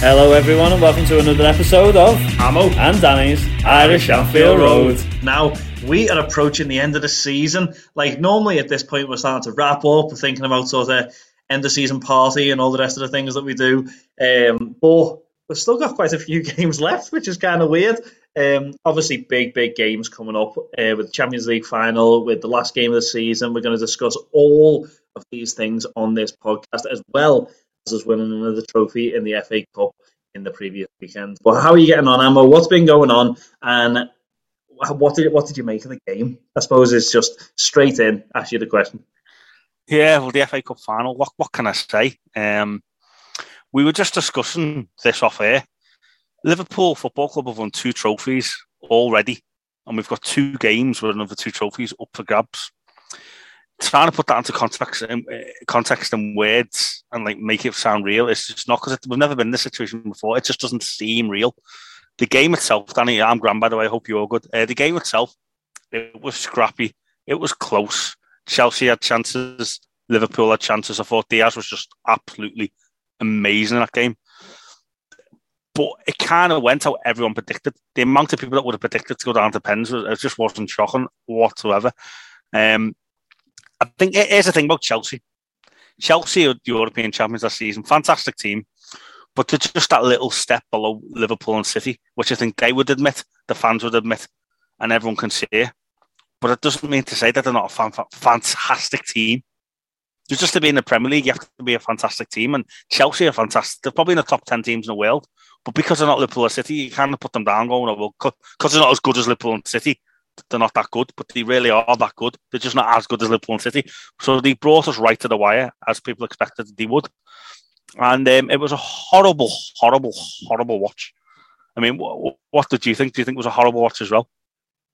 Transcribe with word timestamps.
Hello, 0.00 0.32
everyone, 0.32 0.74
and 0.74 0.82
welcome 0.82 1.06
to 1.06 1.18
another 1.18 1.44
episode 1.44 1.96
of 1.96 2.16
Ammo 2.38 2.68
and 2.68 3.00
Danny's 3.00 3.42
Irish 3.64 4.10
Anfield 4.10 4.58
Road. 4.58 5.02
Now 5.22 5.54
we 5.86 6.10
are 6.10 6.18
approaching 6.18 6.68
the 6.68 6.78
end 6.78 6.96
of 6.96 7.02
the 7.02 7.08
season. 7.08 7.74
Like 7.94 8.20
normally 8.20 8.58
at 8.58 8.68
this 8.68 8.82
point, 8.82 9.08
we're 9.08 9.16
starting 9.16 9.50
to 9.50 9.56
wrap 9.56 9.86
up, 9.86 10.10
we're 10.10 10.16
thinking 10.16 10.44
about 10.44 10.68
sort 10.68 10.90
of 10.90 11.14
end 11.48 11.64
of 11.64 11.72
season 11.72 12.00
party 12.00 12.50
and 12.50 12.60
all 12.60 12.72
the 12.72 12.78
rest 12.78 12.98
of 12.98 13.00
the 13.00 13.08
things 13.08 13.34
that 13.34 13.42
we 13.42 13.54
do. 13.54 13.88
Um, 14.20 14.76
but 14.78 15.16
we've 15.48 15.56
still 15.56 15.78
got 15.78 15.94
quite 15.94 16.12
a 16.12 16.18
few 16.18 16.42
games 16.56 16.78
left, 16.78 17.10
which 17.10 17.26
is 17.26 17.38
kind 17.38 17.62
of 17.62 17.70
weird. 17.70 17.98
Um, 18.38 18.74
obviously, 18.84 19.16
big 19.16 19.54
big 19.54 19.76
games 19.76 20.10
coming 20.10 20.36
up 20.36 20.58
uh, 20.58 20.94
with 20.94 21.06
the 21.06 21.12
Champions 21.12 21.46
League 21.46 21.64
final, 21.64 22.22
with 22.22 22.42
the 22.42 22.48
last 22.48 22.74
game 22.74 22.90
of 22.90 22.96
the 22.96 23.02
season. 23.02 23.54
We're 23.54 23.62
going 23.62 23.78
to 23.78 23.84
discuss 23.84 24.14
all 24.32 24.88
of 25.16 25.24
these 25.32 25.54
things 25.54 25.86
on 25.96 26.12
this 26.12 26.36
podcast, 26.36 26.84
as 26.90 27.02
well 27.14 27.50
as 27.92 28.04
winning 28.04 28.32
another 28.32 28.62
trophy 28.62 29.14
in 29.14 29.24
the 29.24 29.40
FA 29.46 29.64
Cup 29.74 29.94
in 30.34 30.44
the 30.44 30.50
previous 30.50 30.88
weekend. 31.00 31.38
Well, 31.42 31.60
how 31.60 31.72
are 31.72 31.78
you 31.78 31.86
getting 31.86 32.08
on, 32.08 32.20
Ammo? 32.20 32.44
What's 32.44 32.66
been 32.66 32.86
going 32.86 33.10
on, 33.10 33.36
and 33.62 34.10
what 34.68 35.14
did 35.14 35.32
what 35.32 35.46
did 35.46 35.56
you 35.56 35.64
make 35.64 35.84
of 35.84 35.90
the 35.90 36.00
game? 36.06 36.38
I 36.54 36.60
suppose 36.60 36.92
it's 36.92 37.10
just 37.10 37.52
straight 37.58 37.98
in. 37.98 38.24
Ask 38.34 38.52
you 38.52 38.58
the 38.58 38.66
question. 38.66 39.02
Yeah, 39.88 40.18
well, 40.18 40.30
the 40.30 40.46
FA 40.46 40.62
Cup 40.62 40.80
final. 40.80 41.16
What 41.16 41.30
what 41.36 41.52
can 41.52 41.66
I 41.66 41.72
say? 41.72 42.18
Um, 42.34 42.82
we 43.72 43.84
were 43.84 43.92
just 43.92 44.14
discussing 44.14 44.88
this 45.02 45.22
off 45.22 45.40
air. 45.40 45.64
Liverpool 46.44 46.94
Football 46.94 47.28
Club 47.28 47.48
have 47.48 47.58
won 47.58 47.70
two 47.70 47.92
trophies 47.92 48.56
already, 48.82 49.40
and 49.86 49.96
we've 49.96 50.08
got 50.08 50.22
two 50.22 50.56
games 50.58 51.02
with 51.02 51.14
another 51.14 51.34
two 51.34 51.50
trophies 51.50 51.92
up 52.00 52.08
for 52.14 52.24
grabs. 52.24 52.70
Trying 53.80 54.10
to 54.10 54.16
put 54.16 54.26
that 54.28 54.38
into 54.38 54.52
context, 54.52 55.02
um, 55.08 55.24
uh, 55.30 55.38
context 55.66 56.12
and 56.14 56.36
words, 56.36 57.04
and 57.12 57.24
like 57.24 57.38
make 57.38 57.66
it 57.66 57.74
sound 57.74 58.04
real. 58.04 58.28
It's 58.28 58.46
just 58.46 58.68
not 58.68 58.80
because 58.80 58.98
we've 59.06 59.18
never 59.18 59.36
been 59.36 59.48
in 59.48 59.50
this 59.50 59.62
situation 59.62 60.00
before. 60.02 60.38
It 60.38 60.44
just 60.44 60.60
doesn't 60.60 60.82
seem 60.82 61.28
real. 61.28 61.54
The 62.18 62.26
game 62.26 62.54
itself, 62.54 62.94
Danny, 62.94 63.20
I'm 63.20 63.38
Graham, 63.38 63.60
by 63.60 63.68
the 63.68 63.76
way. 63.76 63.84
I 63.84 63.88
hope 63.88 64.08
you're 64.08 64.26
good. 64.26 64.46
Uh, 64.52 64.64
the 64.64 64.74
game 64.74 64.96
itself, 64.96 65.34
it 65.92 66.20
was 66.20 66.36
scrappy. 66.36 66.94
It 67.26 67.34
was 67.34 67.52
close. 67.52 68.16
Chelsea 68.46 68.86
had 68.86 69.00
chances. 69.00 69.80
Liverpool 70.08 70.50
had 70.50 70.60
chances. 70.60 70.98
I 70.98 71.04
thought 71.04 71.28
Diaz 71.28 71.56
was 71.56 71.66
just 71.66 71.90
absolutely 72.06 72.72
amazing 73.20 73.76
in 73.76 73.82
that 73.82 73.92
game. 73.92 74.16
But 75.74 75.90
it 76.06 76.16
kind 76.16 76.52
of 76.52 76.62
went 76.62 76.84
how 76.84 76.96
everyone 77.04 77.34
predicted. 77.34 77.74
The 77.94 78.02
amount 78.02 78.32
of 78.32 78.38
people 78.38 78.54
that 78.56 78.64
would 78.64 78.74
have 78.74 78.80
predicted 78.80 79.18
to 79.18 79.24
go 79.26 79.34
down 79.34 79.52
to 79.52 79.60
pens, 79.60 79.92
it 79.92 80.18
just 80.18 80.38
wasn't 80.38 80.70
shocking 80.70 81.06
whatsoever. 81.26 81.92
Um, 82.54 82.96
I 83.80 83.90
think 83.98 84.14
here's 84.14 84.46
the 84.46 84.52
thing 84.52 84.64
about 84.66 84.82
Chelsea. 84.82 85.22
Chelsea 86.00 86.46
are 86.46 86.54
the 86.54 86.60
European 86.64 87.12
champions 87.12 87.42
this 87.42 87.54
season. 87.54 87.82
Fantastic 87.82 88.36
team. 88.36 88.66
But 89.34 89.48
they're 89.48 89.58
just 89.58 89.90
that 89.90 90.02
little 90.02 90.30
step 90.30 90.62
below 90.70 91.00
Liverpool 91.10 91.56
and 91.56 91.66
City, 91.66 92.00
which 92.14 92.32
I 92.32 92.36
think 92.36 92.56
they 92.56 92.72
would 92.72 92.88
admit, 92.88 93.22
the 93.48 93.54
fans 93.54 93.84
would 93.84 93.94
admit, 93.94 94.26
and 94.80 94.92
everyone 94.92 95.16
can 95.16 95.30
see. 95.30 95.46
But 96.40 96.50
it 96.50 96.60
doesn't 96.62 96.88
mean 96.88 97.02
to 97.02 97.14
say 97.14 97.30
that 97.30 97.44
they're 97.44 97.52
not 97.52 97.70
a 97.70 97.74
fan- 97.74 97.92
fantastic 98.12 99.04
team. 99.04 99.42
Just 100.28 100.54
to 100.54 100.60
be 100.60 100.70
in 100.70 100.74
the 100.74 100.82
Premier 100.82 101.10
League, 101.10 101.26
you 101.26 101.32
have 101.32 101.48
to 101.58 101.64
be 101.64 101.74
a 101.74 101.78
fantastic 101.78 102.30
team. 102.30 102.54
And 102.54 102.64
Chelsea 102.90 103.28
are 103.28 103.32
fantastic. 103.32 103.82
They're 103.82 103.92
probably 103.92 104.12
in 104.12 104.16
the 104.16 104.22
top 104.22 104.44
10 104.46 104.62
teams 104.62 104.86
in 104.86 104.90
the 104.90 104.96
world. 104.96 105.26
But 105.64 105.74
because 105.74 105.98
they're 105.98 106.08
not 106.08 106.18
Liverpool 106.18 106.44
or 106.44 106.50
City, 106.50 106.74
you 106.74 106.90
kind 106.90 107.12
of 107.12 107.20
put 107.20 107.32
them 107.32 107.44
down 107.44 107.68
going, 107.68 107.90
oh, 107.90 108.12
well, 108.20 108.34
because 108.58 108.72
they're 108.72 108.80
not 108.80 108.90
as 108.90 109.00
good 109.00 109.18
as 109.18 109.28
Liverpool 109.28 109.54
and 109.54 109.68
City, 109.68 110.00
they're 110.48 110.60
not 110.60 110.74
that 110.74 110.90
good, 110.90 111.12
but 111.16 111.28
they 111.28 111.42
really 111.42 111.70
are 111.70 111.96
that 111.96 112.14
good. 112.16 112.36
They're 112.50 112.60
just 112.60 112.76
not 112.76 112.96
as 112.96 113.06
good 113.06 113.22
as 113.22 113.28
Liverpool 113.28 113.54
and 113.54 113.62
City. 113.62 113.88
So 114.20 114.40
they 114.40 114.54
brought 114.54 114.88
us 114.88 114.98
right 114.98 115.18
to 115.20 115.28
the 115.28 115.36
wire, 115.36 115.72
as 115.86 116.00
people 116.00 116.24
expected 116.24 116.76
they 116.76 116.86
would. 116.86 117.06
And 117.98 118.28
um, 118.28 118.50
it 118.50 118.60
was 118.60 118.72
a 118.72 118.76
horrible, 118.76 119.50
horrible, 119.76 120.12
horrible 120.46 120.78
watch. 120.78 121.14
I 121.76 121.80
mean, 121.80 121.98
what, 121.98 122.36
what 122.50 122.68
did 122.68 122.86
you 122.86 122.94
think? 122.94 123.14
Do 123.14 123.20
you 123.20 123.24
think 123.24 123.36
it 123.36 123.38
was 123.38 123.46
a 123.46 123.50
horrible 123.50 123.82
watch 123.82 124.00
as 124.00 124.10
well? 124.10 124.28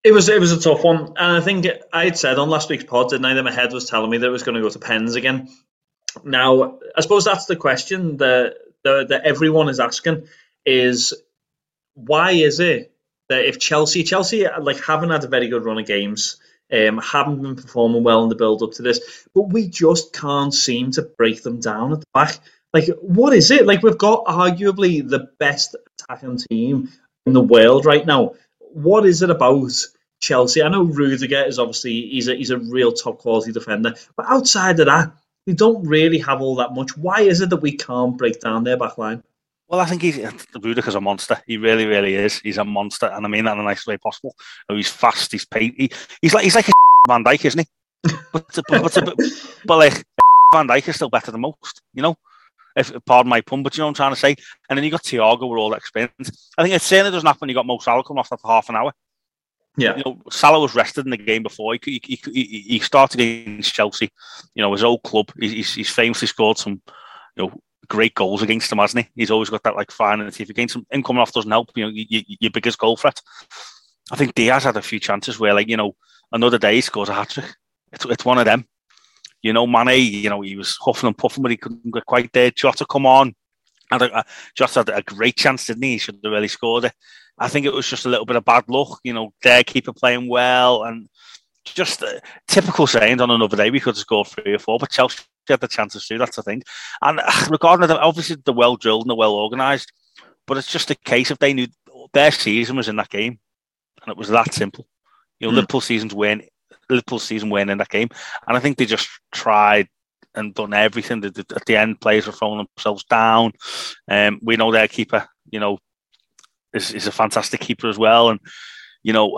It 0.05 0.13
was 0.13 0.29
it 0.29 0.41
was 0.41 0.51
a 0.51 0.61
tough 0.61 0.83
one, 0.83 1.15
and 1.17 1.37
I 1.37 1.41
think 1.41 1.65
I 1.93 2.05
had 2.05 2.19
said 2.19 2.39
on 2.39 2.51
last 2.51 2.69
week's 2.69 2.85
pod, 2.85 3.11
didn't 3.11 3.25
I? 3.25 3.35
That 3.35 3.45
my 3.45 3.53
head 3.53 3.73
was 3.73 3.89
telling 3.89 4.11
me 4.11 4.19
that 4.19 4.27
it 4.27 4.31
was 4.31 4.43
going 4.43 4.57
to 4.57 4.61
go 4.61 4.69
to 4.69 4.79
pens 4.81 5.15
again. 5.15 5.49
Now, 6.25 6.79
I 6.97 7.01
suppose 7.01 7.25
that's 7.25 7.47
the 7.47 7.55
question 7.55 8.17
that 8.17 8.57
that, 8.83 9.09
that 9.11 9.25
everyone 9.25 9.69
is 9.69 9.79
asking: 9.79 10.27
is 10.67 11.15
why 11.95 12.33
is 12.33 12.59
it 12.59 12.92
that 13.29 13.45
if 13.45 13.59
Chelsea, 13.59 14.03
Chelsea 14.03 14.47
like 14.61 14.83
haven't 14.85 15.11
had 15.11 15.25
a 15.25 15.29
very 15.29 15.49
good 15.49 15.65
run 15.65 15.79
of 15.79 15.87
games, 15.87 16.39
um, 16.73 16.99
haven't 16.99 17.43
been 17.43 17.57
performing 17.57 18.03
well 18.03 18.23
in 18.23 18.29
the 18.29 18.35
build 18.35 18.63
up 18.63 18.73
to 18.73 18.83
this, 18.83 19.27
but 19.35 19.53
we 19.53 19.69
just 19.69 20.13
can't 20.13 20.55
seem 20.55 20.91
to 20.93 21.03
break 21.03 21.43
them 21.43 21.61
down 21.61 21.93
at 21.93 22.01
the 22.01 22.07
back. 22.15 22.39
Like, 22.73 22.89
what 23.01 23.35
is 23.35 23.51
it? 23.51 23.67
Like, 23.67 23.83
we've 23.83 23.99
got 23.99 24.25
arguably 24.25 25.07
the 25.07 25.29
best 25.39 25.77
attacking 26.01 26.39
team 26.51 26.91
in 27.27 27.35
the 27.35 27.43
world 27.43 27.85
right 27.85 28.07
now. 28.07 28.35
What 28.59 29.05
is 29.05 29.21
it 29.21 29.29
about 29.29 29.71
Chelsea? 30.21 30.63
I 30.63 30.69
know 30.69 30.85
Rudiger 30.85 31.45
is 31.45 31.59
obviously 31.59 32.09
he's 32.09 32.29
a 32.29 32.35
he's 32.35 32.51
a 32.51 32.59
real 32.59 32.93
top 32.93 33.19
quality 33.19 33.53
defender, 33.53 33.95
but 34.17 34.27
outside 34.27 34.81
of 34.81 34.87
that, 34.87 35.13
we 35.47 35.53
don't 35.53 35.87
really 35.87 36.19
have 36.19 36.41
all 36.41 36.57
that 36.57 36.75
much. 36.75 36.97
Why 36.97 37.21
is 37.21 37.43
it 37.43 37.51
that 37.51 37.57
we 37.57 37.73
can't 37.77 38.17
break 38.17 38.41
down 38.41 38.65
their 38.65 38.79
back 38.79 38.97
line? 38.97 39.23
Well, 39.73 39.81
I 39.81 39.87
think 39.87 40.03
he's 40.03 40.19
Rudiger's 40.19 40.97
a 40.97 41.01
monster. 41.01 41.43
He 41.47 41.57
really, 41.57 41.87
really 41.87 42.15
is. 42.15 42.41
He's 42.41 42.59
a 42.59 42.65
monster, 42.65 43.07
and 43.07 43.25
I 43.25 43.29
mean 43.31 43.47
that 43.47 43.53
in 43.53 43.59
the 43.59 43.65
nicest 43.65 43.87
way 43.87 43.97
possible. 43.97 44.37
Oh, 44.69 44.77
he's 44.77 44.91
fast. 44.91 45.33
He's 45.33 45.47
paid. 45.47 45.73
He, 45.79 45.91
he's 46.21 46.35
like 46.35 46.45
he's 46.45 46.55
like 46.55 46.69
a 46.69 46.73
Van 47.09 47.25
Dijk, 47.25 47.47
isn't 47.47 47.61
he? 47.61 47.67
But, 48.35 48.45
but, 48.69 48.95
but, 48.95 49.19
but 49.65 49.79
like 49.79 50.05
Van 50.53 50.69
Dijk 50.69 50.87
is 50.89 50.97
still 50.97 51.09
better 51.09 51.31
than 51.31 51.41
most. 51.41 51.81
You 51.95 52.03
know, 52.03 52.17
if 52.77 52.93
pardon 53.07 53.31
my 53.31 53.41
pun, 53.41 53.63
but 53.63 53.75
you 53.75 53.81
know 53.81 53.87
what 53.87 53.93
I'm 53.93 53.95
trying 53.95 54.13
to 54.13 54.21
say. 54.21 54.37
And 54.69 54.77
then 54.77 54.85
you 54.85 54.91
got 54.91 55.05
Thiago 55.05 55.49
with 55.49 55.59
all 55.59 55.71
that 55.71 55.79
experience. 55.79 56.51
I 56.59 56.63
think 56.65 56.75
it 56.75 56.83
certainly 56.83 57.11
doesn't 57.11 57.27
happen 57.27 57.49
you 57.49 57.55
got 57.55 57.65
Mo 57.65 57.79
Salah 57.79 58.05
coming 58.05 58.19
off 58.19 58.31
after 58.31 58.47
half 58.47 58.69
an 58.69 58.77
hour. 58.77 58.93
Yeah. 59.79 59.97
You 59.97 60.03
know, 60.05 60.23
Salah 60.31 60.61
was 60.61 60.75
rested 60.75 61.07
in 61.07 61.11
the 61.11 61.17
game 61.17 61.45
before. 61.45 61.79
He, 61.83 61.99
he, 62.05 62.21
he, 62.31 62.65
he 62.69 62.79
started 62.81 63.23
against 63.23 63.73
Chelsea, 63.73 64.11
you 64.55 64.63
know, 64.63 64.73
his 64.73 64.85
old 64.85 65.03
club. 65.03 65.33
He's, 65.41 65.73
he's 65.73 65.89
famously 65.89 66.29
scored 66.29 66.59
some, 66.59 66.83
you 67.37 67.47
know, 67.47 67.63
great 67.93 68.15
goals 68.15 68.41
against 68.41 68.73
him, 68.73 68.79
hasn't 68.79 69.05
he? 69.05 69.11
He's 69.15 69.31
always 69.31 69.51
got 69.51 69.63
that 69.65 69.77
like 69.77 69.91
fire 69.91 70.15
in 70.15 70.25
the 70.25 70.33
teeth 70.33 70.49
against 70.49 70.75
him. 70.75 70.87
Him 70.91 71.03
coming 71.03 71.21
off 71.21 71.33
doesn't 71.33 71.51
help. 71.51 71.71
You 71.77 71.85
know, 71.85 71.91
you, 71.91 72.07
you, 72.09 72.37
your 72.41 72.51
biggest 72.51 72.79
goal 72.79 72.97
threat. 72.97 73.21
I 74.11 74.17
think 74.17 74.35
Diaz 74.35 74.65
had 74.65 74.79
a 74.79 74.83
few 74.83 74.99
chances 74.99 75.39
where, 75.39 75.53
like, 75.53 75.69
you 75.69 75.77
know, 75.77 75.95
another 76.33 76.57
day 76.57 76.77
he 76.77 76.81
scores 76.81 77.11
a 77.11 77.15
hat 77.15 77.29
trick. 77.29 77.55
It's, 77.93 78.07
it's 78.07 78.25
one 78.25 78.39
of 78.39 78.47
them. 78.47 78.67
You 79.43 79.53
know, 79.53 79.67
Mane, 79.67 80.11
you 80.11 80.31
know, 80.31 80.41
he 80.41 80.57
was 80.57 80.79
huffing 80.81 81.07
and 81.07 81.19
puffing, 81.19 81.43
but 81.43 81.51
he 81.51 81.59
couldn't 81.59 81.93
get 81.93 82.07
quite 82.07 82.33
there. 82.33 82.51
Jota 82.51 82.87
come 82.91 83.05
on. 83.05 83.35
Had 83.91 84.03
a, 84.03 84.25
Jota 84.57 84.85
had 84.87 84.89
a 84.89 85.03
great 85.03 85.37
chance, 85.37 85.67
didn't 85.67 85.83
he? 85.83 85.93
He 85.93 85.99
should 85.99 86.19
have 86.25 86.33
really 86.33 86.49
scored 86.49 86.87
it. 86.87 86.95
I 87.39 87.49
think 87.49 87.67
it 87.67 87.75
was 87.75 87.87
just 87.87 88.07
a 88.07 88.09
little 88.09 88.25
bit 88.25 88.37
of 88.37 88.45
bad 88.47 88.65
luck. 88.71 89.01
You 89.05 89.13
know, 89.13 89.35
their 89.43 89.65
keeper 89.65 89.93
playing 89.93 90.31
well 90.31 90.85
and 90.85 91.11
just 91.65 92.03
uh, 92.03 92.21
typical 92.49 92.87
saying 92.87 93.21
on 93.21 93.31
another 93.31 93.57
day 93.57 93.71
we 93.71 93.81
could 93.81 93.97
have 93.97 93.99
scored 93.99 94.29
three 94.29 94.55
or 94.55 94.59
four, 94.59 94.79
but 94.79 94.91
Chelsea 94.91 95.25
had 95.49 95.61
the 95.61 95.69
chances 95.69 96.07
to. 96.07 96.19
That's 96.19 96.37
the 96.37 96.43
thing. 96.43 96.63
And 97.01 97.21
uh, 97.25 97.47
regarding 97.51 97.89
them, 97.89 97.99
obviously 98.01 98.37
they're 98.45 98.55
well 98.55 98.77
drilled 98.77 99.03
and 99.03 99.11
they're 99.11 99.17
well 99.17 99.35
organised, 99.35 99.93
but 100.47 100.57
it's 100.57 100.71
just 100.71 100.91
a 100.91 100.95
case 100.95 101.31
if 101.31 101.39
they 101.39 101.53
knew 101.55 101.67
their 102.13 102.31
season 102.31 102.77
was 102.77 102.89
in 102.89 102.97
that 102.97 103.11
game, 103.11 103.39
and 104.03 104.11
it 104.11 104.17
was 104.17 104.29
that 104.29 104.53
simple. 104.53 104.87
You 105.39 105.49
know, 105.49 105.53
mm. 105.53 105.57
Liverpool 105.57 105.81
season's 105.81 106.15
win, 106.15 106.43
Liverpool 106.89 107.19
season 107.19 107.51
win 107.51 107.71
in 107.71 107.79
that 107.79 107.89
game, 107.89 108.09
and 108.47 108.57
I 108.57 108.61
think 108.61 108.77
they 108.77 108.87
just 108.87 109.09
tried 109.33 109.89
and 110.35 110.55
done 110.55 110.75
everything. 110.75 111.21
They 111.21 111.31
did, 111.31 111.53
At 111.53 111.67
the 111.67 111.77
end, 111.77 112.01
players 112.01 112.27
were 112.27 112.33
throwing 112.33 112.67
themselves 112.77 113.05
down. 113.05 113.53
Um, 114.09 114.41
we 114.43 114.57
know 114.57 114.73
their 114.73 114.89
keeper, 114.89 115.27
you 115.51 115.61
know, 115.61 115.79
is, 116.73 116.93
is 116.93 117.07
a 117.07 117.13
fantastic 117.13 117.61
keeper 117.61 117.89
as 117.89 117.99
well, 117.99 118.29
and 118.31 118.41
you 119.03 119.13
know. 119.13 119.37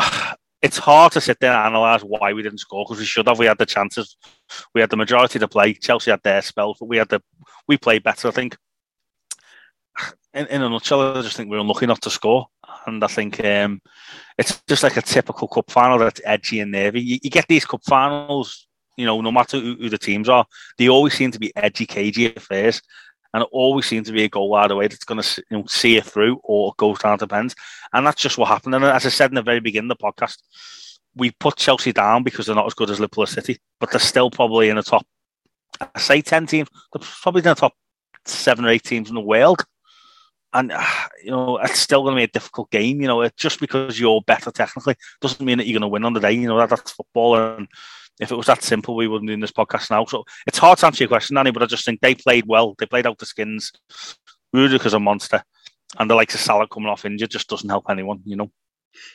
It's 0.65 0.79
hard 0.79 1.13
to 1.13 1.21
sit 1.21 1.39
there 1.41 1.53
and 1.53 1.69
analyse 1.69 2.03
why 2.03 2.33
we 2.33 2.43
didn't 2.43 2.59
score 2.59 2.85
because 2.85 2.99
we 2.99 3.05
should 3.05 3.29
have. 3.29 3.39
We 3.39 3.47
had 3.47 3.59
the 3.59 3.67
chances. 3.67 4.17
We 4.75 4.81
had 4.81 4.91
the 4.91 4.97
majority 4.97 5.39
to 5.39 5.47
play. 5.47 5.75
Chelsea 5.75 6.11
had 6.11 6.23
their 6.25 6.41
spells, 6.41 6.79
but 6.81 6.87
we 6.87 6.97
had 6.97 7.11
the 7.11 7.21
we 7.69 7.77
played 7.77 8.03
better. 8.03 8.29
I 8.29 8.31
think 8.31 8.57
in, 10.35 10.47
in 10.47 10.63
a 10.63 10.69
nutshell, 10.69 11.17
I 11.17 11.23
just 11.23 11.37
think 11.37 11.51
we 11.51 11.57
are 11.57 11.61
unlucky 11.61 11.87
not 11.87 12.03
to 12.03 12.11
score. 12.11 12.47
And 12.87 13.03
I 13.05 13.07
think 13.07 13.45
um, 13.45 13.81
it's 14.39 14.63
just 14.69 14.83
like 14.83 14.97
a 14.97 15.03
typical 15.03 15.49
cup 15.49 15.71
final 15.71 15.99
that's 15.99 16.21
edgy 16.25 16.61
and 16.61 16.73
nervy. 16.73 17.01
You, 17.01 17.19
you 17.23 17.31
get 17.31 17.47
these 17.49 17.65
cup 17.65 17.83
finals, 17.85 18.67
you 18.97 19.07
know, 19.07 19.21
no 19.21 19.31
matter 19.31 19.61
who, 19.61 19.77
who, 19.77 19.89
the 19.89 19.99
teams 19.99 20.29
are, 20.29 20.47
they 20.79 20.89
always 20.89 21.15
seem 21.15 21.31
to 21.31 21.39
be 21.39 21.53
edgy, 21.57 21.87
cagey 21.87 22.35
affairs. 22.35 22.83
And 23.35 23.43
it 23.43 23.49
always 23.53 23.85
seems 23.85 24.07
to 24.07 24.13
be 24.15 24.23
a 24.23 24.29
goal 24.29 24.55
either 24.55 24.77
way 24.77 24.87
that's 24.87 25.05
going 25.05 25.21
to 25.21 25.45
you 25.51 25.59
know, 25.59 25.65
see 25.67 25.97
it 25.97 26.05
through 26.05 26.41
or 26.45 26.73
goes 26.79 27.01
down 27.01 27.19
to 27.19 27.27
pens. 27.27 27.55
And 27.93 28.07
that's 28.07 28.23
just 28.23 28.39
what 28.39 28.49
happened. 28.49 28.77
And 28.77 28.85
as 28.85 29.05
I 29.05 29.09
said 29.11 29.31
in 29.31 29.35
the 29.35 29.43
very 29.43 29.61
beginning 29.61 29.91
of 29.91 29.99
the 29.99 30.05
podcast, 30.05 30.39
we 31.17 31.33
put 31.33 31.57
Chelsea 31.57 31.93
down 31.93 32.23
because 32.23 32.47
they're 32.47 32.55
not 32.55 32.67
as 32.67 32.75
good 32.75 32.91
as 32.91 33.01
Liverpool 33.01 33.27
City, 33.27 33.59
but 33.81 33.91
they're 33.91 34.01
still 34.01 34.31
probably 34.31 34.69
in 34.69 34.77
the 34.77 34.83
top, 34.83 35.05
I 35.81 35.99
say 35.99 36.23
10 36.23 36.47
teams, 36.47 36.69
they're 36.93 37.07
probably 37.23 37.41
in 37.41 37.45
the 37.45 37.55
top 37.55 37.75
seven 38.25 38.65
or 38.65 38.69
eight 38.69 38.85
teams 38.85 39.09
in 39.09 39.15
the 39.15 39.21
world 39.21 39.65
and 40.55 40.71
uh, 40.73 40.87
you 41.23 41.31
know 41.31 41.59
it's 41.59 41.81
still 41.81 42.03
going 42.03 42.15
to 42.15 42.21
be 42.21 42.25
a 42.25 42.29
difficult 42.29 42.71
game. 42.71 43.01
You 43.01 43.09
know, 43.09 43.29
just 43.37 43.61
because 43.61 44.01
you're 44.01 44.23
better 44.23 44.51
technically 44.51 44.95
doesn't 45.21 45.45
mean 45.45 45.59
that 45.59 45.67
you're 45.67 45.79
going 45.79 45.89
to 45.89 45.93
win 45.93 46.05
on 46.05 46.13
the 46.15 46.21
day. 46.21 46.33
You 46.33 46.49
know 46.49 46.59
that, 46.59 46.71
that's 46.71 46.93
football, 46.93 47.37
and 47.37 47.69
if 48.21 48.31
it 48.31 48.37
was 48.37 48.47
that 48.47 48.63
simple, 48.63 48.97
we 48.97 49.09
wouldn't 49.09 49.29
be 49.29 49.35
in 49.35 49.41
this 49.41 49.53
podcast 49.53 49.91
now. 49.91 50.05
So 50.05 50.25
it's 50.47 50.59
hard 50.59 50.79
to 50.79 50.87
answer 50.87 51.05
your 51.05 51.09
question, 51.09 51.37
Danny, 51.37 51.51
but 51.51 51.63
I 51.63 51.67
just 51.67 51.85
think 51.85 52.01
they 52.01 52.15
played 52.15 52.45
well. 52.47 52.75
They 52.79 52.87
played 52.87 53.07
out 53.07 53.19
the 53.19 53.27
skins. 53.27 53.73
Rudiger's 54.53 54.95
a 54.95 55.01
monster, 55.01 55.43
and 55.99 56.09
the 56.09 56.15
likes 56.15 56.35
of 56.35 56.41
Salah 56.41 56.69
coming 56.69 56.89
off 56.89 57.05
injured 57.05 57.31
just 57.31 57.49
doesn't 57.49 57.69
help 57.69 57.87
anyone. 57.89 58.21
You 58.25 58.37
know. 58.37 58.51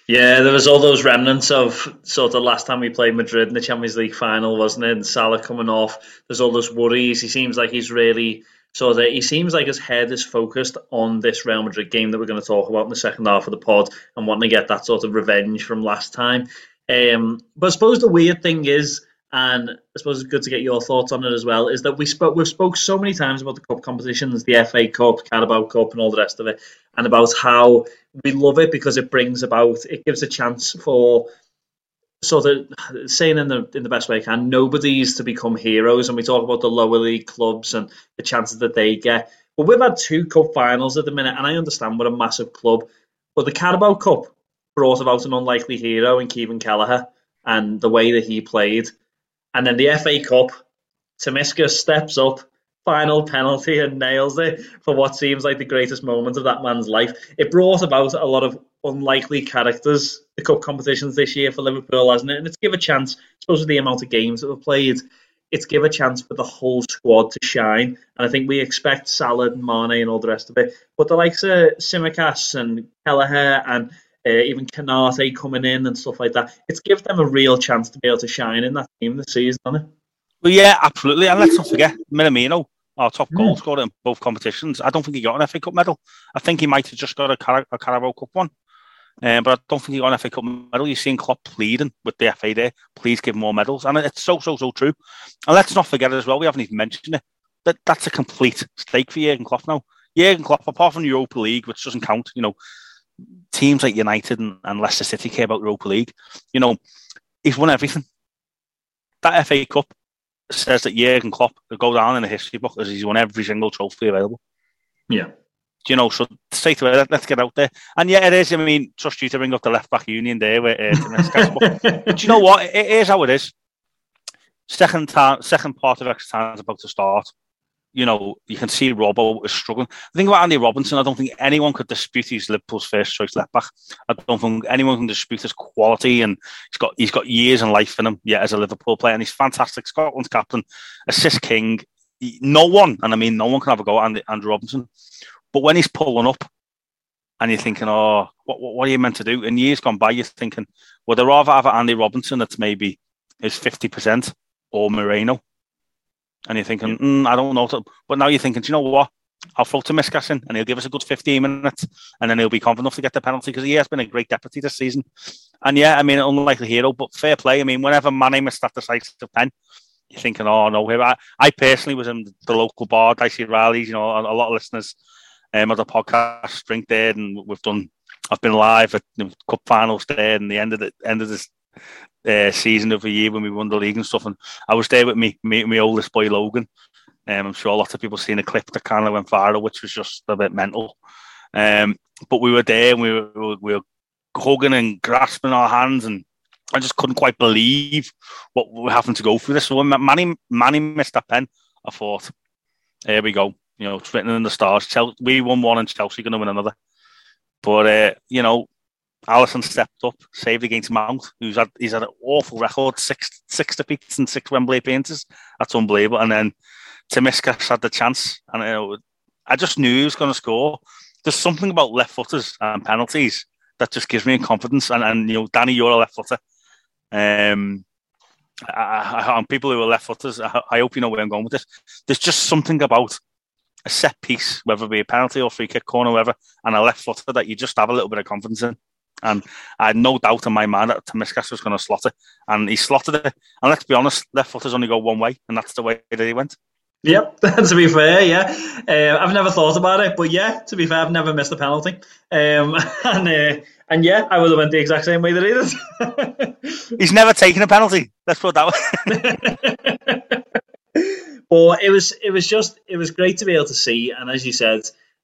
Yeah, 0.07 0.42
there 0.42 0.51
was 0.51 0.68
all 0.68 0.80
those 0.80 1.06
remnants 1.06 1.51
of 1.51 1.98
sort 2.04 2.36
of 2.36 2.44
last 2.44 2.68
time 2.68 2.81
we 2.81 2.90
played 2.90 3.16
Madrid 3.16 3.48
in 3.48 3.54
the 3.54 3.62
Champions 3.62 3.96
League 3.96 4.13
final, 4.13 4.57
wasn't 4.57 4.86
it? 4.86 4.92
And 4.92 5.06
Salah 5.06 5.42
coming 5.42 5.69
off. 5.69 6.22
There's 6.28 6.42
all 6.42 6.51
those 6.51 6.74
worries. 6.74 7.22
He 7.22 7.30
seems 7.30 7.56
like 7.56 7.72
he's 7.72 7.90
really 7.90 8.44
so 8.74 8.94
that 8.94 9.12
he 9.12 9.22
seems 9.22 9.54
like 9.54 9.68
his 9.68 9.80
head 9.80 10.12
is 10.12 10.24
focused 10.24 10.78
on 10.92 11.19
this 11.22 11.46
Real 11.46 11.63
Madrid 11.63 11.90
game 11.90 12.12
that 12.12 12.19
we're 12.19 12.25
going 12.25 12.40
to 12.40 12.46
talk 12.46 12.69
about 12.69 12.84
in 12.84 12.90
the 12.90 12.96
second 12.96 13.25
half 13.25 13.48
of 13.48 13.51
the 13.51 13.57
pod 13.57 13.90
and 14.16 14.28
wanting 14.28 14.50
to 14.50 14.56
get 14.56 14.68
that 14.68 14.86
sort 14.86 15.04
of 15.04 15.13
revenge 15.13 15.63
from 15.63 15.81
last 15.81 16.13
time. 16.13 16.48
Um, 16.89 17.41
but 17.56 17.68
I 17.68 17.69
suppose 17.69 18.00
the 18.00 18.09
weird 18.09 18.41
thing 18.41 18.65
is, 18.65 19.06
and 19.31 19.69
I 19.69 19.74
suppose 19.97 20.21
it's 20.21 20.30
good 20.30 20.41
to 20.41 20.50
get 20.50 20.62
your 20.62 20.81
thoughts 20.81 21.12
on 21.12 21.24
it 21.24 21.33
as 21.33 21.45
well, 21.45 21.68
is 21.68 21.83
that 21.83 21.97
we 21.97 22.06
spoke 22.07 22.36
we've 22.36 22.47
spoke 22.47 22.75
so 22.75 22.97
many 22.97 23.13
times 23.13 23.41
about 23.41 23.56
the 23.56 23.62
cup 23.62 23.83
competitions, 23.83 24.44
the 24.44 24.65
FA 24.65 24.88
Cup, 24.88 25.18
Carabao 25.30 25.63
Cup, 25.65 25.91
and 25.91 26.01
all 26.01 26.09
the 26.09 26.18
rest 26.18 26.39
of 26.39 26.47
it, 26.47 26.59
and 26.97 27.06
about 27.06 27.30
how 27.39 27.86
we 28.24 28.31
love 28.31 28.57
it 28.57 28.71
because 28.71 28.97
it 28.97 29.12
brings 29.12 29.44
about 29.44 29.86
it 29.88 30.03
gives 30.03 30.24
a 30.24 30.27
chance 30.27 30.71
for 30.71 31.27
so 32.24 32.41
the 32.41 33.07
saying 33.07 33.38
in 33.38 33.47
the 33.47 33.69
in 33.75 33.83
the 33.83 33.89
best 33.89 34.09
way 34.09 34.18
I 34.18 34.21
can, 34.21 34.50
nobody's 34.50 35.15
to 35.18 35.24
become 35.24 35.56
heroes, 35.56 36.09
and 36.09 36.15
we 36.15 36.24
talk 36.24 36.44
about 36.44 36.62
the 36.62 36.69
lower 36.69 36.97
league 36.97 37.27
clubs 37.27 37.75
and 37.75 37.91
the 38.18 38.24
chances 38.24 38.59
that 38.59 38.74
they 38.74 38.95
get. 38.95 39.31
But 39.56 39.68
we've 39.68 39.80
had 39.80 39.97
two 39.97 40.25
cup 40.25 40.53
finals 40.56 40.97
at 40.97 41.06
the 41.06 41.12
minute, 41.12 41.36
and 41.38 41.45
I 41.45 41.56
understand 41.56 42.00
we're 42.00 42.07
a 42.07 42.18
massive 42.18 42.51
club, 42.51 42.88
but 43.36 43.45
the 43.45 43.51
Carabao 43.51 43.95
Cup 43.95 44.25
brought 44.80 45.02
about 45.02 45.26
an 45.26 45.34
unlikely 45.34 45.76
hero 45.76 46.20
in 46.20 46.30
Kevin 46.30 46.58
Kelleher 46.58 47.06
and 47.46 47.81
the 47.81 47.90
way 47.90 48.14
that 48.14 48.24
he 48.24 48.40
played, 48.40 48.88
and 49.54 49.68
then 49.68 49.76
the 49.76 49.90
FA 50.02 50.24
Cup, 50.24 50.52
Tsimikas 51.20 51.72
steps 51.72 52.18
up, 52.18 52.40
final 52.86 53.24
penalty 53.24 53.80
and 53.80 54.00
nails 54.00 54.40
it 54.40 54.62
for 54.81 54.96
what 54.96 55.18
seems 55.18 55.44
like 55.44 55.58
the 55.58 55.66
greatest 55.66 56.02
moment 56.02 56.38
of 56.38 56.46
that 56.46 56.64
man's 56.64 56.88
life. 56.88 57.12
It 57.38 57.52
brought 57.52 57.84
about 57.84 58.14
a 58.14 58.26
lot 58.26 58.44
of 58.44 58.58
unlikely 58.86 59.42
characters 59.42 60.22
the 60.38 60.44
cup 60.44 60.62
competitions 60.62 61.18
this 61.18 61.36
year 61.36 61.52
for 61.52 61.62
Liverpool, 61.62 62.10
hasn't 62.10 62.32
it? 62.32 62.38
And 62.38 62.48
it's 62.48 62.56
give 62.56 62.72
a 62.72 62.78
chance, 62.78 63.18
with 63.50 63.68
the 63.68 63.80
amount 63.80 64.02
of 64.02 64.10
games 64.10 64.40
that 64.40 64.48
were 64.48 64.56
played, 64.56 65.00
it's 65.52 65.66
give 65.66 65.84
a 65.84 65.90
chance 65.90 66.22
for 66.22 66.36
the 66.36 66.44
whole 66.44 66.84
squad 66.84 67.32
to 67.32 67.40
shine. 67.46 67.98
And 68.18 68.28
I 68.28 68.30
think 68.30 68.48
we 68.48 68.62
expect 68.62 69.10
Salah 69.10 69.52
and 69.52 69.62
Mane 69.62 70.00
and 70.00 70.10
all 70.10 70.20
the 70.20 70.30
rest 70.30 70.50
of 70.50 70.58
it. 70.58 70.74
But 70.98 71.10
the 71.10 71.18
likes 71.18 71.44
of 71.44 71.72
Tsimikas 71.80 72.56
and 72.56 72.88
Kelleher 73.06 73.62
and 73.68 73.92
uh, 74.27 74.31
even 74.31 74.66
Konate 74.66 75.36
coming 75.36 75.66
in 75.66 75.86
and 75.86 75.98
stuff 75.98 76.19
like 76.19 76.33
that, 76.33 76.57
it's 76.68 76.80
give 76.80 77.04
them 77.04 77.19
a 77.19 77.25
real 77.25 77.57
chance 77.57 77.89
to 77.89 78.00
be 78.00 78.07
able 78.07 78.18
to 78.19 78.27
shine 78.27 78.63
in 78.63 78.74
that 78.74 78.89
team 79.00 79.18
this 79.18 79.33
season, 79.33 79.60
hasn't 79.66 79.83
it? 79.83 79.89
Well, 80.42 80.54
yeah, 80.54 80.77
absolutely. 80.81 81.27
And 81.27 81.39
let's 81.39 81.57
not 81.57 81.68
forget 81.68 81.95
Minamino, 82.13 82.66
our 82.98 83.12
top 83.12 83.30
goal 83.36 83.56
hmm. 83.56 83.60
scorer 83.60 83.81
in 83.81 83.92
both 84.04 84.19
competitions. 84.19 84.81
I 84.81 84.89
don't 84.89 85.04
think 85.04 85.16
he 85.16 85.21
got 85.21 85.39
an 85.39 85.48
FA 85.48 85.60
Cup 85.60 85.74
medal. 85.74 86.00
I 86.36 86.39
think 86.39 86.60
he 86.60 86.68
might 86.68 86.88
have 86.88 87.00
just 87.00 87.16
got 87.16 87.31
a, 87.31 87.38
Car- 87.38 87.66
a 87.71 87.77
Carabao 87.77 88.13
Cup 88.13 88.30
one. 88.33 88.50
Um, 89.21 89.44
but 89.44 89.60
I 89.60 89.62
don't 89.68 89.80
think 89.80 89.95
he 89.95 90.00
got 90.00 90.13
an 90.13 90.19
FA 90.19 90.30
Cup 90.30 90.45
medal. 90.45 90.88
You're 90.88 90.95
seeing 90.95 91.18
Klopp 91.18 91.44
pleading 91.44 91.92
with 92.06 92.18
the 92.18 92.31
FA 92.33 92.54
there, 92.54 92.72
please 92.95 93.19
give 93.19 93.36
more 93.36 93.54
medals. 93.54 93.86
And 93.86 93.98
it's 93.98 94.24
so, 94.24 94.39
so, 94.39 94.56
so 94.56 94.72
true. 94.72 94.94
And 95.48 95.56
let's 95.56 95.75
not 95.75 95.88
forget 95.88 96.13
as 96.13 96.25
well, 96.25 96.39
we 96.39 96.45
haven't 96.45 96.62
even 96.62 96.77
mentioned 96.77 97.15
it, 97.15 97.22
that 97.65 97.77
that's 97.86 98.07
a 98.07 98.12
complete 98.12 98.65
stake 98.77 99.12
for 99.12 99.20
Jurgen 99.20 99.46
Klopp 99.46 99.67
now. 99.67 99.84
Jurgen 100.17 100.44
Klopp, 100.44 100.67
apart 100.67 100.94
from 100.94 101.03
Europa 101.03 101.39
League, 101.39 101.67
which 101.67 101.84
doesn't 101.84 102.01
count, 102.01 102.29
you 102.36 102.41
know, 102.41 102.53
teams 103.52 103.84
like 103.84 103.96
United 103.96 104.40
and, 104.40 104.58
and 104.64 104.80
Leicester 104.80 105.04
City 105.04 105.30
care 105.30 105.46
about 105.46 105.60
the 105.60 105.66
Europa 105.66 105.88
League. 105.88 106.12
You 106.54 106.60
know, 106.60 106.78
he's 107.44 107.58
won 107.58 107.70
everything. 107.70 108.06
That 109.22 109.46
FA 109.46 109.66
Cup 109.66 109.94
says 110.52 110.84
that 110.84 110.96
Jurgen 110.96 111.32
Klopp 111.32 111.54
will 111.70 111.78
go 111.78 111.94
down 111.94 112.16
in 112.16 112.24
the 112.24 112.28
history 112.28 112.60
book 112.60 112.74
as 112.80 112.88
he's 112.88 113.06
won 113.06 113.18
every 113.18 113.44
single 113.44 113.72
trophy 113.72 114.08
available. 114.08 114.40
Yeah 115.10 115.32
you 115.88 115.96
know, 115.96 116.10
so 116.10 116.28
straight 116.52 116.82
away, 116.82 116.92
let, 116.96 117.12
us 117.12 117.26
get 117.26 117.40
out 117.40 117.56
there. 117.56 117.70
And 117.96 118.10
yeah, 118.10 118.26
it 118.26 118.34
is. 118.34 118.52
I 118.52 118.58
mean, 118.58 118.94
trust 118.98 119.22
you 119.22 119.30
to 119.30 119.38
bring 119.38 119.54
up 119.54 119.62
the 119.62 119.70
left 119.70 119.90
back 119.90 120.08
union 120.08 120.40
there. 120.40 120.62
With, 120.62 120.80
uh, 120.80 121.56
but, 122.06 122.22
you 122.22 122.28
know 122.28 122.40
what? 122.40 122.64
It, 122.64 122.86
is 122.86 123.08
how 123.08 123.24
it 123.24 123.30
is. 123.30 123.54
Second 124.68 125.10
time, 125.10 125.42
second 125.42 125.76
part 125.76 126.02
of 126.02 126.08
extra 126.08 126.40
time 126.40 126.54
is 126.54 126.60
about 126.60 126.80
to 126.80 126.88
start. 126.88 127.28
You 127.91 128.05
know, 128.05 128.36
you 128.46 128.55
can 128.55 128.69
see 128.69 128.93
Robbo 128.93 129.43
is 129.43 129.51
struggling. 129.51 129.88
The 130.13 130.17
thing 130.17 130.27
about 130.27 130.43
Andy 130.43 130.58
Robertson, 130.58 131.00
I 131.00 131.03
don't 131.03 131.17
think 131.17 131.31
anyone 131.39 131.74
could 131.74 131.88
dispute 131.88 132.27
he's 132.27 132.50
Liverpool's 132.50 132.86
first 132.86 133.13
choice 133.13 133.36
left 133.36 133.51
back. 133.51 133.65
I 134.08 134.13
don't 134.13 134.39
think 134.39 134.65
anyone 134.69 134.98
can 134.98 135.08
dispute 135.08 135.41
his 135.41 135.53
quality, 135.53 136.22
and 136.22 136.38
he's 136.72 136.77
got 136.77 136.93
he's 136.98 137.12
got 137.12 137.27
years 137.27 137.62
and 137.62 137.72
life 137.72 137.98
in 138.00 138.08
him. 138.08 138.22
Yeah, 138.24 138.41
as 138.41 138.53
a 138.53 138.58
Liverpool 138.58 138.98
player, 138.98 139.13
and 139.13 139.22
he's 139.22 139.31
fantastic. 139.31 139.88
Scotland's 139.88 140.29
captain, 140.29 140.63
assist 141.08 141.41
king. 141.41 141.79
No 142.41 142.65
one, 142.65 142.98
and 143.01 143.13
I 143.13 143.15
mean 143.15 143.38
no 143.38 143.48
one, 143.48 143.62
can 143.62 143.72
have 143.72 143.79
a 143.79 143.84
go 143.84 144.00
at 144.00 144.24
Andrew 144.29 144.50
Robertson. 144.50 144.88
But 145.51 145.63
when 145.63 145.75
he's 145.75 145.88
pulling 145.88 146.27
up 146.27 146.43
and 147.39 147.51
you're 147.51 147.60
thinking, 147.60 147.88
oh, 147.88 148.27
what, 148.43 148.60
what, 148.60 148.75
what 148.75 148.88
are 148.88 148.91
you 148.91 149.00
meant 149.00 149.15
to 149.17 149.24
do? 149.24 149.43
In 149.43 149.58
years 149.58 149.79
gone 149.79 149.98
by, 149.98 150.12
you're 150.12 150.25
thinking, 150.25 150.67
well, 151.08 151.15
they'd 151.15 151.24
rather 151.24 151.51
have 151.51 151.65
Andy 151.65 151.96
Robertson 151.96 152.39
that's 152.39 152.60
maybe 152.60 153.00
is 153.41 153.53
50% 153.53 154.34
or 154.72 154.91
Moreno. 154.91 155.41
And 156.48 156.58
you're 156.58 156.65
thinking, 156.65 156.98
mm, 156.98 157.27
I 157.27 157.36
don't 157.36 157.55
know. 157.55 157.67
But 158.08 158.17
now 158.17 158.27
you're 158.27 158.39
thinking, 158.39 158.62
do 158.62 158.67
you 158.67 158.74
know 158.74 158.81
what? 158.81 159.10
I'll 159.55 159.65
throw 159.65 159.81
Tsimikas 159.81 160.31
in 160.31 160.43
and 160.48 160.58
he'll 160.58 160.65
give 160.65 160.77
us 160.77 160.86
a 160.86 160.89
good 160.89 161.03
15 161.03 161.41
minutes 161.41 161.88
and 162.19 162.29
then 162.29 162.39
he'll 162.39 162.50
be 162.50 162.60
confident 162.60 162.84
enough 162.84 162.96
to 162.96 163.01
get 163.01 163.13
the 163.13 163.22
penalty 163.22 163.51
because 163.51 163.63
he 163.63 163.74
has 163.74 163.88
been 163.88 164.00
a 164.00 164.05
great 164.05 164.27
deputy 164.27 164.60
this 164.60 164.75
season. 164.75 165.03
And 165.63 165.77
yeah, 165.77 165.98
I 165.98 166.03
mean, 166.03 166.19
unlikely 166.19 166.67
hero, 166.67 166.93
but 166.93 167.13
fair 167.13 167.36
play. 167.36 167.62
I 167.62 167.63
mean, 167.63 167.81
whenever 167.81 168.12
Mane 168.12 168.43
missed 168.43 168.62
that 168.62 168.74
decisive 168.74 169.15
pen, 169.34 169.51
you're 170.10 170.19
thinking, 170.19 170.48
oh, 170.48 170.69
no. 170.69 170.89
I, 171.01 171.15
I 171.39 171.51
personally 171.51 171.96
was 171.96 172.08
in 172.08 172.25
the 172.48 172.55
local 172.55 172.86
bar, 172.86 173.15
Dicey 173.15 173.46
Reilly's, 173.46 173.88
you 173.88 173.93
know, 173.93 174.10
a, 174.10 174.22
a 174.22 174.34
lot 174.34 174.48
of 174.48 174.53
listeners 174.53 174.96
um, 175.53 175.72
of 175.72 175.77
the 175.77 175.86
podcast 175.86 176.63
Drink 176.65 176.88
Dead, 176.88 177.15
and 177.15 177.38
we've 177.46 177.62
done 177.62 177.89
I've 178.31 178.41
been 178.41 178.53
live 178.53 178.93
at 178.93 179.01
the 179.17 179.34
cup 179.50 179.62
finals 179.65 180.05
there 180.08 180.36
and 180.36 180.51
the 180.51 180.60
end 180.60 180.74
of 180.74 180.79
the 180.79 180.91
end 181.03 181.22
of 181.22 181.29
this 181.29 181.50
uh, 182.27 182.51
season 182.51 182.91
of 182.91 183.01
the 183.01 183.09
year 183.09 183.31
when 183.31 183.43
we 183.43 183.50
won 183.50 183.69
the 183.69 183.77
league 183.77 183.95
and 183.95 184.05
stuff. 184.05 184.25
And 184.25 184.36
I 184.67 184.75
was 184.75 184.88
there 184.88 185.05
with 185.05 185.17
me, 185.17 185.39
me, 185.43 185.63
my 185.63 185.77
oldest 185.77 186.12
boy 186.12 186.27
Logan. 186.27 186.67
Um, 187.27 187.48
I'm 187.48 187.53
sure 187.53 187.71
a 187.71 187.75
lot 187.75 187.93
of 187.93 188.01
people 188.01 188.17
seen 188.17 188.39
a 188.39 188.43
clip 188.43 188.65
that 188.71 188.83
kind 188.83 189.05
of 189.05 189.13
went 189.13 189.27
viral, 189.27 189.62
which 189.62 189.81
was 189.81 189.91
just 189.91 190.24
a 190.27 190.36
bit 190.36 190.51
mental. 190.51 190.98
Um, 191.53 191.95
but 192.29 192.41
we 192.41 192.51
were 192.51 192.63
there 192.63 192.93
and 192.93 193.01
we 193.01 193.13
were, 193.13 193.55
we 193.62 193.74
were 193.74 193.81
hugging 194.36 194.74
and 194.74 195.01
grasping 195.01 195.53
our 195.53 195.69
hands, 195.69 196.05
and 196.05 196.24
I 196.74 196.79
just 196.79 196.95
couldn't 196.95 197.15
quite 197.15 197.38
believe 197.38 198.12
what 198.53 198.71
we 198.71 198.81
were 198.81 198.91
having 198.91 199.13
to 199.15 199.24
go 199.24 199.38
through 199.38 199.55
this. 199.55 199.69
When 199.69 199.89
Mane, 199.89 200.36
Mane 200.50 200.95
missed 200.95 201.13
that 201.13 201.27
pen, 201.27 201.48
I 201.86 201.91
thought, 201.91 202.29
here 203.05 203.21
we 203.21 203.31
go. 203.31 203.53
You 203.77 203.88
know, 203.88 203.98
it's 203.98 204.13
written 204.13 204.31
in 204.31 204.43
the 204.43 204.50
stars. 204.50 204.88
Chelsea, 204.88 205.15
we 205.21 205.41
won 205.41 205.62
one, 205.62 205.77
and 205.77 205.88
Chelsea 205.88 206.24
going 206.24 206.33
to 206.33 206.38
win 206.38 206.50
another. 206.50 206.74
But 207.63 207.86
uh, 207.88 208.13
you 208.27 208.41
know, 208.41 208.67
Alisson 209.28 209.64
stepped 209.64 210.04
up, 210.04 210.16
saved 210.34 210.64
against 210.64 210.92
Mount, 210.92 211.32
who's 211.40 211.58
had 211.58 211.70
he's 211.80 211.92
had 211.92 212.04
an 212.04 212.10
awful 212.24 212.58
record, 212.58 212.98
six 213.00 213.44
six 213.48 213.76
defeats 213.76 214.18
and 214.18 214.30
six 214.30 214.50
Wembley 214.50 214.78
appearances. 214.78 215.26
That's 215.60 215.76
unbelievable. 215.76 216.20
And 216.20 216.32
then 216.32 216.54
Tsimikas 217.12 217.68
had 217.68 217.82
the 217.82 217.90
chance, 217.90 218.42
and 218.54 218.98
I 219.46 219.56
just 219.56 219.78
knew 219.78 219.98
he 219.98 220.06
was 220.06 220.16
going 220.16 220.30
to 220.30 220.36
score. 220.36 220.80
There's 221.24 221.36
something 221.36 221.70
about 221.70 221.92
left 221.92 222.12
footers 222.12 222.56
and 222.62 222.86
penalties 222.86 223.46
that 223.80 223.92
just 223.92 224.08
gives 224.08 224.26
me 224.26 224.38
confidence. 224.38 224.90
And, 224.90 225.04
and 225.04 225.28
you 225.30 225.36
know, 225.36 225.48
Danny, 225.48 225.74
you're 225.74 225.92
a 225.92 225.98
left 225.98 226.16
footer. 226.16 226.38
Um, 227.12 227.84
I, 228.68 228.82
I, 228.82 229.38
and 229.38 229.50
people 229.50 229.72
who 229.72 229.82
are 229.82 229.88
left 229.88 230.06
footers, 230.06 230.40
I, 230.40 230.62
I 230.72 230.80
hope 230.80 230.96
you 230.96 231.02
know 231.02 231.10
where 231.10 231.20
I'm 231.20 231.30
going 231.30 231.44
with 231.44 231.52
this. 231.52 231.66
There's 232.08 232.20
just 232.20 232.44
something 232.44 232.82
about 232.82 233.18
a 233.86 233.90
set 233.90 234.20
piece, 234.22 234.62
whether 234.66 234.86
it 234.86 234.92
be 234.92 235.00
a 235.00 235.06
penalty 235.06 235.42
or 235.42 235.50
free 235.50 235.68
kick 235.68 235.86
corner, 235.86 236.10
or 236.10 236.14
whatever, 236.14 236.36
and 236.64 236.76
a 236.76 236.82
left 236.82 237.04
footer 237.04 237.34
that 237.34 237.48
you 237.48 237.56
just 237.56 237.78
have 237.78 237.90
a 237.90 237.94
little 237.94 238.10
bit 238.10 238.20
of 238.20 238.26
confidence 238.26 238.62
in. 238.62 238.78
And 239.22 239.44
I 239.78 239.88
had 239.88 239.96
no 239.96 240.18
doubt 240.18 240.46
in 240.46 240.54
my 240.54 240.66
mind 240.66 240.90
that 240.90 241.06
Tsimikas 241.06 241.52
was 241.52 241.62
going 241.62 241.78
to 241.78 241.84
slot 241.84 242.06
it, 242.06 242.14
and 242.48 242.70
he 242.70 242.76
slotted 242.76 243.16
it. 243.16 243.34
And 243.62 243.70
let's 243.70 243.84
be 243.84 243.94
honest, 243.96 244.26
left 244.34 244.52
footers 244.52 244.74
only 244.74 244.88
go 244.88 244.98
one 244.98 245.20
way, 245.20 245.38
and 245.48 245.58
that's 245.58 245.74
the 245.74 245.84
way 245.84 246.02
that 246.12 246.20
he 246.20 246.34
went. 246.34 246.56
Yep, 247.04 247.40
to 247.42 247.76
be 247.76 247.88
fair, 247.88 248.22
yeah. 248.22 248.54
Uh, 248.88 249.18
I've 249.20 249.34
never 249.34 249.50
thought 249.52 249.78
about 249.78 250.02
it, 250.02 250.16
but 250.18 250.32
yeah, 250.32 250.60
to 250.68 250.76
be 250.76 250.86
fair, 250.86 251.00
I've 251.00 251.12
never 251.12 251.34
missed 251.34 251.52
a 251.52 251.56
penalty. 251.56 251.96
Um, 252.32 252.76
and 253.06 253.28
uh, 253.28 253.62
and 253.88 254.04
yeah, 254.04 254.28
I 254.30 254.40
would 254.40 254.52
have 254.52 254.58
went 254.58 254.72
the 254.72 254.80
exact 254.80 255.06
same 255.06 255.22
way 255.22 255.32
that 255.34 255.44
he 255.44 255.54
did. 256.60 257.00
He's 257.00 257.14
never 257.14 257.34
taken 257.34 257.62
a 257.62 257.68
penalty. 257.68 258.12
Let's 258.28 258.40
put 258.40 258.56
that 258.56 258.68
way. 258.68 258.74
but 261.50 261.84
it 261.84 261.90
was 261.90 262.14
it 262.22 262.32
was 262.32 262.46
just 262.46 262.80
it 262.86 262.98
was 262.98 263.12
great 263.12 263.38
to 263.38 263.46
be 263.46 263.56
able 263.56 263.66
to 263.66 263.74
see, 263.74 264.12
and 264.12 264.30
as 264.30 264.46
you 264.46 264.52
said, 264.52 264.82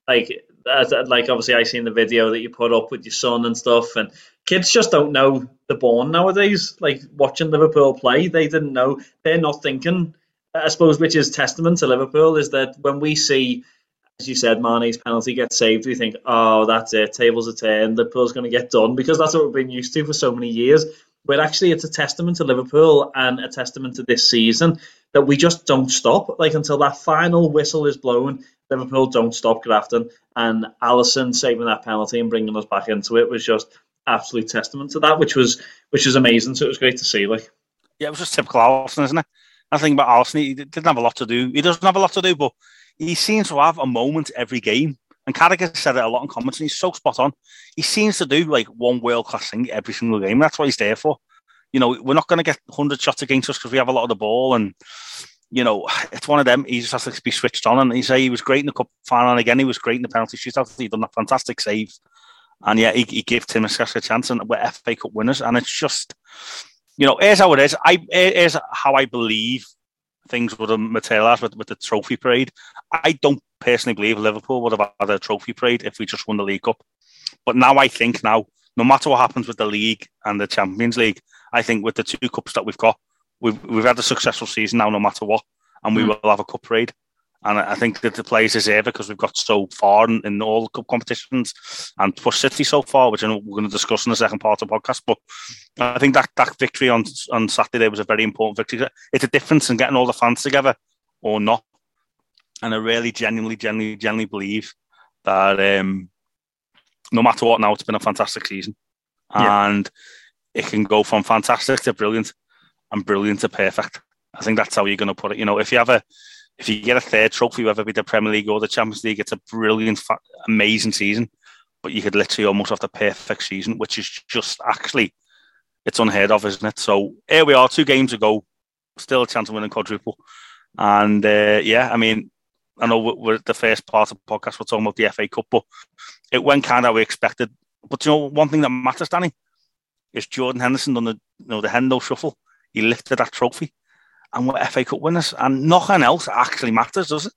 like 0.08 0.32
Uh, 0.66 1.04
like 1.08 1.30
obviously 1.30 1.54
I 1.54 1.64
seen 1.64 1.84
the 1.84 1.92
video 1.92 2.32
that 2.32 2.40
you 2.40 2.50
put 2.50 2.74
up 2.74 2.92
with 2.92 3.06
your 3.06 3.12
son 3.12 3.46
and 3.46 3.58
stuff, 3.58 3.96
and 3.96 4.12
kids 4.46 4.72
just 4.72 4.92
don't 4.92 5.12
know 5.12 5.48
the 5.68 5.76
born 5.76 6.12
nowadays. 6.12 6.76
Like 6.80 7.02
watching 7.16 7.52
Liverpool 7.52 7.94
play, 7.94 8.28
they 8.28 8.48
didn't 8.48 8.74
know. 8.74 9.00
They're 9.24 9.40
not 9.40 9.62
thinking. 9.62 10.16
Uh, 10.56 10.62
I 10.66 10.70
suppose, 10.70 11.00
which 11.00 11.16
is 11.16 11.30
testament 11.30 11.80
to 11.80 11.88
Liverpool, 11.88 12.38
is 12.38 12.50
that 12.52 12.76
when 12.80 13.00
we 13.00 13.16
see, 13.16 13.64
as 14.20 14.28
you 14.28 14.36
said, 14.36 14.62
Mane's 14.62 14.98
penalty 14.98 15.34
gets 15.34 15.58
saved, 15.58 15.86
we 15.86 15.96
think, 15.96 16.16
oh, 16.26 16.66
that's 16.66 16.94
it, 16.94 17.14
tables 17.14 17.48
are 17.48 17.54
turned, 17.54 17.98
Liverpool's 17.98 18.32
going 18.32 18.50
to 18.50 18.58
get 18.58 18.72
done, 18.72 18.96
because 18.96 19.18
that's 19.18 19.34
what 19.34 19.44
we've 19.44 19.54
been 19.54 19.70
used 19.70 19.94
to 19.94 20.06
for 20.06 20.14
so 20.14 20.32
many 20.34 20.50
years. 20.50 20.86
But 21.26 21.40
actually, 21.40 21.72
it's 21.72 21.84
a 21.84 21.90
testament 21.90 22.38
to 22.38 22.44
Liverpool 22.44 23.12
and 23.14 23.40
a 23.40 23.50
testament 23.50 23.96
to 23.96 24.04
this 24.04 24.30
season 24.30 24.80
that 25.16 25.22
we 25.22 25.38
just 25.38 25.66
don't 25.66 25.88
stop. 25.88 26.40
Like 26.40 26.56
until 26.56 26.78
that 26.80 26.98
final 26.98 27.50
whistle 27.50 27.86
is 27.86 27.96
blown, 27.96 28.44
Liverpool 28.70 29.08
don't 29.08 29.34
stop 29.34 29.64
grafting. 29.64 30.10
And 30.36 30.66
Alisson 30.84 31.34
saving 31.34 31.66
that 31.68 31.86
penalty 31.86 32.20
and 32.20 32.30
bringing 32.30 32.56
us 32.58 32.66
back 32.66 32.90
into 32.90 33.16
it 33.16 33.30
was 33.30 33.44
just 33.44 33.80
absolute 34.06 34.50
testament 34.50 34.92
to 34.92 35.00
that, 35.00 35.18
which 35.18 35.38
was 35.38 35.62
which 35.92 36.06
was 36.06 36.18
amazing. 36.18 36.56
So 36.56 36.66
it 36.66 36.68
was 36.68 36.80
great 36.80 36.98
to 36.98 37.06
see. 37.06 37.28
Like, 37.28 37.50
yeah, 37.98 38.08
it 38.08 38.10
was 38.10 38.20
just 38.20 38.34
typical 38.34 38.60
Alisson, 38.60 39.06
isn't 39.06 39.18
it? 39.18 39.26
I 39.72 39.78
think 39.78 39.94
about 39.94 40.10
Alisson, 40.10 40.40
he 40.40 40.54
didn't 40.54 40.86
have 40.86 40.98
a 40.98 41.02
lot 41.02 41.16
to 41.16 41.26
do. 41.26 41.50
He 41.50 41.62
doesn't 41.62 41.82
have 41.82 41.96
a 41.96 42.00
lot 42.00 42.12
to 42.12 42.22
do, 42.22 42.36
but 42.36 42.52
he 42.98 43.16
seems 43.16 43.48
to 43.48 43.60
have 43.60 43.80
a 43.80 43.86
moment 43.86 44.32
every 44.36 44.60
game. 44.60 44.98
And 45.26 45.34
Carragher 45.34 45.76
said 45.78 45.96
it 45.96 46.04
a 46.04 46.10
lot 46.10 46.24
in 46.24 46.28
comments, 46.28 46.60
and 46.60 46.66
he's 46.66 46.78
so 46.78 46.92
spot 46.92 47.20
on. 47.20 47.32
He 47.78 47.82
seems 47.84 48.18
to 48.18 48.26
do 48.26 48.44
like 48.44 48.68
one 48.68 49.00
world 49.00 49.28
class 49.28 49.50
thing 49.50 49.72
every 49.72 49.94
single 49.94 50.20
game. 50.20 50.40
That's 50.40 50.60
what 50.60 50.66
he's 50.66 50.76
there 50.76 50.98
for. 50.98 51.20
You 51.76 51.80
know, 51.82 51.98
we're 52.02 52.14
not 52.14 52.28
going 52.28 52.38
to 52.38 52.44
get 52.44 52.60
100 52.68 53.02
shots 53.02 53.22
against 53.22 53.50
us 53.50 53.58
because 53.58 53.72
we 53.74 53.78
have 53.78 53.90
a 53.90 53.92
lot 53.92 54.04
of 54.04 54.10
the 54.10 54.16
ball. 54.16 54.54
And, 54.56 54.74
you 55.52 55.64
know, 55.64 55.86
it's 56.14 56.28
one 56.28 56.40
of 56.40 56.46
them. 56.46 56.64
He 56.64 56.80
just 56.80 56.94
has 56.94 57.04
to 57.04 57.22
be 57.22 57.32
switched 57.32 57.68
on. 57.68 57.80
And 57.80 57.94
he 57.94 58.02
say 58.02 58.22
he 58.22 58.30
was 58.30 58.42
great 58.42 58.62
in 58.62 58.66
the 58.68 58.72
cup 58.72 58.90
final. 59.06 59.32
And 59.32 59.40
again, 59.40 59.60
he 59.60 59.66
was 59.66 59.78
great 59.78 59.98
in 59.98 60.02
the 60.02 60.08
penalty 60.08 60.38
shootout. 60.38 60.80
He 60.80 60.88
done 60.88 61.04
a 61.04 61.10
fantastic 61.10 61.60
save. 61.60 61.92
And 62.64 62.80
yeah, 62.80 62.94
he, 62.94 63.04
he 63.04 63.24
gave 63.24 63.46
Tim 63.46 63.66
a 63.66 63.70
chance, 63.70 64.30
and 64.30 64.42
we're 64.48 64.72
FA 64.72 64.96
Cup 64.96 65.12
winners. 65.14 65.42
And 65.42 65.58
it's 65.58 65.72
just, 65.72 66.14
you 66.98 67.06
know, 67.06 67.18
here's 67.20 67.40
how 67.40 67.52
it 67.54 67.60
is. 67.60 67.76
I 67.86 68.06
here's 68.10 68.56
how 68.72 68.94
I 68.94 69.06
believe 69.06 69.66
things 70.30 70.58
would 70.58 70.70
have 70.70 70.80
materialised 70.80 71.42
with, 71.42 71.58
with 71.58 71.68
the 71.68 71.76
trophy 71.76 72.16
parade. 72.16 72.52
I 72.92 73.20
don't 73.22 73.42
personally 73.60 73.96
believe 73.96 74.18
Liverpool 74.18 74.62
would 74.62 74.72
have 74.72 74.92
had 75.00 75.10
a 75.10 75.20
trophy 75.20 75.54
parade 75.54 75.84
if 75.84 76.00
we 76.00 76.06
just 76.06 76.28
won 76.28 76.38
the 76.38 76.44
League 76.44 76.64
Cup. 76.64 76.82
But 77.46 77.56
now 77.56 77.78
I 77.78 77.88
think 77.88 78.24
now, 78.24 78.46
no 78.78 78.84
matter 78.84 79.10
what 79.10 79.20
happens 79.20 79.48
with 79.48 79.58
the 79.58 79.66
league 79.66 80.08
and 80.24 80.40
the 80.40 80.48
Champions 80.48 80.98
League, 80.98 81.20
I 81.54 81.62
think 81.62 81.84
with 81.84 81.96
the 81.96 82.04
two 82.04 82.30
cups 82.30 82.54
that 82.54 82.66
we've 82.66 82.78
got, 82.78 82.98
we've 83.40 83.64
we've 83.66 83.86
had 83.86 84.00
a 84.00 84.04
successful 84.04 84.48
season 84.48 84.80
now, 84.80 84.90
no 84.90 85.00
matter 85.00 85.26
what, 85.26 85.44
and 85.84 85.96
we 85.96 86.04
mm. 86.04 86.08
will 86.08 86.30
have 86.30 86.40
a 86.40 86.46
cup 86.46 86.64
parade. 86.64 86.94
And 87.44 87.60
I 87.60 87.76
think 87.76 88.02
that 88.02 88.16
the 88.16 88.24
players 88.24 88.54
deserve 88.54 88.88
it 88.88 88.94
because 88.94 89.08
we've 89.08 89.20
got 89.20 89.38
so 89.38 89.68
far 89.68 90.06
in, 90.10 90.20
in 90.26 90.42
all 90.42 90.64
the 90.64 90.70
cup 90.70 90.88
competitions 90.88 91.54
and 92.00 92.16
pushed 92.16 92.42
City 92.42 92.64
so 92.64 92.82
far, 92.82 93.12
which 93.12 93.24
I 93.24 93.28
know 93.28 93.38
we're 93.46 93.60
going 93.60 93.70
to 93.70 93.72
discuss 93.72 94.08
in 94.08 94.10
the 94.10 94.16
second 94.16 94.40
part 94.40 94.64
of 94.64 94.68
the 94.68 94.74
podcast. 94.74 95.04
But 95.06 95.20
I 95.80 96.00
think 96.00 96.16
that, 96.16 96.28
that 96.38 96.58
victory 96.58 96.90
on 96.90 97.04
on 97.32 97.48
Saturday 97.48 97.88
was 97.88 98.00
a 98.00 98.04
very 98.04 98.24
important 98.24 98.58
victory. 98.58 98.88
It's 99.14 99.24
a 99.24 99.28
difference 99.28 99.70
in 99.70 99.78
getting 99.78 99.96
all 99.96 100.08
the 100.08 100.14
fans 100.14 100.42
together 100.42 100.76
or 101.22 101.40
not. 101.40 101.64
And 102.64 102.74
I 102.74 102.78
really 102.78 103.12
genuinely, 103.12 103.58
genuinely, 103.58 103.98
genuinely 103.98 104.26
believe 104.26 104.74
that 105.26 105.60
um, 105.80 106.10
no 107.12 107.22
matter 107.22 107.46
what 107.46 107.62
now, 107.62 107.74
it's 107.74 107.84
been 107.84 107.96
a 107.96 108.00
fantastic 108.00 108.48
season. 108.48 108.76
Yeah. 109.36 109.68
And 109.68 109.90
it 110.56 110.66
can 110.66 110.84
go 110.86 111.04
from 111.04 111.22
fantastic 111.22 111.82
to 111.82 111.94
brilliant 111.94 112.34
and 112.92 113.06
brilliant 113.06 113.42
to 113.42 113.50
perfect. 113.50 114.02
I 114.34 114.42
think 114.42 114.58
that's 114.58 114.76
how 114.76 114.86
you're 114.86 114.98
going 114.98 115.08
to 115.08 115.14
put 115.14 115.34
it. 115.34 115.38
You 115.38 115.46
know, 115.46 115.60
if 115.60 115.72
you 115.72 115.78
have 115.78 115.90
a 115.90 116.02
if 116.58 116.70
you 116.70 116.82
get 116.82 116.96
a 116.96 117.02
third 117.02 117.34
trophy, 117.34 117.66
whether 117.66 117.82
it 117.82 117.86
be 117.86 117.92
the 117.92 118.04
Premier 118.04 118.32
League 118.32 118.50
or 118.50 118.62
the 118.62 118.68
Champions 118.68 119.04
League, 119.04 119.20
it's 119.20 119.34
a 119.34 119.42
brilliant, 119.52 120.02
amazing 120.48 120.94
season. 120.94 121.30
But 121.84 121.92
you 121.92 122.02
could 122.02 122.16
literally 122.16 122.48
almost 122.48 122.70
have 122.70 122.80
the 122.80 122.88
perfect 122.88 123.44
season, 123.44 123.78
which 123.78 124.00
is 124.00 124.24
just 124.30 124.62
actually, 124.66 125.14
it's 125.86 126.00
unheard 126.00 126.32
of, 126.32 126.46
isn't 126.46 126.66
it? 126.66 126.80
So 126.80 127.14
here 127.28 127.44
we 127.44 127.54
are, 127.54 127.68
two 127.68 127.84
games 127.84 128.14
ago, 128.14 128.46
still 128.98 129.24
a 129.24 129.28
chance 129.28 129.50
of 129.50 129.56
winning 129.56 129.70
quadruple. 129.70 130.18
And 130.78 131.26
uh, 131.26 131.60
yeah, 131.62 131.92
I 131.92 131.98
mean, 131.98 132.32
I 132.80 132.88
know 132.88 133.00
we're, 133.00 133.40
the 133.40 133.54
first 133.54 133.86
part 133.86 134.12
of 134.12 134.18
the 134.18 134.34
podcast, 134.34 134.58
we're 134.58 134.66
talking 134.66 134.86
about 134.86 134.96
the 134.96 135.10
FA 135.10 135.28
Cup, 135.28 135.48
but 135.52 135.64
it 136.32 136.44
went 136.44 136.64
kind 136.64 136.86
of 136.86 136.90
how 136.90 136.94
we 136.94 137.02
expected. 137.02 137.50
But 137.88 138.06
you 138.06 138.12
know, 138.12 138.30
one 138.30 138.48
thing 138.48 138.62
that 138.62 138.70
matters, 138.70 139.10
Danny, 139.10 139.34
is 140.16 140.28
Jordan 140.28 140.62
Henderson 140.62 140.98
on 140.98 141.04
the 141.04 141.20
you 141.40 141.48
know 141.48 141.62
the 141.62 141.68
Hendo 141.68 142.02
shuffle. 142.02 142.38
He 142.74 142.82
lifted 142.82 143.20
that 143.20 143.32
trophy 143.32 143.72
and 144.36 144.48
we're 144.48 144.64
FA 144.66 144.86
Cup 144.86 145.00
winners, 145.00 145.34
and 145.38 145.64
nothing 145.64 146.04
else 146.04 146.28
actually 146.28 146.72
matters, 146.72 147.08
does 147.08 147.26
it? 147.26 147.34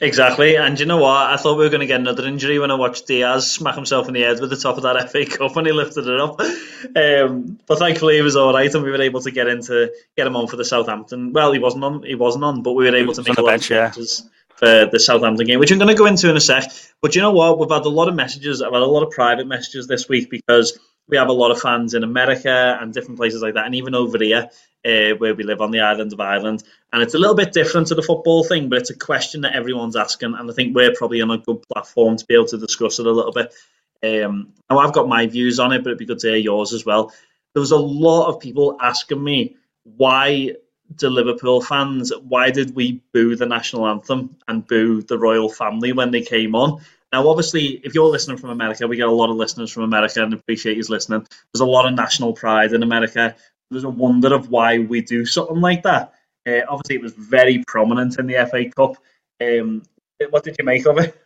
Exactly, 0.00 0.56
and 0.56 0.78
you 0.78 0.86
know 0.86 0.98
what? 0.98 1.32
I 1.32 1.36
thought 1.36 1.58
we 1.58 1.64
were 1.64 1.70
going 1.70 1.80
to 1.80 1.86
get 1.86 2.00
another 2.00 2.26
injury 2.26 2.58
when 2.60 2.70
I 2.70 2.74
watched 2.74 3.08
Diaz 3.08 3.52
smack 3.52 3.74
himself 3.74 4.06
in 4.06 4.14
the 4.14 4.22
head 4.22 4.40
with 4.40 4.50
the 4.50 4.56
top 4.56 4.76
of 4.76 4.84
that 4.84 5.10
FA 5.12 5.26
Cup 5.26 5.54
when 5.54 5.66
he 5.66 5.72
lifted 5.72 6.06
it 6.06 6.20
up. 6.20 6.40
Um, 6.40 7.58
but 7.66 7.78
thankfully, 7.78 8.16
he 8.16 8.22
was 8.22 8.36
all 8.36 8.52
right, 8.52 8.72
and 8.72 8.84
we 8.84 8.90
were 8.90 9.02
able 9.02 9.20
to 9.20 9.30
get 9.30 9.48
into 9.48 9.92
get 10.16 10.26
him 10.26 10.36
on 10.36 10.46
for 10.46 10.56
the 10.56 10.64
Southampton. 10.64 11.32
Well, 11.32 11.52
he 11.52 11.58
wasn't 11.58 11.84
on. 11.84 12.02
He 12.04 12.14
wasn't 12.14 12.44
on, 12.44 12.62
but 12.62 12.72
we 12.72 12.88
were 12.88 12.96
able 12.96 13.14
to 13.14 13.22
make 13.22 13.36
a 13.36 13.42
bench, 13.42 13.70
yeah. 13.70 13.90
for 13.90 14.86
the 14.86 15.00
Southampton 15.00 15.46
game, 15.46 15.58
which 15.58 15.72
I'm 15.72 15.78
going 15.78 15.88
to 15.88 15.94
go 15.94 16.06
into 16.06 16.30
in 16.30 16.36
a 16.36 16.40
sec. 16.40 16.70
But 17.02 17.16
you 17.16 17.20
know 17.20 17.32
what? 17.32 17.58
We've 17.58 17.70
had 17.70 17.84
a 17.84 17.88
lot 17.88 18.08
of 18.08 18.14
messages. 18.14 18.62
I've 18.62 18.72
had 18.72 18.82
a 18.82 18.86
lot 18.86 19.02
of 19.02 19.10
private 19.10 19.48
messages 19.48 19.88
this 19.88 20.08
week 20.08 20.30
because 20.30 20.78
we 21.08 21.16
have 21.16 21.28
a 21.28 21.32
lot 21.32 21.50
of 21.50 21.60
fans 21.60 21.94
in 21.94 22.02
America 22.02 22.78
and 22.80 22.92
different 22.92 23.18
places 23.18 23.42
like 23.42 23.54
that, 23.54 23.66
and 23.66 23.74
even 23.74 23.94
over 23.94 24.18
here 24.18 24.48
uh, 24.84 25.10
where 25.18 25.34
we 25.34 25.44
live 25.44 25.60
on 25.60 25.70
the 25.70 25.80
island 25.80 26.12
of 26.12 26.20
Ireland. 26.20 26.62
And 26.92 27.02
it's 27.02 27.14
a 27.14 27.18
little 27.18 27.34
bit 27.34 27.52
different 27.52 27.88
to 27.88 27.94
the 27.94 28.02
football 28.02 28.44
thing, 28.44 28.68
but 28.68 28.78
it's 28.78 28.90
a 28.90 28.98
question 28.98 29.42
that 29.42 29.54
everyone's 29.54 29.96
asking, 29.96 30.34
and 30.34 30.50
I 30.50 30.54
think 30.54 30.74
we're 30.74 30.94
probably 30.94 31.20
on 31.22 31.30
a 31.30 31.38
good 31.38 31.62
platform 31.72 32.16
to 32.16 32.26
be 32.26 32.34
able 32.34 32.46
to 32.46 32.58
discuss 32.58 32.98
it 32.98 33.06
a 33.06 33.12
little 33.12 33.32
bit. 33.32 33.54
Um, 34.02 34.52
now, 34.70 34.78
I've 34.78 34.92
got 34.92 35.08
my 35.08 35.26
views 35.26 35.58
on 35.58 35.72
it, 35.72 35.82
but 35.82 35.90
it'd 35.90 35.98
be 35.98 36.06
good 36.06 36.18
to 36.20 36.28
hear 36.28 36.36
yours 36.36 36.72
as 36.72 36.84
well. 36.84 37.12
There 37.54 37.60
was 37.60 37.70
a 37.70 37.76
lot 37.76 38.28
of 38.28 38.40
people 38.40 38.76
asking 38.80 39.22
me 39.22 39.56
why 39.84 40.54
do 40.96 41.08
Liverpool 41.08 41.60
fans, 41.60 42.12
why 42.22 42.50
did 42.50 42.74
we 42.74 43.02
boo 43.12 43.36
the 43.36 43.46
national 43.46 43.86
anthem 43.86 44.36
and 44.46 44.66
boo 44.66 45.02
the 45.02 45.18
royal 45.18 45.48
family 45.48 45.92
when 45.92 46.10
they 46.10 46.22
came 46.22 46.54
on? 46.54 46.80
Now, 47.14 47.28
obviously, 47.28 47.80
if 47.84 47.94
you're 47.94 48.08
listening 48.08 48.38
from 48.38 48.50
America, 48.50 48.88
we 48.88 48.96
get 48.96 49.06
a 49.06 49.12
lot 49.12 49.30
of 49.30 49.36
listeners 49.36 49.70
from 49.70 49.84
America 49.84 50.20
and 50.20 50.34
appreciate 50.34 50.76
you 50.76 50.82
listening. 50.88 51.24
There's 51.52 51.60
a 51.60 51.64
lot 51.64 51.86
of 51.86 51.94
national 51.94 52.32
pride 52.32 52.72
in 52.72 52.82
America. 52.82 53.36
There's 53.70 53.84
a 53.84 53.88
wonder 53.88 54.34
of 54.34 54.50
why 54.50 54.80
we 54.80 55.00
do 55.00 55.24
something 55.24 55.60
like 55.60 55.84
that. 55.84 56.12
Uh, 56.44 56.62
obviously, 56.68 56.96
it 56.96 57.02
was 57.02 57.12
very 57.12 57.62
prominent 57.68 58.18
in 58.18 58.26
the 58.26 58.44
FA 58.50 58.68
Cup. 58.68 58.96
Um, 59.40 59.84
what 60.30 60.42
did 60.42 60.56
you 60.58 60.64
make 60.64 60.86
of 60.86 60.98
it? 60.98 61.16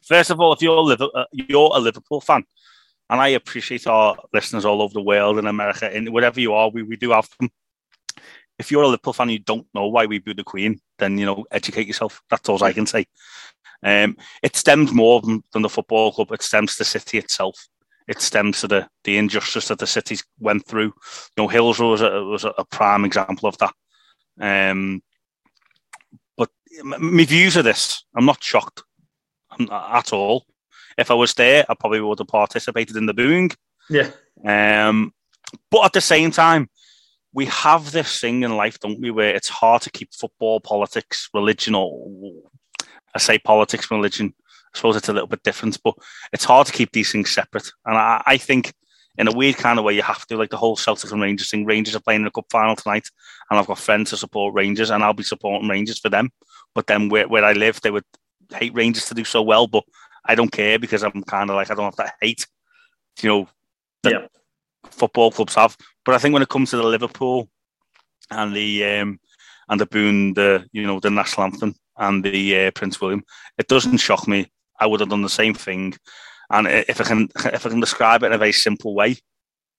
First 0.00 0.30
of 0.30 0.40
all, 0.40 0.54
if 0.54 0.62
you're 0.62 0.78
a, 0.78 0.80
Liverpool, 0.80 1.12
uh, 1.14 1.24
you're 1.30 1.72
a 1.74 1.78
Liverpool 1.78 2.22
fan, 2.22 2.44
and 3.10 3.20
I 3.20 3.28
appreciate 3.28 3.86
our 3.86 4.16
listeners 4.32 4.64
all 4.64 4.80
over 4.80 4.94
the 4.94 5.02
world 5.02 5.36
in 5.38 5.46
America 5.46 5.94
and 5.94 6.08
wherever 6.08 6.40
you 6.40 6.54
are, 6.54 6.70
we, 6.70 6.82
we 6.82 6.96
do 6.96 7.10
have 7.10 7.28
them. 7.38 7.50
If 8.58 8.70
you're 8.70 8.82
a 8.82 8.88
Liverpool 8.88 9.12
fan, 9.12 9.26
and 9.26 9.32
you 9.32 9.40
don't 9.40 9.66
know 9.74 9.88
why 9.88 10.06
we 10.06 10.20
boo 10.20 10.32
the 10.32 10.42
Queen, 10.42 10.80
then 10.98 11.18
you 11.18 11.26
know 11.26 11.44
educate 11.50 11.86
yourself. 11.86 12.22
That's 12.30 12.48
all 12.48 12.64
I 12.64 12.72
can 12.72 12.86
say. 12.86 13.04
Um, 13.82 14.16
it 14.42 14.56
stems 14.56 14.92
more 14.92 15.20
than, 15.20 15.42
than 15.52 15.62
the 15.62 15.68
football 15.68 16.12
club. 16.12 16.32
It 16.32 16.42
stems 16.42 16.72
to 16.72 16.78
the 16.78 16.84
city 16.84 17.18
itself. 17.18 17.68
It 18.08 18.20
stems 18.20 18.60
to 18.60 18.68
the, 18.68 18.88
the 19.04 19.18
injustice 19.18 19.68
that 19.68 19.78
the 19.78 19.86
cities 19.86 20.24
went 20.40 20.66
through. 20.66 20.94
You 21.36 21.44
know, 21.44 21.48
Hillsborough 21.48 21.90
was 21.90 22.02
a, 22.02 22.24
was 22.24 22.44
a 22.44 22.64
prime 22.70 23.04
example 23.04 23.48
of 23.48 23.58
that. 23.58 23.74
Um, 24.40 25.02
but 26.36 26.50
my 26.82 27.24
views 27.24 27.56
of 27.56 27.64
this, 27.64 28.04
I'm 28.16 28.24
not 28.24 28.42
shocked 28.42 28.82
at 29.70 30.12
all. 30.12 30.46
If 30.96 31.10
I 31.10 31.14
was 31.14 31.34
there, 31.34 31.64
I 31.68 31.74
probably 31.74 32.00
would 32.00 32.18
have 32.18 32.28
participated 32.28 32.96
in 32.96 33.06
the 33.06 33.14
booing. 33.14 33.50
Yeah. 33.90 34.10
Um, 34.44 35.12
but 35.70 35.84
at 35.84 35.92
the 35.92 36.00
same 36.00 36.30
time, 36.30 36.68
we 37.32 37.46
have 37.46 37.92
this 37.92 38.20
thing 38.20 38.42
in 38.42 38.56
life, 38.56 38.80
don't 38.80 39.00
we, 39.00 39.10
where 39.10 39.34
it's 39.34 39.48
hard 39.48 39.82
to 39.82 39.90
keep 39.90 40.14
football, 40.14 40.60
politics, 40.60 41.28
religion, 41.34 41.74
or 41.74 42.08
I 43.14 43.18
say 43.18 43.38
politics, 43.38 43.90
and 43.90 43.98
religion. 43.98 44.34
I 44.74 44.76
suppose 44.76 44.96
it's 44.96 45.08
a 45.08 45.12
little 45.12 45.28
bit 45.28 45.42
different, 45.42 45.78
but 45.82 45.94
it's 46.32 46.44
hard 46.44 46.66
to 46.66 46.72
keep 46.72 46.92
these 46.92 47.10
things 47.10 47.30
separate. 47.30 47.70
And 47.86 47.96
I, 47.96 48.22
I 48.26 48.36
think, 48.36 48.72
in 49.16 49.26
a 49.26 49.32
weird 49.32 49.56
kind 49.56 49.78
of 49.78 49.84
way, 49.84 49.94
you 49.94 50.02
have 50.02 50.26
to, 50.26 50.36
like 50.36 50.50
the 50.50 50.58
whole 50.58 50.76
Celtics 50.76 51.10
and 51.10 51.22
Rangers 51.22 51.50
thing. 51.50 51.64
Rangers 51.64 51.96
are 51.96 52.00
playing 52.00 52.20
in 52.20 52.26
a 52.26 52.30
cup 52.30 52.46
final 52.50 52.76
tonight, 52.76 53.08
and 53.50 53.58
I've 53.58 53.66
got 53.66 53.78
friends 53.78 54.10
to 54.10 54.16
support 54.16 54.54
Rangers, 54.54 54.90
and 54.90 55.02
I'll 55.02 55.14
be 55.14 55.22
supporting 55.22 55.68
Rangers 55.68 55.98
for 55.98 56.10
them. 56.10 56.30
But 56.74 56.86
then 56.86 57.08
where, 57.08 57.26
where 57.26 57.44
I 57.44 57.52
live, 57.52 57.80
they 57.80 57.90
would 57.90 58.04
hate 58.54 58.74
Rangers 58.74 59.06
to 59.06 59.14
do 59.14 59.24
so 59.24 59.42
well, 59.42 59.66
but 59.66 59.84
I 60.24 60.34
don't 60.34 60.52
care 60.52 60.78
because 60.78 61.02
I'm 61.02 61.22
kind 61.22 61.50
of 61.50 61.56
like 61.56 61.70
I 61.70 61.74
don't 61.74 61.84
have 61.84 61.96
that 61.96 62.14
hate, 62.20 62.46
you 63.22 63.28
know, 63.28 63.48
that 64.02 64.12
yeah. 64.12 64.26
football 64.90 65.30
clubs 65.30 65.54
have. 65.54 65.76
But 66.04 66.14
I 66.14 66.18
think 66.18 66.34
when 66.34 66.42
it 66.42 66.48
comes 66.48 66.70
to 66.70 66.76
the 66.76 66.84
Liverpool 66.84 67.48
and 68.30 68.54
the 68.54 68.84
um, 68.84 69.20
and 69.68 69.80
the 69.80 69.86
Boone, 69.86 70.34
the 70.34 70.66
you 70.72 70.86
know 70.86 71.00
the 71.00 71.10
national 71.10 71.46
anthem 71.46 71.74
and 71.98 72.24
the 72.24 72.66
uh, 72.66 72.70
Prince 72.72 73.00
William, 73.00 73.24
it 73.58 73.68
doesn't 73.68 73.98
shock 73.98 74.26
me. 74.26 74.50
I 74.80 74.86
would 74.86 75.00
have 75.00 75.08
done 75.08 75.22
the 75.22 75.28
same 75.28 75.54
thing, 75.54 75.94
and 76.50 76.66
if 76.66 77.00
I 77.00 77.04
can 77.04 77.28
if 77.46 77.66
I 77.66 77.70
can 77.70 77.80
describe 77.80 78.22
it 78.22 78.26
in 78.26 78.32
a 78.32 78.38
very 78.38 78.52
simple 78.52 78.94
way, 78.94 79.16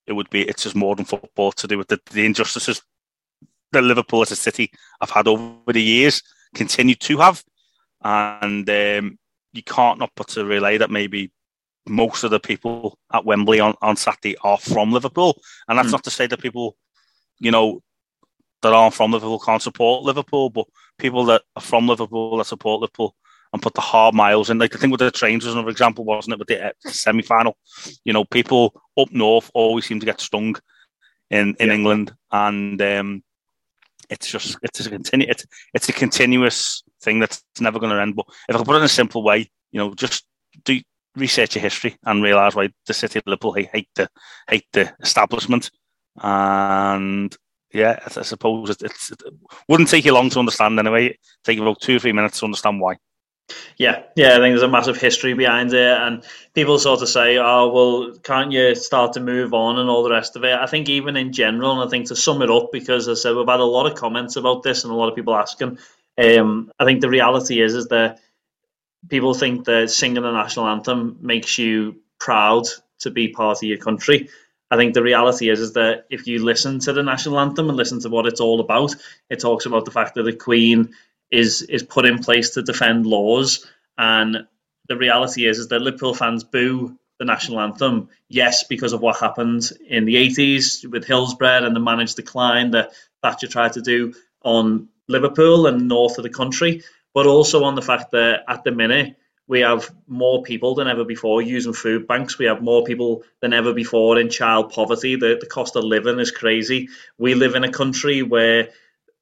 it 0.08 0.14
would 0.14 0.30
be 0.30 0.42
it's 0.42 0.64
just 0.64 0.76
more 0.76 0.96
than 0.96 1.06
football 1.06 1.52
to 1.54 1.68
do 1.68 1.78
with 1.78 1.88
the, 1.88 2.00
the 2.12 2.26
injustices 2.26 2.82
that 3.72 3.84
Liverpool 3.84 4.22
as 4.22 4.32
a 4.32 4.36
city 4.36 4.72
have 5.00 5.12
had 5.12 5.28
over 5.28 5.72
the 5.72 5.82
years, 5.82 6.22
continue 6.56 6.96
to 6.96 7.18
have, 7.18 7.44
and 8.04 8.70
um, 8.70 9.18
you 9.54 9.64
can't 9.64 10.00
not 10.00 10.14
put 10.16 10.28
to 10.30 10.46
relay 10.46 10.78
that 10.78 10.92
maybe 10.92 11.32
most 11.88 12.24
of 12.24 12.32
the 12.32 12.40
people 12.40 12.98
at 13.14 13.26
Wembley 13.26 13.60
on, 13.60 13.74
on 13.82 13.96
Saturday 13.96 14.38
are 14.44 14.58
from 14.58 14.92
Liverpool. 14.92 15.42
And 15.68 15.78
that's 15.78 15.90
mm. 15.90 15.94
not 15.94 16.04
to 16.04 16.10
say 16.10 16.28
that 16.28 16.42
people, 16.42 16.78
you 17.40 17.52
know, 17.52 17.82
that 18.62 18.74
aren't 18.74 18.94
from 18.94 19.12
Liverpool 19.12 19.40
can't 19.40 19.62
support 19.62 20.04
Liverpool, 20.04 20.50
but 20.50 20.66
people 20.98 21.26
that 21.26 21.44
are 21.56 21.62
from 21.62 21.88
Liverpool 21.88 22.38
that 22.38 22.46
support 22.46 22.82
Liverpool 22.82 23.16
and 23.54 23.62
put 23.62 23.74
the 23.74 23.82
hard 23.82 24.14
miles 24.14 24.50
in. 24.50 24.60
Like 24.60 24.72
the 24.72 24.78
thing 24.78 24.92
with 24.92 25.00
the 25.00 25.12
trains 25.12 25.46
was 25.46 25.54
another 25.54 25.70
example, 25.70 26.06
wasn't 26.06 26.34
it? 26.34 26.40
With 26.40 26.48
the 26.50 26.68
uh, 26.68 26.72
semi 26.86 27.24
final, 27.24 27.58
you 28.04 28.14
know, 28.14 28.26
people 28.26 28.82
up 28.98 29.12
north 29.12 29.50
always 29.54 29.86
seem 29.86 30.00
to 30.00 30.06
get 30.06 30.22
stung 30.22 30.56
in, 31.30 31.56
in 31.60 31.70
yeah. 31.70 31.74
England. 31.74 32.14
And 32.32 32.82
um, 32.82 33.24
it's 34.10 34.30
just, 34.30 34.58
it's 34.62 34.86
a, 34.86 34.92
continu- 34.92 35.30
it's, 35.30 35.46
it's 35.74 35.90
a 35.90 35.94
continuous 35.94 36.84
thing 37.02 37.20
that's 37.20 37.44
never 37.60 37.80
going 37.80 37.92
to 37.92 38.02
end. 38.02 38.16
But 38.16 38.28
if 38.48 38.56
I 38.56 38.64
put 38.64 38.76
it 38.76 38.80
in 38.80 38.86
a 38.86 38.90
simple 38.90 39.24
way, 39.24 39.50
you 39.72 39.80
know, 39.80 39.94
just 39.94 40.26
do 40.64 40.80
research 41.16 41.56
your 41.56 41.64
history 41.64 41.98
and 42.06 42.24
realise 42.24 42.56
why 42.56 42.70
the 42.86 42.94
city 42.94 43.20
of 43.20 43.24
Liverpool 43.26 43.54
hate, 43.54 43.70
hate 43.74 43.90
the 43.96 44.10
hate 44.48 44.68
the 44.74 44.94
establishment. 45.02 45.72
And 46.22 47.36
yeah, 47.72 48.00
I, 48.02 48.20
I 48.20 48.24
suppose 48.24 48.70
it, 48.70 48.82
it 48.82 49.22
wouldn't 49.68 49.90
take 49.90 50.06
you 50.06 50.14
long 50.14 50.30
to 50.32 50.40
understand 50.40 50.80
anyway. 50.80 51.06
It'd 51.06 51.20
take 51.44 51.60
about 51.60 51.82
two 51.82 51.98
or 51.98 52.00
three 52.00 52.14
minutes 52.14 52.40
to 52.40 52.46
understand 52.46 52.80
why. 52.80 52.98
Yeah, 53.78 54.04
yeah, 54.16 54.36
I 54.36 54.40
think 54.40 54.52
there's 54.52 54.62
a 54.62 54.68
massive 54.68 55.00
history 55.02 55.34
behind 55.34 55.74
it, 55.74 55.98
and 55.98 56.24
people 56.54 56.78
sort 56.78 57.02
of 57.02 57.10
say, 57.10 57.38
"Oh, 57.38 57.70
well, 57.70 58.18
can't 58.20 58.52
you 58.52 58.76
start 58.76 59.14
to 59.14 59.20
move 59.20 59.54
on 59.54 59.80
and 59.80 59.90
all 59.90 60.04
the 60.04 60.12
rest 60.12 60.36
of 60.36 60.44
it?" 60.44 60.54
I 60.54 60.68
think 60.68 60.88
even 60.88 61.16
in 61.16 61.34
general, 61.34 61.72
and 61.72 61.88
I 61.88 61.90
think 61.90 62.08
to 62.08 62.16
sum 62.16 62.42
it 62.42 62.52
up, 62.52 62.70
because 62.72 63.08
as 63.08 63.20
I 63.20 63.22
said 63.22 63.36
we've 63.36 63.48
had 63.48 63.60
a 63.60 63.66
lot 63.66 63.92
of 63.92 63.98
comments 63.98 64.36
about 64.36 64.62
this 64.62 64.84
and 64.84 64.94
a 64.94 64.96
lot 64.96 65.10
of 65.10 65.16
people 65.16 65.36
asking, 65.36 65.80
um, 66.18 66.72
I 66.80 66.86
think 66.86 67.02
the 67.02 67.10
reality 67.10 67.62
is 67.62 67.74
is 67.74 67.88
that 67.88 68.20
people 69.08 69.34
think 69.34 69.66
that 69.66 69.90
singing 69.90 70.24
the 70.24 70.32
national 70.32 70.68
anthem 70.68 71.18
makes 71.22 71.58
you 71.58 72.02
proud 72.20 72.66
to 73.00 73.12
be 73.12 73.30
part 73.30 73.58
of 73.58 73.64
your 73.64 73.78
country. 73.78 74.30
I 74.72 74.78
think 74.78 74.94
the 74.94 75.04
reality 75.04 75.50
is 75.50 75.60
is 75.60 75.74
that 75.74 76.06
if 76.10 76.28
you 76.28 76.44
listen 76.44 76.80
to 76.80 76.94
the 76.94 77.04
national 77.04 77.40
anthem 77.40 77.70
and 77.70 77.78
listen 77.78 78.00
to 78.02 78.10
what 78.10 78.28
it's 78.28 78.42
all 78.42 78.60
about, 78.60 78.96
it 79.30 79.40
talks 79.40 79.66
about 79.66 79.86
the 79.86 79.92
fact 79.92 80.16
that 80.16 80.24
the 80.24 80.34
Queen 80.34 80.94
is 81.32 81.62
is 81.64 81.84
put 81.84 82.06
in 82.06 82.20
place 82.20 82.52
to 82.52 82.62
defend 82.62 83.06
laws, 83.06 83.66
and 83.98 84.48
the 84.88 84.98
reality 84.98 85.48
is 85.48 85.60
is 85.60 85.68
that 85.70 85.82
Liverpool 85.82 86.14
fans 86.14 86.44
boo 86.44 86.98
the 87.20 87.26
national 87.26 87.60
anthem. 87.60 88.10
Yes, 88.30 88.64
because 88.64 88.94
of 88.94 89.02
what 89.02 89.20
happened 89.20 89.70
in 89.86 90.06
the 90.06 90.16
80s 90.16 90.90
with 90.90 91.06
Hillsborough 91.06 91.66
and 91.66 91.76
the 91.76 91.82
managed 91.82 92.16
decline 92.16 92.72
that 92.72 92.94
Thatcher 93.22 93.48
tried 93.48 93.74
to 93.74 93.82
do 93.82 94.14
on 94.42 94.88
Liverpool 95.08 95.68
and 95.68 95.88
north 95.88 96.18
of 96.18 96.24
the 96.24 96.30
country, 96.30 96.84
but 97.14 97.28
also 97.28 97.66
on 97.66 97.76
the 97.76 97.82
fact 97.82 98.12
that 98.12 98.44
at 98.48 98.64
the 98.64 98.72
minute 98.72 99.18
we 99.50 99.62
have 99.62 99.90
more 100.08 100.44
people 100.44 100.76
than 100.76 100.88
ever 100.88 101.04
before 101.04 101.42
using 101.42 101.74
food 101.74 102.08
banks. 102.08 102.38
We 102.38 102.46
have 102.46 102.62
more 102.62 102.84
people 102.84 103.24
than 103.42 103.52
ever 103.52 103.74
before 103.74 104.20
in 104.20 104.30
child 104.30 104.72
poverty. 104.72 105.16
The, 105.16 105.40
the 105.42 105.48
cost 105.48 105.76
of 105.76 105.84
living 105.84 106.20
is 106.20 106.30
crazy. 106.30 106.90
We 107.18 107.34
live 107.34 107.56
in 107.56 107.64
a 107.64 107.72
country 107.72 108.22
where 108.22 108.70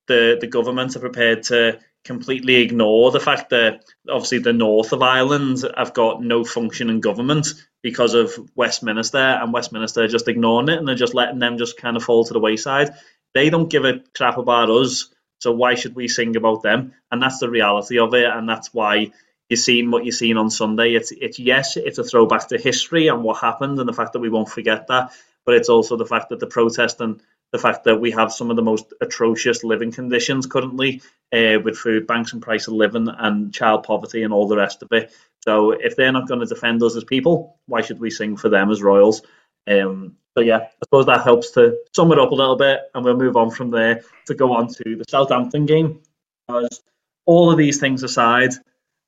the, 0.08 0.38
the 0.40 0.48
government 0.48 0.98
are 0.98 1.00
prepared 1.00 1.44
to 1.44 1.80
completely 2.04 2.56
ignore 2.56 3.12
the 3.12 3.22
fact 3.22 3.52
that 3.52 3.86
obviously 4.10 4.40
the 4.40 4.52
north 4.52 4.92
of 4.92 5.02
Ireland 5.02 5.64
have 5.78 5.94
got 5.94 6.22
no 6.22 6.44
functioning 6.44 7.00
government 7.00 7.48
because 7.82 8.14
of 8.14 8.38
Westminster 8.54 9.18
and 9.18 9.54
Westminster 9.54 10.10
just 10.10 10.28
ignoring 10.28 10.68
it 10.68 10.78
and 10.78 10.86
they're 10.86 10.96
just 10.96 11.14
letting 11.14 11.40
them 11.40 11.58
just 11.58 11.78
kind 11.78 11.96
of 11.96 12.04
fall 12.04 12.26
to 12.26 12.34
the 12.34 12.40
wayside. 12.40 12.92
They 13.34 13.50
don't 13.50 13.70
give 13.70 13.86
a 13.86 14.02
crap 14.14 14.38
about 14.38 14.70
us 14.70 15.10
so 15.40 15.52
why 15.52 15.76
should 15.76 15.96
we 15.96 16.08
sing 16.08 16.36
about 16.36 16.64
them? 16.64 16.94
And 17.12 17.22
that's 17.22 17.40
the 17.40 17.50
reality 17.50 18.00
of 18.00 18.14
it, 18.14 18.26
and 18.26 18.50
that's 18.50 18.74
why 18.74 19.12
you're 19.50 19.58
seeing 19.58 19.92
what 19.92 20.06
you're 20.06 20.12
seeing 20.12 20.38
on 20.38 20.50
Sunday. 20.50 20.94
It's 20.94 21.12
it's 21.12 21.40
yes, 21.40 21.78
it's 21.78 21.98
a 21.98 22.04
throwback 22.04 22.48
to 22.50 22.58
history 22.58 23.08
and 23.08 23.24
what 23.24 23.42
happened, 23.42 23.80
and 23.80 23.88
the 23.88 23.94
fact 23.94 24.14
that 24.14 24.20
we 24.20 24.30
won't 24.30 24.50
forget 24.50 24.88
that. 24.88 25.12
But 25.46 25.56
it's 25.56 25.70
also 25.70 25.96
the 25.96 26.06
fact 26.06 26.30
that 26.30 26.40
the 26.40 26.48
protest 26.48 27.00
and 27.00 27.22
the 27.54 27.60
fact 27.60 27.86
that 27.86 28.02
we 28.02 28.12
have 28.12 28.34
some 28.34 28.50
of 28.50 28.58
the 28.58 28.62
most 28.62 28.94
atrocious 29.00 29.64
living 29.64 29.92
conditions 29.92 30.48
currently 30.48 31.02
uh, 31.34 31.60
with 31.64 31.78
food 31.78 32.06
banks 32.06 32.34
and 32.34 32.42
price 32.42 32.68
of 32.68 32.74
living 32.74 33.08
and 33.08 33.54
child 33.54 33.84
poverty 33.84 34.24
and 34.24 34.34
all 34.34 34.48
the 34.48 34.58
rest 34.58 34.84
of 34.84 34.90
it. 34.92 35.14
So 35.46 35.72
if 35.72 35.96
they're 35.96 36.12
not 36.12 36.28
going 36.28 36.42
to 36.42 36.46
defend 36.46 36.84
us 36.84 36.98
as 36.98 37.06
people, 37.06 37.58
why 37.68 37.82
should 37.82 38.00
we 38.00 38.10
sing 38.10 38.36
for 38.36 38.50
them 38.50 38.70
as 38.70 38.84
royals? 38.84 39.22
Um, 39.66 40.18
so 40.38 40.44
yeah, 40.44 40.58
I 40.58 40.86
suppose 40.86 41.06
that 41.06 41.24
helps 41.24 41.52
to 41.52 41.78
sum 41.96 42.12
it 42.12 42.20
up 42.20 42.32
a 42.32 42.36
little 42.36 42.58
bit, 42.58 42.82
and 42.94 43.04
we'll 43.04 43.18
move 43.18 43.38
on 43.38 43.50
from 43.50 43.72
there 43.72 44.02
to 44.28 44.36
go 44.36 44.54
on 44.54 44.68
to 44.68 44.96
the 44.96 45.06
Southampton 45.08 45.66
game. 45.66 46.02
Because 46.48 46.82
all 47.26 47.52
of 47.52 47.58
these 47.58 47.80
things 47.80 48.04
aside, 48.04 48.52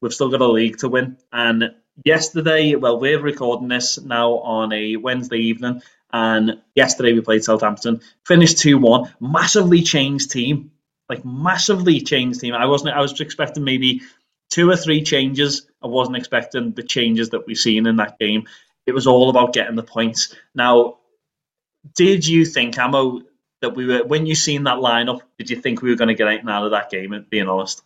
we've 0.01 0.13
still 0.13 0.29
got 0.29 0.41
a 0.41 0.47
league 0.47 0.77
to 0.77 0.89
win. 0.89 1.17
And 1.31 1.75
yesterday, 2.05 2.75
well, 2.75 2.99
we're 2.99 3.21
recording 3.21 3.67
this 3.67 3.99
now 3.99 4.33
on 4.39 4.71
a 4.73 4.95
Wednesday 4.95 5.37
evening, 5.37 5.81
and 6.11 6.61
yesterday 6.75 7.13
we 7.13 7.21
played 7.21 7.43
Southampton, 7.43 8.01
finished 8.25 8.57
two 8.59 8.77
one, 8.77 9.13
massively 9.19 9.81
changed 9.81 10.31
team, 10.31 10.71
like 11.07 11.23
massively 11.25 12.01
changed 12.01 12.41
team. 12.41 12.53
I 12.53 12.65
wasn't, 12.65 12.95
I 12.95 13.01
was 13.01 13.19
expecting 13.19 13.63
maybe 13.63 14.01
two 14.49 14.69
or 14.69 14.75
three 14.75 15.03
changes. 15.03 15.67
I 15.81 15.87
wasn't 15.87 16.17
expecting 16.17 16.71
the 16.71 16.83
changes 16.83 17.29
that 17.29 17.45
we've 17.45 17.57
seen 17.57 17.85
in 17.85 17.97
that 17.97 18.19
game. 18.19 18.47
It 18.85 18.93
was 18.93 19.07
all 19.07 19.29
about 19.29 19.53
getting 19.53 19.75
the 19.75 19.83
points. 19.83 20.35
Now, 20.55 20.97
did 21.95 22.27
you 22.27 22.45
think, 22.45 22.77
Amo, 22.77 23.21
that 23.61 23.75
we 23.75 23.85
were 23.85 24.03
when 24.03 24.25
you 24.25 24.35
seen 24.35 24.63
that 24.63 24.77
lineup? 24.77 25.21
Did 25.37 25.49
you 25.49 25.57
think 25.57 25.81
we 25.81 25.89
were 25.89 25.95
going 25.95 26.07
to 26.07 26.15
get 26.15 26.27
anything 26.27 26.49
out 26.49 26.65
of 26.65 26.71
that 26.71 26.89
game? 26.89 27.25
Being 27.29 27.47
honest, 27.47 27.83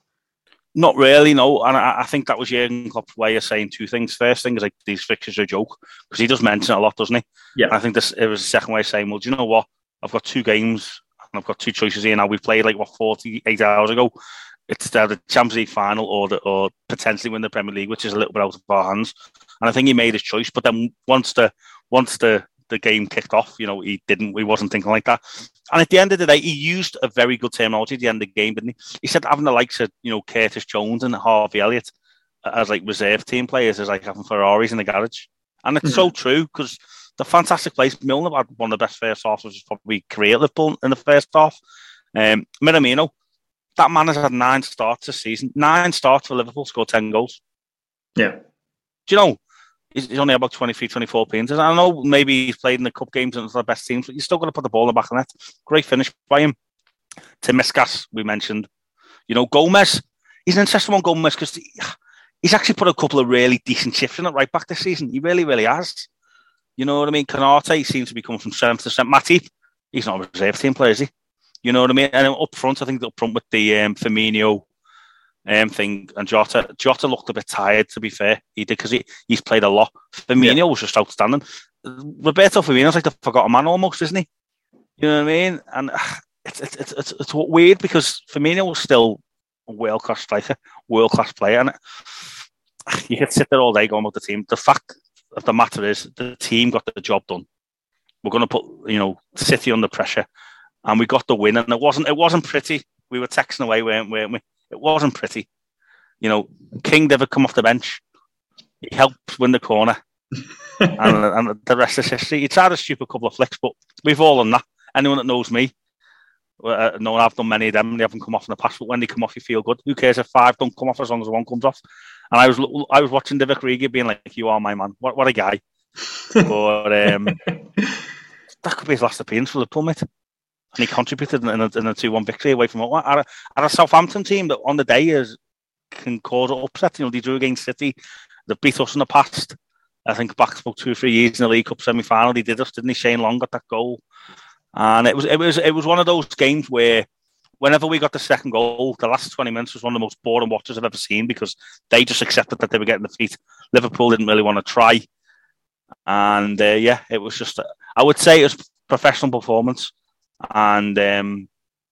not 0.76 0.96
really. 0.96 1.34
No, 1.34 1.64
and 1.64 1.78
I, 1.78 2.02
I 2.02 2.04
think 2.04 2.28
that 2.28 2.38
was 2.38 2.50
Jurgen 2.50 2.90
Klopp's 2.90 3.16
way 3.16 3.36
of 3.36 3.44
saying 3.44 3.72
two 3.72 3.88
things. 3.88 4.16
First 4.16 4.44
thing 4.44 4.56
is 4.56 4.64
like 4.64 4.74
these 4.86 5.04
fixtures 5.04 5.38
are 5.38 5.44
a 5.44 5.48
joke 5.48 5.78
because 6.10 6.20
he 6.20 6.28
does 6.28 6.42
mention 6.42 6.74
it 6.74 6.78
a 6.78 6.82
lot, 6.82 6.96
doesn't 6.96 7.16
he? 7.16 7.24
Yeah. 7.56 7.68
And 7.68 7.76
I 7.76 7.80
think 7.80 7.94
this 7.94 8.12
it 8.14 8.28
was 8.28 8.42
the 8.42 8.48
second 8.48 8.74
way 8.74 8.80
of 8.80 8.88
saying, 8.88 9.10
well, 9.10 9.20
do 9.20 9.30
you 9.30 9.36
know 9.36 9.46
what? 9.46 9.68
I've 10.02 10.12
got 10.12 10.24
two 10.24 10.44
games 10.44 11.02
and 11.32 11.40
I've 11.40 11.46
got 11.46 11.60
two 11.60 11.72
choices 11.72 12.04
here 12.04 12.16
now. 12.16 12.28
We 12.28 12.38
played 12.38 12.66
like 12.66 12.78
what 12.78 12.96
forty 12.96 13.42
eight 13.46 13.62
hours 13.62 13.90
ago. 13.90 14.12
It's 14.70 14.90
the 14.90 15.20
Champions 15.30 15.56
League 15.56 15.70
final 15.70 16.06
or 16.06 16.30
the, 16.30 16.38
or 16.38 16.70
potentially 16.88 17.30
win 17.30 17.42
the 17.42 17.50
Premier 17.50 17.76
League, 17.76 17.90
which 17.90 18.06
is 18.06 18.14
a 18.14 18.18
little 18.18 18.32
bit 18.34 18.42
out 18.42 18.56
of 18.56 18.62
our 18.70 18.96
hands. 18.96 19.14
And 19.60 19.70
I 19.70 19.74
think 19.74 19.88
he 19.88 19.94
made 19.94 20.14
his 20.14 20.24
choice. 20.24 20.50
But 20.50 20.64
then 20.64 20.94
once 21.08 21.34
the 21.34 21.52
once 21.92 22.18
the 22.18 22.46
the 22.74 22.80
game 22.80 23.08
kicked 23.08 23.34
off. 23.34 23.56
You 23.60 23.68
know, 23.68 23.82
he 23.82 24.02
didn't, 24.08 24.38
he 24.38 24.44
wasn't 24.44 24.72
thinking 24.72 24.92
like 24.92 25.06
that. 25.06 25.22
And 25.72 25.82
at 25.82 25.90
the 25.90 26.00
end 26.00 26.12
of 26.12 26.20
the 26.20 26.28
day, 26.28 26.40
he 26.40 26.52
used 26.52 26.98
a 27.02 27.08
very 27.08 27.38
good 27.38 27.54
terminology 27.54 27.96
at 27.96 28.02
the 28.02 28.08
end 28.08 28.22
of 28.22 28.28
the 28.28 28.34
game, 28.34 28.54
didn't 28.54 28.70
he? 28.70 28.98
He 29.02 29.08
said 29.08 29.26
having 29.26 29.46
the 29.46 29.52
likes 29.52 29.80
of, 29.80 29.90
you 30.02 30.12
know, 30.12 30.22
Curtis 30.22 30.66
Jones 30.66 31.04
and 31.04 31.16
Harvey 31.16 31.60
Elliott 31.60 31.90
as 32.46 32.70
like 32.70 32.84
reserve 32.86 33.26
team 33.26 33.48
players 33.48 33.80
is 33.80 33.88
like 33.88 34.04
having 34.04 34.24
Ferraris 34.24 34.72
in 34.72 34.78
the 34.78 34.84
garage. 34.84 35.28
And 35.64 35.78
it's 35.78 35.92
mm-hmm. 35.92 35.96
so 35.96 36.10
true 36.10 36.44
because 36.44 36.78
the 37.18 37.26
fantastic 37.26 37.74
place. 37.74 38.02
Milner 38.02 38.36
had 38.36 38.48
one 38.58 38.72
of 38.72 38.80
the 38.80 38.84
best 38.84 38.98
first 38.98 39.24
halves, 39.26 39.44
which 39.44 39.58
is 39.58 39.64
probably 39.64 40.06
career 40.10 40.38
Liverpool 40.38 40.78
in 40.84 40.90
the 40.90 40.96
first 40.96 41.30
half. 41.34 41.58
Um, 42.16 42.46
Minamino, 42.62 43.10
that 43.78 43.92
man 43.92 44.08
has 44.08 44.18
had 44.18 44.32
nine 44.32 44.64
starts 44.64 45.08
this 45.08 45.22
season. 45.22 45.52
Nine 45.56 45.92
starts 45.92 46.28
for 46.28 46.36
Liverpool, 46.36 46.66
scored 46.66 46.90
10 46.90 47.12
goals. 47.12 47.42
Yeah. 48.16 48.36
Do 49.08 49.16
you 49.16 49.18
know, 49.18 49.38
he's, 49.93 50.08
he's 50.08 50.19
only 50.19 50.34
about 50.34 50.51
23, 50.51 50.88
24 50.88 51.23
appearances. 51.23 51.60
I 51.60 51.75
know 51.75 52.03
maybe 52.03 52.47
he's 52.47 52.58
played 52.58 52.79
in 52.79 52.84
the 52.84 52.91
cup 52.91 53.12
games 53.12 53.36
and 53.36 53.45
it's 53.45 53.53
the 53.53 53.63
best 53.63 53.86
teams, 53.86 54.06
but 54.06 54.15
you're 54.15 54.21
still 54.21 54.38
got 54.38 54.47
to 54.47 54.51
put 54.51 54.63
the 54.63 54.69
ball 54.69 54.84
in 54.84 54.88
the 54.88 54.93
back 54.93 55.06
of 55.06 55.10
the 55.10 55.15
net. 55.15 55.29
Great 55.65 55.86
finish 55.86 56.12
by 56.27 56.41
him. 56.41 56.56
Tsimikas, 57.41 58.08
we 58.12 58.23
mentioned. 58.23 58.67
You 59.27 59.36
know, 59.36 59.45
Gomez, 59.45 60.01
he's 60.45 60.58
an 60.58 60.62
interesting 60.62 60.93
one, 60.93 61.01
Gomez, 61.01 61.36
because 61.36 61.60
he's 62.41 62.53
actually 62.53 62.75
put 62.75 62.88
a 62.88 62.93
couple 62.93 63.19
of 63.19 63.27
really 63.27 63.62
decent 63.65 63.95
shifts 63.95 64.19
in 64.19 64.25
it 64.25 64.32
right 64.32 64.51
back 64.51 64.67
this 64.67 64.79
season. 64.79 65.10
He 65.10 65.19
really, 65.19 65.45
really 65.45 65.65
has. 65.65 66.08
You 66.75 66.86
know 66.86 66.99
what 66.99 67.08
I 67.08 67.12
mean? 67.12 67.25
Konate 67.25 67.86
seems 67.86 68.10
to 68.10 68.15
be 68.15 68.21
coming 68.21 68.39
from 68.39 68.51
strength 68.51 68.84
to 68.84 68.89
strength. 68.89 69.12
Matip, 69.12 69.47
he's 69.91 70.08
not 70.08 70.19
a 70.19 70.29
reserve 70.34 70.60
team 70.60 70.73
player, 70.73 70.91
is 70.91 70.99
he? 70.99 71.10
You 71.62 71.71
know 71.71 71.82
what 71.82 71.91
I 71.91 71.93
mean? 71.93 72.10
And 72.12 72.27
up 72.27 72.56
front, 72.56 72.82
I 72.82 72.86
think 72.86 73.03
up 73.03 73.13
front 73.15 73.36
with 73.36 73.45
the 73.51 73.79
um, 73.79 73.95
Firmino 73.95 74.63
um, 75.47 75.69
thing 75.69 76.10
and 76.15 76.27
Jota, 76.27 76.73
Jota 76.77 77.08
looked 77.08 77.29
a 77.29 77.34
bit 77.34 77.47
tired, 77.47 77.89
to 77.89 77.99
be 77.99 78.10
fair. 78.10 78.41
He 78.56 78.65
did 78.65 78.77
because 78.77 78.91
he, 78.91 79.03
he's 79.27 79.41
played 79.41 79.63
a 79.63 79.69
lot. 79.69 79.91
Firmino 80.13 80.56
yeah. 80.56 80.63
was 80.63 80.79
just 80.79 80.97
outstanding. 80.97 81.43
Roberto 81.84 82.62
Firmino's 82.62 82.95
like 82.95 83.03
the 83.03 83.15
forgotten 83.21 83.51
man 83.51 83.67
almost, 83.67 84.01
isn't 84.01 84.17
he? 84.17 84.27
You 84.97 85.08
know 85.10 85.23
what 85.23 85.32
I 85.32 85.34
mean? 85.34 85.62
And 85.73 85.91
uh, 85.91 85.97
it's, 86.45 86.62
it's, 86.62 86.75
it's, 86.77 86.91
it's, 86.93 87.13
it's 87.19 87.34
weird 87.34 87.79
because 87.79 88.21
Firmino 88.32 88.65
was 88.67 88.79
still 88.79 89.19
a 89.67 89.73
world 89.73 90.03
class 90.03 90.21
striker, 90.21 90.56
world 90.88 91.12
class 91.12 91.34
player. 91.34 91.60
And 91.60 91.73
you 93.10 93.17
could 93.17 93.34
sit 93.34 93.49
there 93.49 93.60
all 93.60 93.73
day 93.73 93.88
going 93.88 94.03
about 94.03 94.13
the 94.13 94.21
team. 94.21 94.45
The 94.47 94.58
fact 94.58 94.95
of 95.36 95.43
the 95.43 95.53
matter 95.53 95.84
is, 95.84 96.10
the 96.15 96.36
team 96.39 96.69
got 96.69 96.86
the 96.86 97.01
job 97.01 97.23
done. 97.27 97.45
We're 98.23 98.32
going 98.32 98.41
to 98.41 98.47
put, 98.47 98.65
you 98.89 98.99
know, 98.99 99.19
City 99.36 99.71
under 99.71 99.89
pressure 99.89 100.25
and 100.86 100.99
we 100.99 101.06
got 101.06 101.27
the 101.27 101.36
win. 101.36 101.58
And 101.58 101.69
it 101.69 101.79
wasn't 101.79 102.08
it 102.08 102.15
wasn't 102.15 102.45
pretty. 102.45 102.84
We 103.10 103.19
were 103.19 103.27
texting 103.27 103.65
away, 103.65 103.84
weren't, 103.84 104.10
weren't 104.10 104.32
we? 104.32 104.39
It 104.71 104.80
wasn't 104.80 105.15
pretty. 105.15 105.47
You 106.19 106.30
know, 106.30 106.49
King 106.84 107.08
never 107.08 107.26
come 107.26 107.45
off 107.45 107.54
the 107.54 107.63
bench. 107.63 108.02
He 108.82 108.95
helped 108.95 109.39
win 109.39 109.52
the 109.52 109.60
corner, 109.60 109.97
and, 110.80 110.99
and, 110.99 111.60
the 111.65 111.78
rest 111.78 111.99
is 111.99 112.08
history. 112.08 112.41
He 112.41 112.47
tried 112.47 112.71
a 112.71 112.78
stupid 112.78 113.08
couple 113.08 113.28
of 113.28 113.36
flicks, 113.36 113.58
but 113.62 113.71
we've 114.04 114.19
all 114.19 114.38
done 114.38 114.52
that. 114.52 114.63
Anyone 114.95 115.17
that 115.17 115.26
knows 115.26 115.52
me, 115.52 115.71
uh, 116.63 116.97
no, 116.99 117.15
I've 117.15 117.36
done 117.36 117.47
many 117.47 117.67
of 117.67 117.73
them. 117.73 117.97
They 117.97 118.04
haven't 118.04 118.21
come 118.21 118.36
off 118.36 118.47
in 118.47 118.52
the 118.52 118.58
past, 118.58 118.80
but 118.80 118.88
when 118.88 118.99
they 118.99 119.08
come 119.08 119.23
off, 119.23 119.36
you 119.36 119.41
feel 119.41 119.62
good. 119.62 119.80
Who 119.86 119.95
cares 119.95 120.17
if 120.17 120.28
five 120.28 120.58
don't 120.58 120.76
come 120.76 120.89
off 120.89 120.99
as 120.99 121.10
long 121.10 121.21
as 121.21 121.30
one 121.30 121.45
comes 121.45 121.65
off? 121.65 121.80
And 122.32 122.41
I 122.41 122.47
was 122.47 122.60
I 122.91 123.02
was 123.02 123.12
watching 123.12 123.39
Divock 123.39 123.62
Origi 123.62 123.91
being 123.91 124.08
like, 124.08 124.36
"You 124.36 124.49
are 124.49 124.60
my 124.60 124.76
man. 124.76 124.95
What 124.99 125.15
what 125.15 125.28
a 125.28 125.34
guy." 125.34 125.62
but 126.34 127.13
um, 127.13 127.26
that 127.45 128.78
could 128.78 128.88
be 128.88 128.93
his 128.93 129.02
last 129.02 129.19
appearance 129.19 129.52
for 129.52 129.60
Liverpool, 129.60 129.84
mate 129.84 130.04
and 130.76 130.88
he 130.88 130.88
contributed 130.88 131.44
in 131.44 131.62
a, 131.62 131.70
in 131.76 131.88
a 131.88 131.94
2 131.94 132.12
1 132.12 132.26
victory 132.26 132.52
away 132.52 132.68
from 132.68 132.82
what? 132.82 133.06
At 133.06 133.20
a, 133.20 133.66
a 133.66 133.70
Southampton 133.70 134.24
team 134.24 134.48
that 134.48 134.60
on 134.66 134.78
the 134.78 134.84
day 134.84 135.10
is 135.10 135.38
can 135.92 136.20
cause 136.20 136.52
upset. 136.52 136.98
You 136.98 137.06
know, 137.06 137.12
they 137.12 137.22
drew 137.22 137.36
against 137.36 137.64
City, 137.64 137.96
they 138.48 138.56
beat 138.62 138.80
us 138.80 138.96
in 138.96 139.00
the 139.00 139.06
past. 139.06 139.56
I 140.06 140.14
think 140.14 140.36
back 140.36 140.60
about 140.60 140.78
two 140.78 140.92
or 140.92 140.96
three 140.96 141.14
years 141.14 141.40
in 141.40 141.44
the 141.44 141.50
League 141.50 141.66
Cup 141.66 141.82
semi 141.82 142.04
final, 142.04 142.34
they 142.34 142.42
did 142.42 142.60
us, 142.60 142.72
didn't 142.72 142.90
he? 142.90 142.94
Shane 142.94 143.20
Long 143.20 143.40
got 143.40 143.52
that 143.52 143.68
goal. 143.70 144.02
And 144.74 145.08
it 145.08 145.16
was 145.16 145.26
it 145.26 145.38
was 145.38 145.58
it 145.58 145.72
was 145.72 145.86
one 145.86 146.00
of 146.00 146.06
those 146.06 146.28
games 146.28 146.70
where 146.70 147.06
whenever 147.60 147.88
we 147.88 148.00
got 148.00 148.12
the 148.12 148.20
second 148.20 148.52
goal, 148.52 148.96
the 149.00 149.08
last 149.08 149.30
20 149.30 149.52
minutes 149.52 149.74
was 149.74 149.84
one 149.84 149.94
of 149.94 149.96
the 149.96 150.04
most 150.04 150.22
boring 150.24 150.50
watches 150.50 150.78
I've 150.78 150.84
ever 150.84 150.98
seen 150.98 151.28
because 151.28 151.56
they 151.90 152.04
just 152.04 152.22
accepted 152.22 152.60
that 152.60 152.72
they 152.72 152.78
were 152.78 152.86
getting 152.86 153.04
the 153.04 153.10
feet. 153.10 153.38
Liverpool 153.72 154.10
didn't 154.10 154.28
really 154.28 154.42
want 154.42 154.58
to 154.58 154.70
try. 154.70 155.00
And 156.06 156.60
uh, 156.60 156.74
yeah, 156.74 157.00
it 157.10 157.20
was 157.20 157.38
just, 157.38 157.60
I 157.96 158.04
would 158.04 158.18
say 158.18 158.42
it 158.42 158.44
was 158.44 158.70
professional 158.90 159.32
performance. 159.32 159.94
And 160.51 160.97
um, 160.97 161.47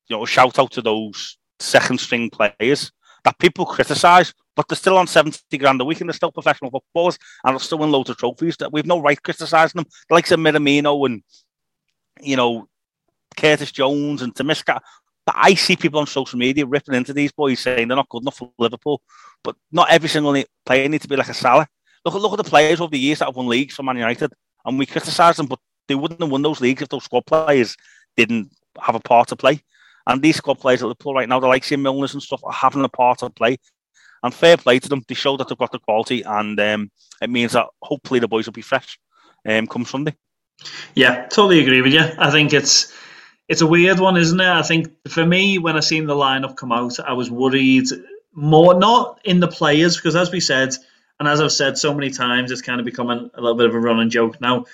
you 0.08 0.18
know, 0.18 0.26
shout 0.26 0.60
out 0.60 0.72
to 0.72 0.82
those 0.82 1.38
second 1.60 2.00
string 2.00 2.30
players 2.30 2.92
that 3.24 3.38
people 3.40 3.66
criticise, 3.66 4.34
but 4.56 4.68
they're 4.68 4.76
still 4.76 4.98
on 4.98 5.08
70 5.08 5.58
grand 5.58 5.80
a 5.80 5.86
week 5.86 6.02
and 6.02 6.10
they're 6.10 6.14
still 6.14 6.32
professional 6.32 6.72
footballers 6.72 7.18
and 7.44 7.54
they're 7.54 7.60
still 7.60 7.78
win 7.78 7.92
loads 7.92 8.10
of 8.10 8.18
trophies. 8.18 8.58
That 8.58 8.74
we've 8.74 8.86
no 8.86 9.02
right 9.02 9.22
criticising 9.22 9.80
them. 9.80 9.86
The 10.10 10.16
likes 10.16 10.32
of 10.32 10.40
Minamino 10.40 11.06
and 11.06 11.24
you 12.22 12.36
know 12.36 12.68
Curtis 13.38 13.72
Jones 13.72 14.22
and 14.22 14.34
Tamiska. 14.34 14.80
But 15.26 15.36
I 15.38 15.54
see 15.54 15.76
people 15.76 16.00
on 16.00 16.08
social 16.08 16.40
media 16.40 16.66
ripping 16.66 16.96
into 16.96 17.14
these 17.14 17.32
boys 17.32 17.60
saying 17.60 17.88
they're 17.88 17.96
not 17.96 18.10
good 18.10 18.24
enough 18.24 18.38
for 18.38 18.52
Liverpool. 18.58 19.02
But 19.44 19.56
not 19.72 19.92
every 19.92 20.10
single 20.10 20.44
player 20.66 20.90
needs 20.90 21.04
to 21.04 21.08
be 21.08 21.16
like 21.16 21.30
a 21.30 21.34
Salah. 21.34 21.68
Look 22.04 22.16
at 22.16 22.22
look 22.22 22.34
at 22.34 22.44
the 22.44 22.50
players 22.50 22.82
over 22.82 22.92
the 22.92 23.00
years 23.00 23.20
that 23.20 23.26
have 23.26 23.36
won 23.36 23.48
leagues 23.48 23.76
for 23.76 23.84
Man 23.84 23.98
United, 23.98 24.34
and 24.66 24.80
we 24.80 24.88
criticise 24.88 25.38
them, 25.38 25.46
but 25.46 25.60
they 25.88 25.96
wouldn't 25.96 26.20
have 26.20 26.32
won 26.32 26.42
those 26.42 26.62
leagues 26.62 26.82
if 26.82 26.90
those 26.90 27.04
squad 27.04 27.26
players 27.26 27.78
didn't 28.16 28.52
have 28.80 28.96
a 28.96 29.00
part 29.00 29.30
to 29.30 29.36
play. 29.36 29.64
And 30.08 30.22
these 30.22 30.38
squad 30.38 30.60
players 30.60 30.82
at 30.82 30.88
Liverpool 30.88 31.14
right 31.14 31.30
now, 31.30 31.40
the 31.40 31.48
likes 31.48 31.72
of 31.72 31.80
Milner's 31.80 32.14
and 32.14 32.24
stuff, 32.24 32.44
are 32.44 32.52
having 32.52 32.84
a 32.84 32.90
part 32.90 33.20
to 33.20 33.30
play. 33.30 33.58
And 34.24 34.34
fair 34.34 34.58
play 34.58 34.80
to 34.80 34.90
them. 34.90 35.04
They 35.08 35.16
show 35.16 35.36
that 35.38 35.48
they've 35.48 35.58
got 35.58 35.72
the 35.72 35.80
quality, 35.80 36.22
and 36.22 36.60
um, 36.60 36.92
it 37.22 37.30
means 37.30 37.54
that 37.54 37.68
hopefully 37.82 38.20
the 38.20 38.28
boys 38.28 38.46
will 38.46 38.54
be 38.54 38.62
fresh 38.62 39.00
um, 39.48 39.66
come 39.66 39.84
Sunday. 39.84 40.16
Yeah, 40.94 41.26
totally 41.28 41.60
agree 41.60 41.82
with 41.82 41.94
you. 41.94 42.04
I 42.20 42.30
think 42.30 42.54
it's 42.54 42.94
it's 43.50 43.62
a 43.62 43.68
weird 43.68 44.00
one, 44.00 44.18
isn't 44.18 44.40
it? 44.40 44.48
I 44.48 44.62
think 44.62 44.90
for 45.08 45.26
me, 45.26 45.58
when 45.58 45.76
I 45.76 45.80
seen 45.80 46.06
the 46.06 46.14
lineup 46.14 46.56
come 46.56 46.72
out, 46.72 47.00
I 47.00 47.14
was 47.14 47.32
worried 47.32 47.88
more 48.34 48.76
not 48.76 49.20
in 49.26 49.40
the 49.40 49.48
players 49.48 49.96
because, 49.98 50.16
as 50.16 50.32
we 50.32 50.40
said, 50.40 50.76
and 51.20 51.28
as 51.28 51.42
I've 51.42 51.52
said 51.52 51.78
so 51.78 51.94
many 51.94 52.12
times, 52.12 52.52
it's 52.52 52.62
kind 52.62 52.80
of 52.80 52.86
becoming 52.86 53.30
a 53.34 53.42
little 53.42 53.58
bit 53.58 53.68
of 53.68 53.76
a 53.76 53.80
running 53.80 54.12
joke 54.12 54.40
now 54.40 54.66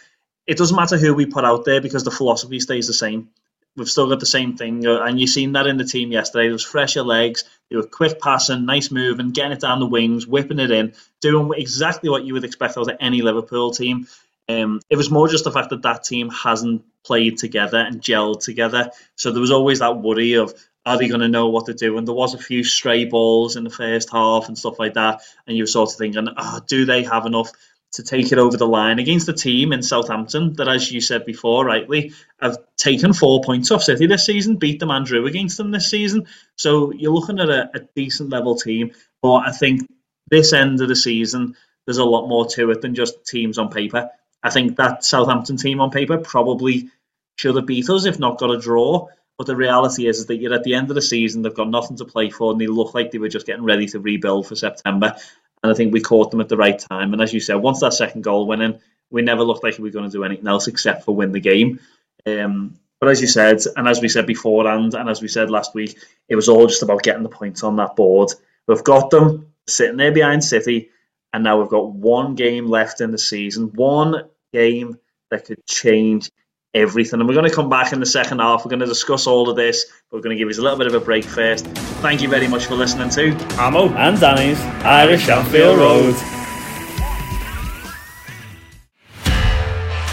it 0.47 0.57
doesn't 0.57 0.75
matter 0.75 0.97
who 0.97 1.13
we 1.13 1.25
put 1.25 1.45
out 1.45 1.65
there 1.65 1.81
because 1.81 2.03
the 2.03 2.11
philosophy 2.11 2.59
stays 2.59 2.87
the 2.87 2.93
same. 2.93 3.29
We've 3.75 3.89
still 3.89 4.09
got 4.09 4.19
the 4.19 4.25
same 4.25 4.57
thing, 4.57 4.87
uh, 4.87 5.01
and 5.01 5.19
you've 5.19 5.29
seen 5.29 5.51
that 5.51 5.67
in 5.67 5.77
the 5.77 5.85
team 5.85 6.11
yesterday. 6.11 6.45
There 6.45 6.53
was 6.53 6.63
fresher 6.63 7.03
legs, 7.03 7.43
they 7.69 7.75
were 7.75 7.83
quick 7.83 8.19
passing, 8.19 8.65
nice 8.65 8.89
moving, 8.89 9.31
getting 9.31 9.51
it 9.51 9.59
down 9.59 9.79
the 9.79 9.85
wings, 9.85 10.25
whipping 10.25 10.57
it 10.57 10.71
in, 10.71 10.93
doing 11.21 11.51
exactly 11.55 12.09
what 12.09 12.23
you 12.23 12.33
would 12.33 12.43
expect 12.43 12.75
out 12.75 12.89
of 12.89 12.97
any 12.99 13.21
Liverpool 13.21 13.69
team. 13.69 14.07
Um, 14.49 14.79
it 14.89 14.95
was 14.95 15.11
more 15.11 15.27
just 15.27 15.43
the 15.43 15.51
fact 15.51 15.69
that 15.69 15.83
that 15.83 16.05
team 16.05 16.29
hasn't 16.29 16.85
played 17.03 17.37
together 17.37 17.77
and 17.77 18.01
gelled 18.01 18.43
together. 18.43 18.91
So 19.15 19.31
there 19.31 19.41
was 19.41 19.51
always 19.51 19.79
that 19.79 19.97
worry 19.97 20.33
of 20.33 20.53
are 20.85 20.97
they 20.97 21.09
going 21.09 21.19
to 21.19 21.27
know 21.27 21.49
what 21.49 21.65
to 21.65 21.73
do? 21.73 21.97
And 21.97 22.07
there 22.07 22.15
was 22.15 22.33
a 22.33 22.37
few 22.37 22.63
stray 22.63 23.03
balls 23.03 23.57
in 23.57 23.65
the 23.65 23.69
first 23.69 24.09
half 24.09 24.47
and 24.47 24.57
stuff 24.57 24.79
like 24.79 24.93
that. 24.93 25.21
And 25.45 25.57
you 25.57 25.63
were 25.63 25.67
sort 25.67 25.91
of 25.91 25.97
thinking, 25.97 26.29
oh, 26.35 26.61
do 26.65 26.85
they 26.85 27.03
have 27.03 27.25
enough? 27.25 27.51
To 27.97 28.03
take 28.03 28.31
it 28.31 28.37
over 28.37 28.55
the 28.57 28.67
line 28.67 28.99
against 28.99 29.27
a 29.27 29.33
team 29.33 29.73
in 29.73 29.81
Southampton 29.81 30.53
that, 30.53 30.67
as 30.67 30.91
you 30.91 31.01
said 31.01 31.25
before, 31.25 31.65
rightly, 31.65 32.13
have 32.39 32.57
taken 32.77 33.11
four 33.11 33.41
points 33.43 33.71
off 33.71 33.83
City 33.83 34.05
this 34.05 34.25
season, 34.25 34.57
beat 34.57 34.79
them 34.79 34.91
and 34.91 35.03
drew 35.03 35.25
against 35.25 35.57
them 35.57 35.71
this 35.71 35.89
season. 35.89 36.27
So 36.55 36.93
you're 36.93 37.11
looking 37.11 37.39
at 37.39 37.49
a, 37.49 37.71
a 37.73 37.79
decent 37.95 38.29
level 38.29 38.55
team. 38.55 38.91
But 39.23 39.47
I 39.47 39.51
think 39.51 39.89
this 40.29 40.53
end 40.53 40.79
of 40.79 40.89
the 40.89 40.95
season, 40.95 41.55
there's 41.85 41.97
a 41.97 42.05
lot 42.05 42.27
more 42.27 42.45
to 42.49 42.69
it 42.69 42.81
than 42.81 42.93
just 42.93 43.25
teams 43.25 43.57
on 43.57 43.69
paper. 43.69 44.11
I 44.43 44.51
think 44.51 44.77
that 44.77 45.03
Southampton 45.03 45.57
team 45.57 45.81
on 45.81 45.89
paper 45.89 46.19
probably 46.19 46.91
should 47.39 47.55
have 47.55 47.65
beat 47.65 47.89
us, 47.89 48.05
if 48.05 48.19
not 48.19 48.37
got 48.37 48.51
a 48.51 48.59
draw. 48.59 49.07
But 49.39 49.47
the 49.47 49.55
reality 49.55 50.07
is, 50.07 50.19
is 50.19 50.25
that 50.27 50.37
you're 50.37 50.53
at 50.53 50.63
the 50.63 50.75
end 50.75 50.89
of 50.91 50.95
the 50.95 51.01
season, 51.01 51.41
they've 51.41 51.53
got 51.53 51.69
nothing 51.69 51.97
to 51.97 52.05
play 52.05 52.29
for, 52.29 52.51
and 52.51 52.61
they 52.61 52.67
look 52.67 52.93
like 52.93 53.09
they 53.09 53.17
were 53.17 53.27
just 53.27 53.47
getting 53.47 53.63
ready 53.63 53.87
to 53.87 53.99
rebuild 53.99 54.47
for 54.47 54.55
September 54.55 55.15
and 55.63 55.71
I 55.71 55.75
think 55.75 55.93
we 55.93 56.01
caught 56.01 56.31
them 56.31 56.41
at 56.41 56.49
the 56.49 56.57
right 56.57 56.77
time. 56.77 57.13
And 57.13 57.21
as 57.21 57.33
you 57.33 57.39
said, 57.39 57.55
once 57.55 57.79
that 57.81 57.93
second 57.93 58.23
goal 58.23 58.47
went 58.47 58.61
in, 58.61 58.79
we 59.09 59.21
never 59.21 59.43
looked 59.43 59.63
like 59.63 59.77
we 59.77 59.83
were 59.83 59.93
going 59.93 60.09
to 60.09 60.11
do 60.11 60.23
anything 60.23 60.47
else 60.47 60.67
except 60.67 61.05
for 61.05 61.15
win 61.15 61.31
the 61.31 61.39
game. 61.39 61.79
Um, 62.25 62.79
but 62.99 63.09
as 63.09 63.21
you 63.21 63.27
said, 63.27 63.59
and 63.75 63.87
as 63.87 64.01
we 64.01 64.09
said 64.09 64.25
beforehand, 64.25 64.93
and 64.93 65.09
as 65.09 65.21
we 65.21 65.27
said 65.27 65.49
last 65.49 65.73
week, 65.73 65.97
it 66.27 66.35
was 66.35 66.49
all 66.49 66.67
just 66.67 66.83
about 66.83 67.03
getting 67.03 67.23
the 67.23 67.29
points 67.29 67.63
on 67.63 67.75
that 67.77 67.95
board. 67.95 68.31
We've 68.67 68.83
got 68.83 69.11
them 69.11 69.53
sitting 69.67 69.97
there 69.97 70.11
behind 70.11 70.43
City, 70.43 70.89
and 71.31 71.43
now 71.43 71.59
we've 71.59 71.69
got 71.69 71.91
one 71.91 72.35
game 72.35 72.67
left 72.67 73.01
in 73.01 73.11
the 73.11 73.17
season, 73.17 73.71
one 73.73 74.29
game 74.51 74.97
that 75.29 75.45
could 75.45 75.65
change 75.65 76.31
everything. 76.73 77.19
And 77.19 77.27
we're 77.27 77.35
going 77.35 77.49
to 77.49 77.55
come 77.55 77.69
back 77.69 77.93
in 77.93 77.99
the 77.99 78.05
second 78.05 78.39
half. 78.39 78.65
We're 78.65 78.69
going 78.69 78.79
to 78.79 78.85
discuss 78.85 79.27
all 79.27 79.49
of 79.49 79.55
this. 79.55 79.85
We're 80.11 80.21
going 80.21 80.35
to 80.35 80.43
give 80.43 80.53
you 80.53 80.61
a 80.61 80.63
little 80.63 80.77
bit 80.77 80.87
of 80.87 80.93
a 80.95 80.99
break 80.99 81.25
first. 81.25 81.67
Thank 81.99 82.21
you 82.21 82.29
very 82.29 82.47
much 82.47 82.67
for 82.67 82.75
listening 82.75 83.09
to 83.09 83.31
Amo 83.59 83.89
and 83.95 84.19
Danny's 84.19 84.61
Irish 84.85 85.27
Anfield 85.29 85.79
Road. 85.79 86.13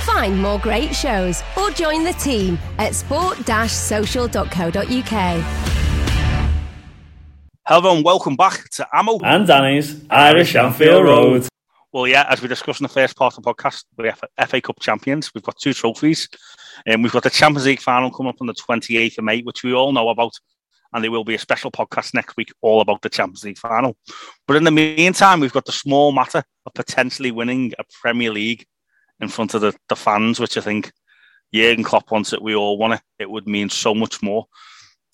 Find 0.07 0.40
more 0.40 0.59
great 0.59 0.94
shows 0.94 1.42
or 1.59 1.70
join 1.70 2.05
the 2.05 2.14
team 2.14 2.59
at 2.79 2.94
sport-social.co.uk. 2.94 5.44
Hello 7.66 7.94
and 7.94 8.03
welcome 8.03 8.37
back 8.37 8.70
to 8.70 8.88
Amo 8.97 9.18
and 9.23 9.47
Danny's 9.47 10.03
Irish 10.09 10.57
Anfield 10.57 11.05
Road. 11.05 11.47
Well, 11.92 12.09
yeah, 12.09 12.25
as 12.31 12.40
we 12.40 12.49
discussed 12.49 12.81
in 12.81 12.85
the 12.85 12.88
first 12.88 13.14
part 13.14 13.37
of 13.37 13.44
the 13.44 13.53
podcast, 13.53 13.85
we're 13.99 14.14
FA 14.47 14.62
Cup 14.62 14.81
champions. 14.81 15.35
We've 15.35 15.44
got 15.44 15.59
two 15.59 15.75
trophies. 15.75 16.31
And 16.87 16.97
um, 16.97 17.03
we've 17.03 17.12
got 17.12 17.23
the 17.23 17.31
Champions 17.31 17.66
League 17.66 17.81
final 17.81 18.11
coming 18.11 18.31
up 18.31 18.40
on 18.40 18.47
the 18.47 18.55
28th 18.55 19.18
of 19.18 19.25
May, 19.25 19.42
which 19.42 19.62
we 19.62 19.75
all 19.75 19.92
know 19.92 20.09
about. 20.09 20.33
And 20.95 21.03
there 21.03 21.11
will 21.11 21.25
be 21.25 21.35
a 21.35 21.39
special 21.39 21.71
podcast 21.71 22.15
next 22.15 22.37
week 22.37 22.53
all 22.63 22.81
about 22.81 23.03
the 23.03 23.11
Champions 23.11 23.45
League 23.45 23.59
final. 23.59 23.97
But 24.47 24.57
in 24.57 24.65
the 24.65 24.71
meantime, 24.71 25.41
we've 25.41 25.53
got 25.53 25.67
the 25.67 25.73
small 25.73 26.13
matter 26.13 26.43
of 26.65 26.75
potentially 26.75 27.33
winning 27.33 27.73
a 27.79 27.85
Premier 28.01 28.31
League 28.31 28.65
in 29.21 29.29
front 29.29 29.55
of 29.55 29.61
the, 29.61 29.75
the 29.89 29.97
fans, 29.97 30.41
which 30.41 30.57
I 30.57 30.61
think 30.61 30.93
Jurgen 31.53 31.85
Klopp 31.85 32.11
wants 32.11 32.33
it. 32.33 32.41
We 32.41 32.55
all 32.55 32.79
want 32.79 32.95
it. 32.95 33.01
It 33.19 33.31
would 33.31 33.47
mean 33.47 33.69
so 33.69 33.95
much 33.95 34.23
more. 34.23 34.47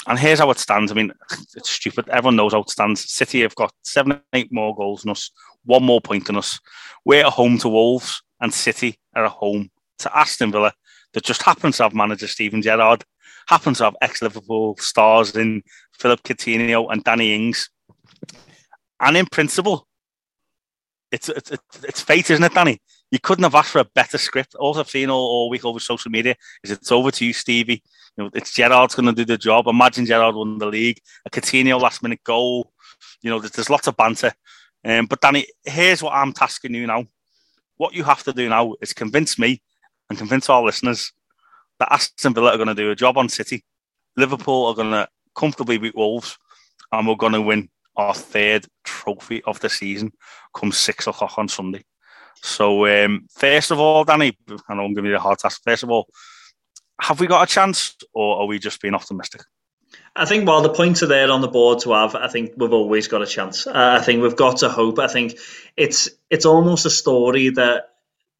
And 0.06 0.18
here's 0.18 0.38
how 0.38 0.50
it 0.50 0.58
stands. 0.58 0.92
I 0.92 0.94
mean, 0.94 1.12
it's 1.56 1.70
stupid. 1.70 2.08
Everyone 2.08 2.36
knows 2.36 2.52
how 2.52 2.60
it 2.60 2.70
stands. 2.70 3.10
City 3.10 3.40
have 3.40 3.54
got 3.54 3.72
seven, 3.82 4.20
eight 4.34 4.52
more 4.52 4.76
goals 4.76 5.02
than 5.02 5.10
us, 5.10 5.30
one 5.64 5.82
more 5.82 6.00
point 6.00 6.26
than 6.26 6.36
us. 6.36 6.60
We're 7.04 7.26
at 7.26 7.32
home 7.32 7.58
to 7.58 7.68
Wolves, 7.68 8.22
and 8.40 8.52
City 8.52 8.98
are 9.14 9.26
at 9.26 9.32
home 9.32 9.70
to 10.00 10.16
Aston 10.16 10.52
Villa, 10.52 10.72
that 11.12 11.24
just 11.24 11.42
happens 11.42 11.76
to 11.76 11.84
have 11.84 11.94
manager 11.94 12.26
Steven 12.26 12.62
Gerrard, 12.62 13.04
happens 13.46 13.78
to 13.78 13.84
have 13.84 13.96
ex 14.00 14.22
Liverpool 14.22 14.76
stars 14.78 15.36
in 15.36 15.62
Philippe 15.92 16.22
Coutinho 16.22 16.92
and 16.92 17.04
Danny 17.04 17.34
Ings. 17.34 17.70
And 19.00 19.16
in 19.16 19.26
principle, 19.26 19.86
it's, 21.10 21.28
it's, 21.28 21.52
it's 21.82 22.00
fate, 22.00 22.30
isn't 22.30 22.44
it, 22.44 22.54
Danny? 22.54 22.80
You 23.10 23.18
couldn't 23.18 23.42
have 23.42 23.54
asked 23.54 23.70
for 23.70 23.80
a 23.80 23.84
better 23.84 24.18
script. 24.18 24.54
All 24.54 24.78
I've 24.78 24.88
seen 24.88 25.10
all, 25.10 25.20
all 25.20 25.50
week 25.50 25.64
over 25.64 25.80
social 25.80 26.10
media 26.10 26.36
is 26.62 26.70
it's 26.70 26.92
over 26.92 27.10
to 27.10 27.24
you, 27.24 27.32
Stevie. 27.32 27.82
You 28.16 28.24
know, 28.24 28.30
it's 28.34 28.52
Gerrard's 28.52 28.94
going 28.94 29.06
to 29.06 29.12
do 29.12 29.24
the 29.24 29.38
job. 29.38 29.66
Imagine 29.66 30.06
Gerrard 30.06 30.36
won 30.36 30.58
the 30.58 30.66
league, 30.66 31.00
a 31.26 31.30
Coutinho 31.30 31.80
last 31.80 32.02
minute 32.02 32.22
goal. 32.22 32.72
You 33.22 33.30
know, 33.30 33.40
there's, 33.40 33.52
there's 33.52 33.70
lots 33.70 33.88
of 33.88 33.96
banter. 33.96 34.32
Um, 34.84 35.06
but 35.06 35.20
Danny, 35.20 35.46
here's 35.64 36.02
what 36.02 36.14
I'm 36.14 36.32
tasking 36.32 36.74
you 36.74 36.86
now. 36.86 37.06
What 37.76 37.94
you 37.94 38.04
have 38.04 38.22
to 38.24 38.32
do 38.32 38.48
now 38.48 38.74
is 38.80 38.92
convince 38.92 39.38
me 39.38 39.62
and 40.08 40.18
convince 40.18 40.48
our 40.48 40.62
listeners 40.62 41.12
that 41.80 41.92
Aston 41.92 42.34
Villa 42.34 42.52
are 42.52 42.56
going 42.56 42.68
to 42.68 42.74
do 42.74 42.90
a 42.90 42.96
job 42.96 43.18
on 43.18 43.28
City. 43.28 43.64
Liverpool 44.16 44.66
are 44.66 44.74
going 44.74 44.92
to 44.92 45.08
comfortably 45.34 45.78
beat 45.78 45.96
Wolves, 45.96 46.38
and 46.92 47.08
we're 47.08 47.16
going 47.16 47.32
to 47.32 47.40
win 47.40 47.68
our 47.96 48.14
third 48.14 48.66
trophy 48.84 49.42
of 49.42 49.58
the 49.60 49.68
season 49.68 50.12
come 50.54 50.70
six 50.70 51.06
o'clock 51.06 51.36
on 51.38 51.48
Sunday. 51.48 51.84
So, 52.42 52.86
um, 52.86 53.26
first 53.30 53.70
of 53.70 53.80
all, 53.80 54.04
Danny, 54.04 54.36
I 54.68 54.74
know 54.74 54.84
I'm 54.84 54.94
giving 54.94 55.10
you 55.10 55.16
a 55.16 55.20
hard 55.20 55.38
task. 55.38 55.62
First 55.64 55.82
of 55.82 55.90
all, 55.90 56.08
have 57.00 57.18
we 57.18 57.26
got 57.26 57.48
a 57.48 57.52
chance, 57.52 57.96
or 58.12 58.40
are 58.40 58.46
we 58.46 58.58
just 58.58 58.80
being 58.80 58.94
optimistic? 58.94 59.42
I 60.14 60.24
think 60.24 60.46
while 60.46 60.62
the 60.62 60.70
points 60.70 61.02
are 61.02 61.06
there 61.06 61.30
on 61.30 61.40
the 61.40 61.48
board 61.48 61.80
to 61.80 61.92
have, 61.92 62.14
I 62.14 62.28
think 62.28 62.52
we've 62.56 62.72
always 62.72 63.08
got 63.08 63.22
a 63.22 63.26
chance. 63.26 63.66
Uh, 63.66 63.98
I 64.00 64.02
think 64.02 64.22
we've 64.22 64.36
got 64.36 64.58
to 64.58 64.68
hope. 64.68 64.98
I 64.98 65.08
think 65.08 65.38
it's 65.76 66.08
it's 66.28 66.46
almost 66.46 66.86
a 66.86 66.90
story 66.90 67.50
that 67.50 67.90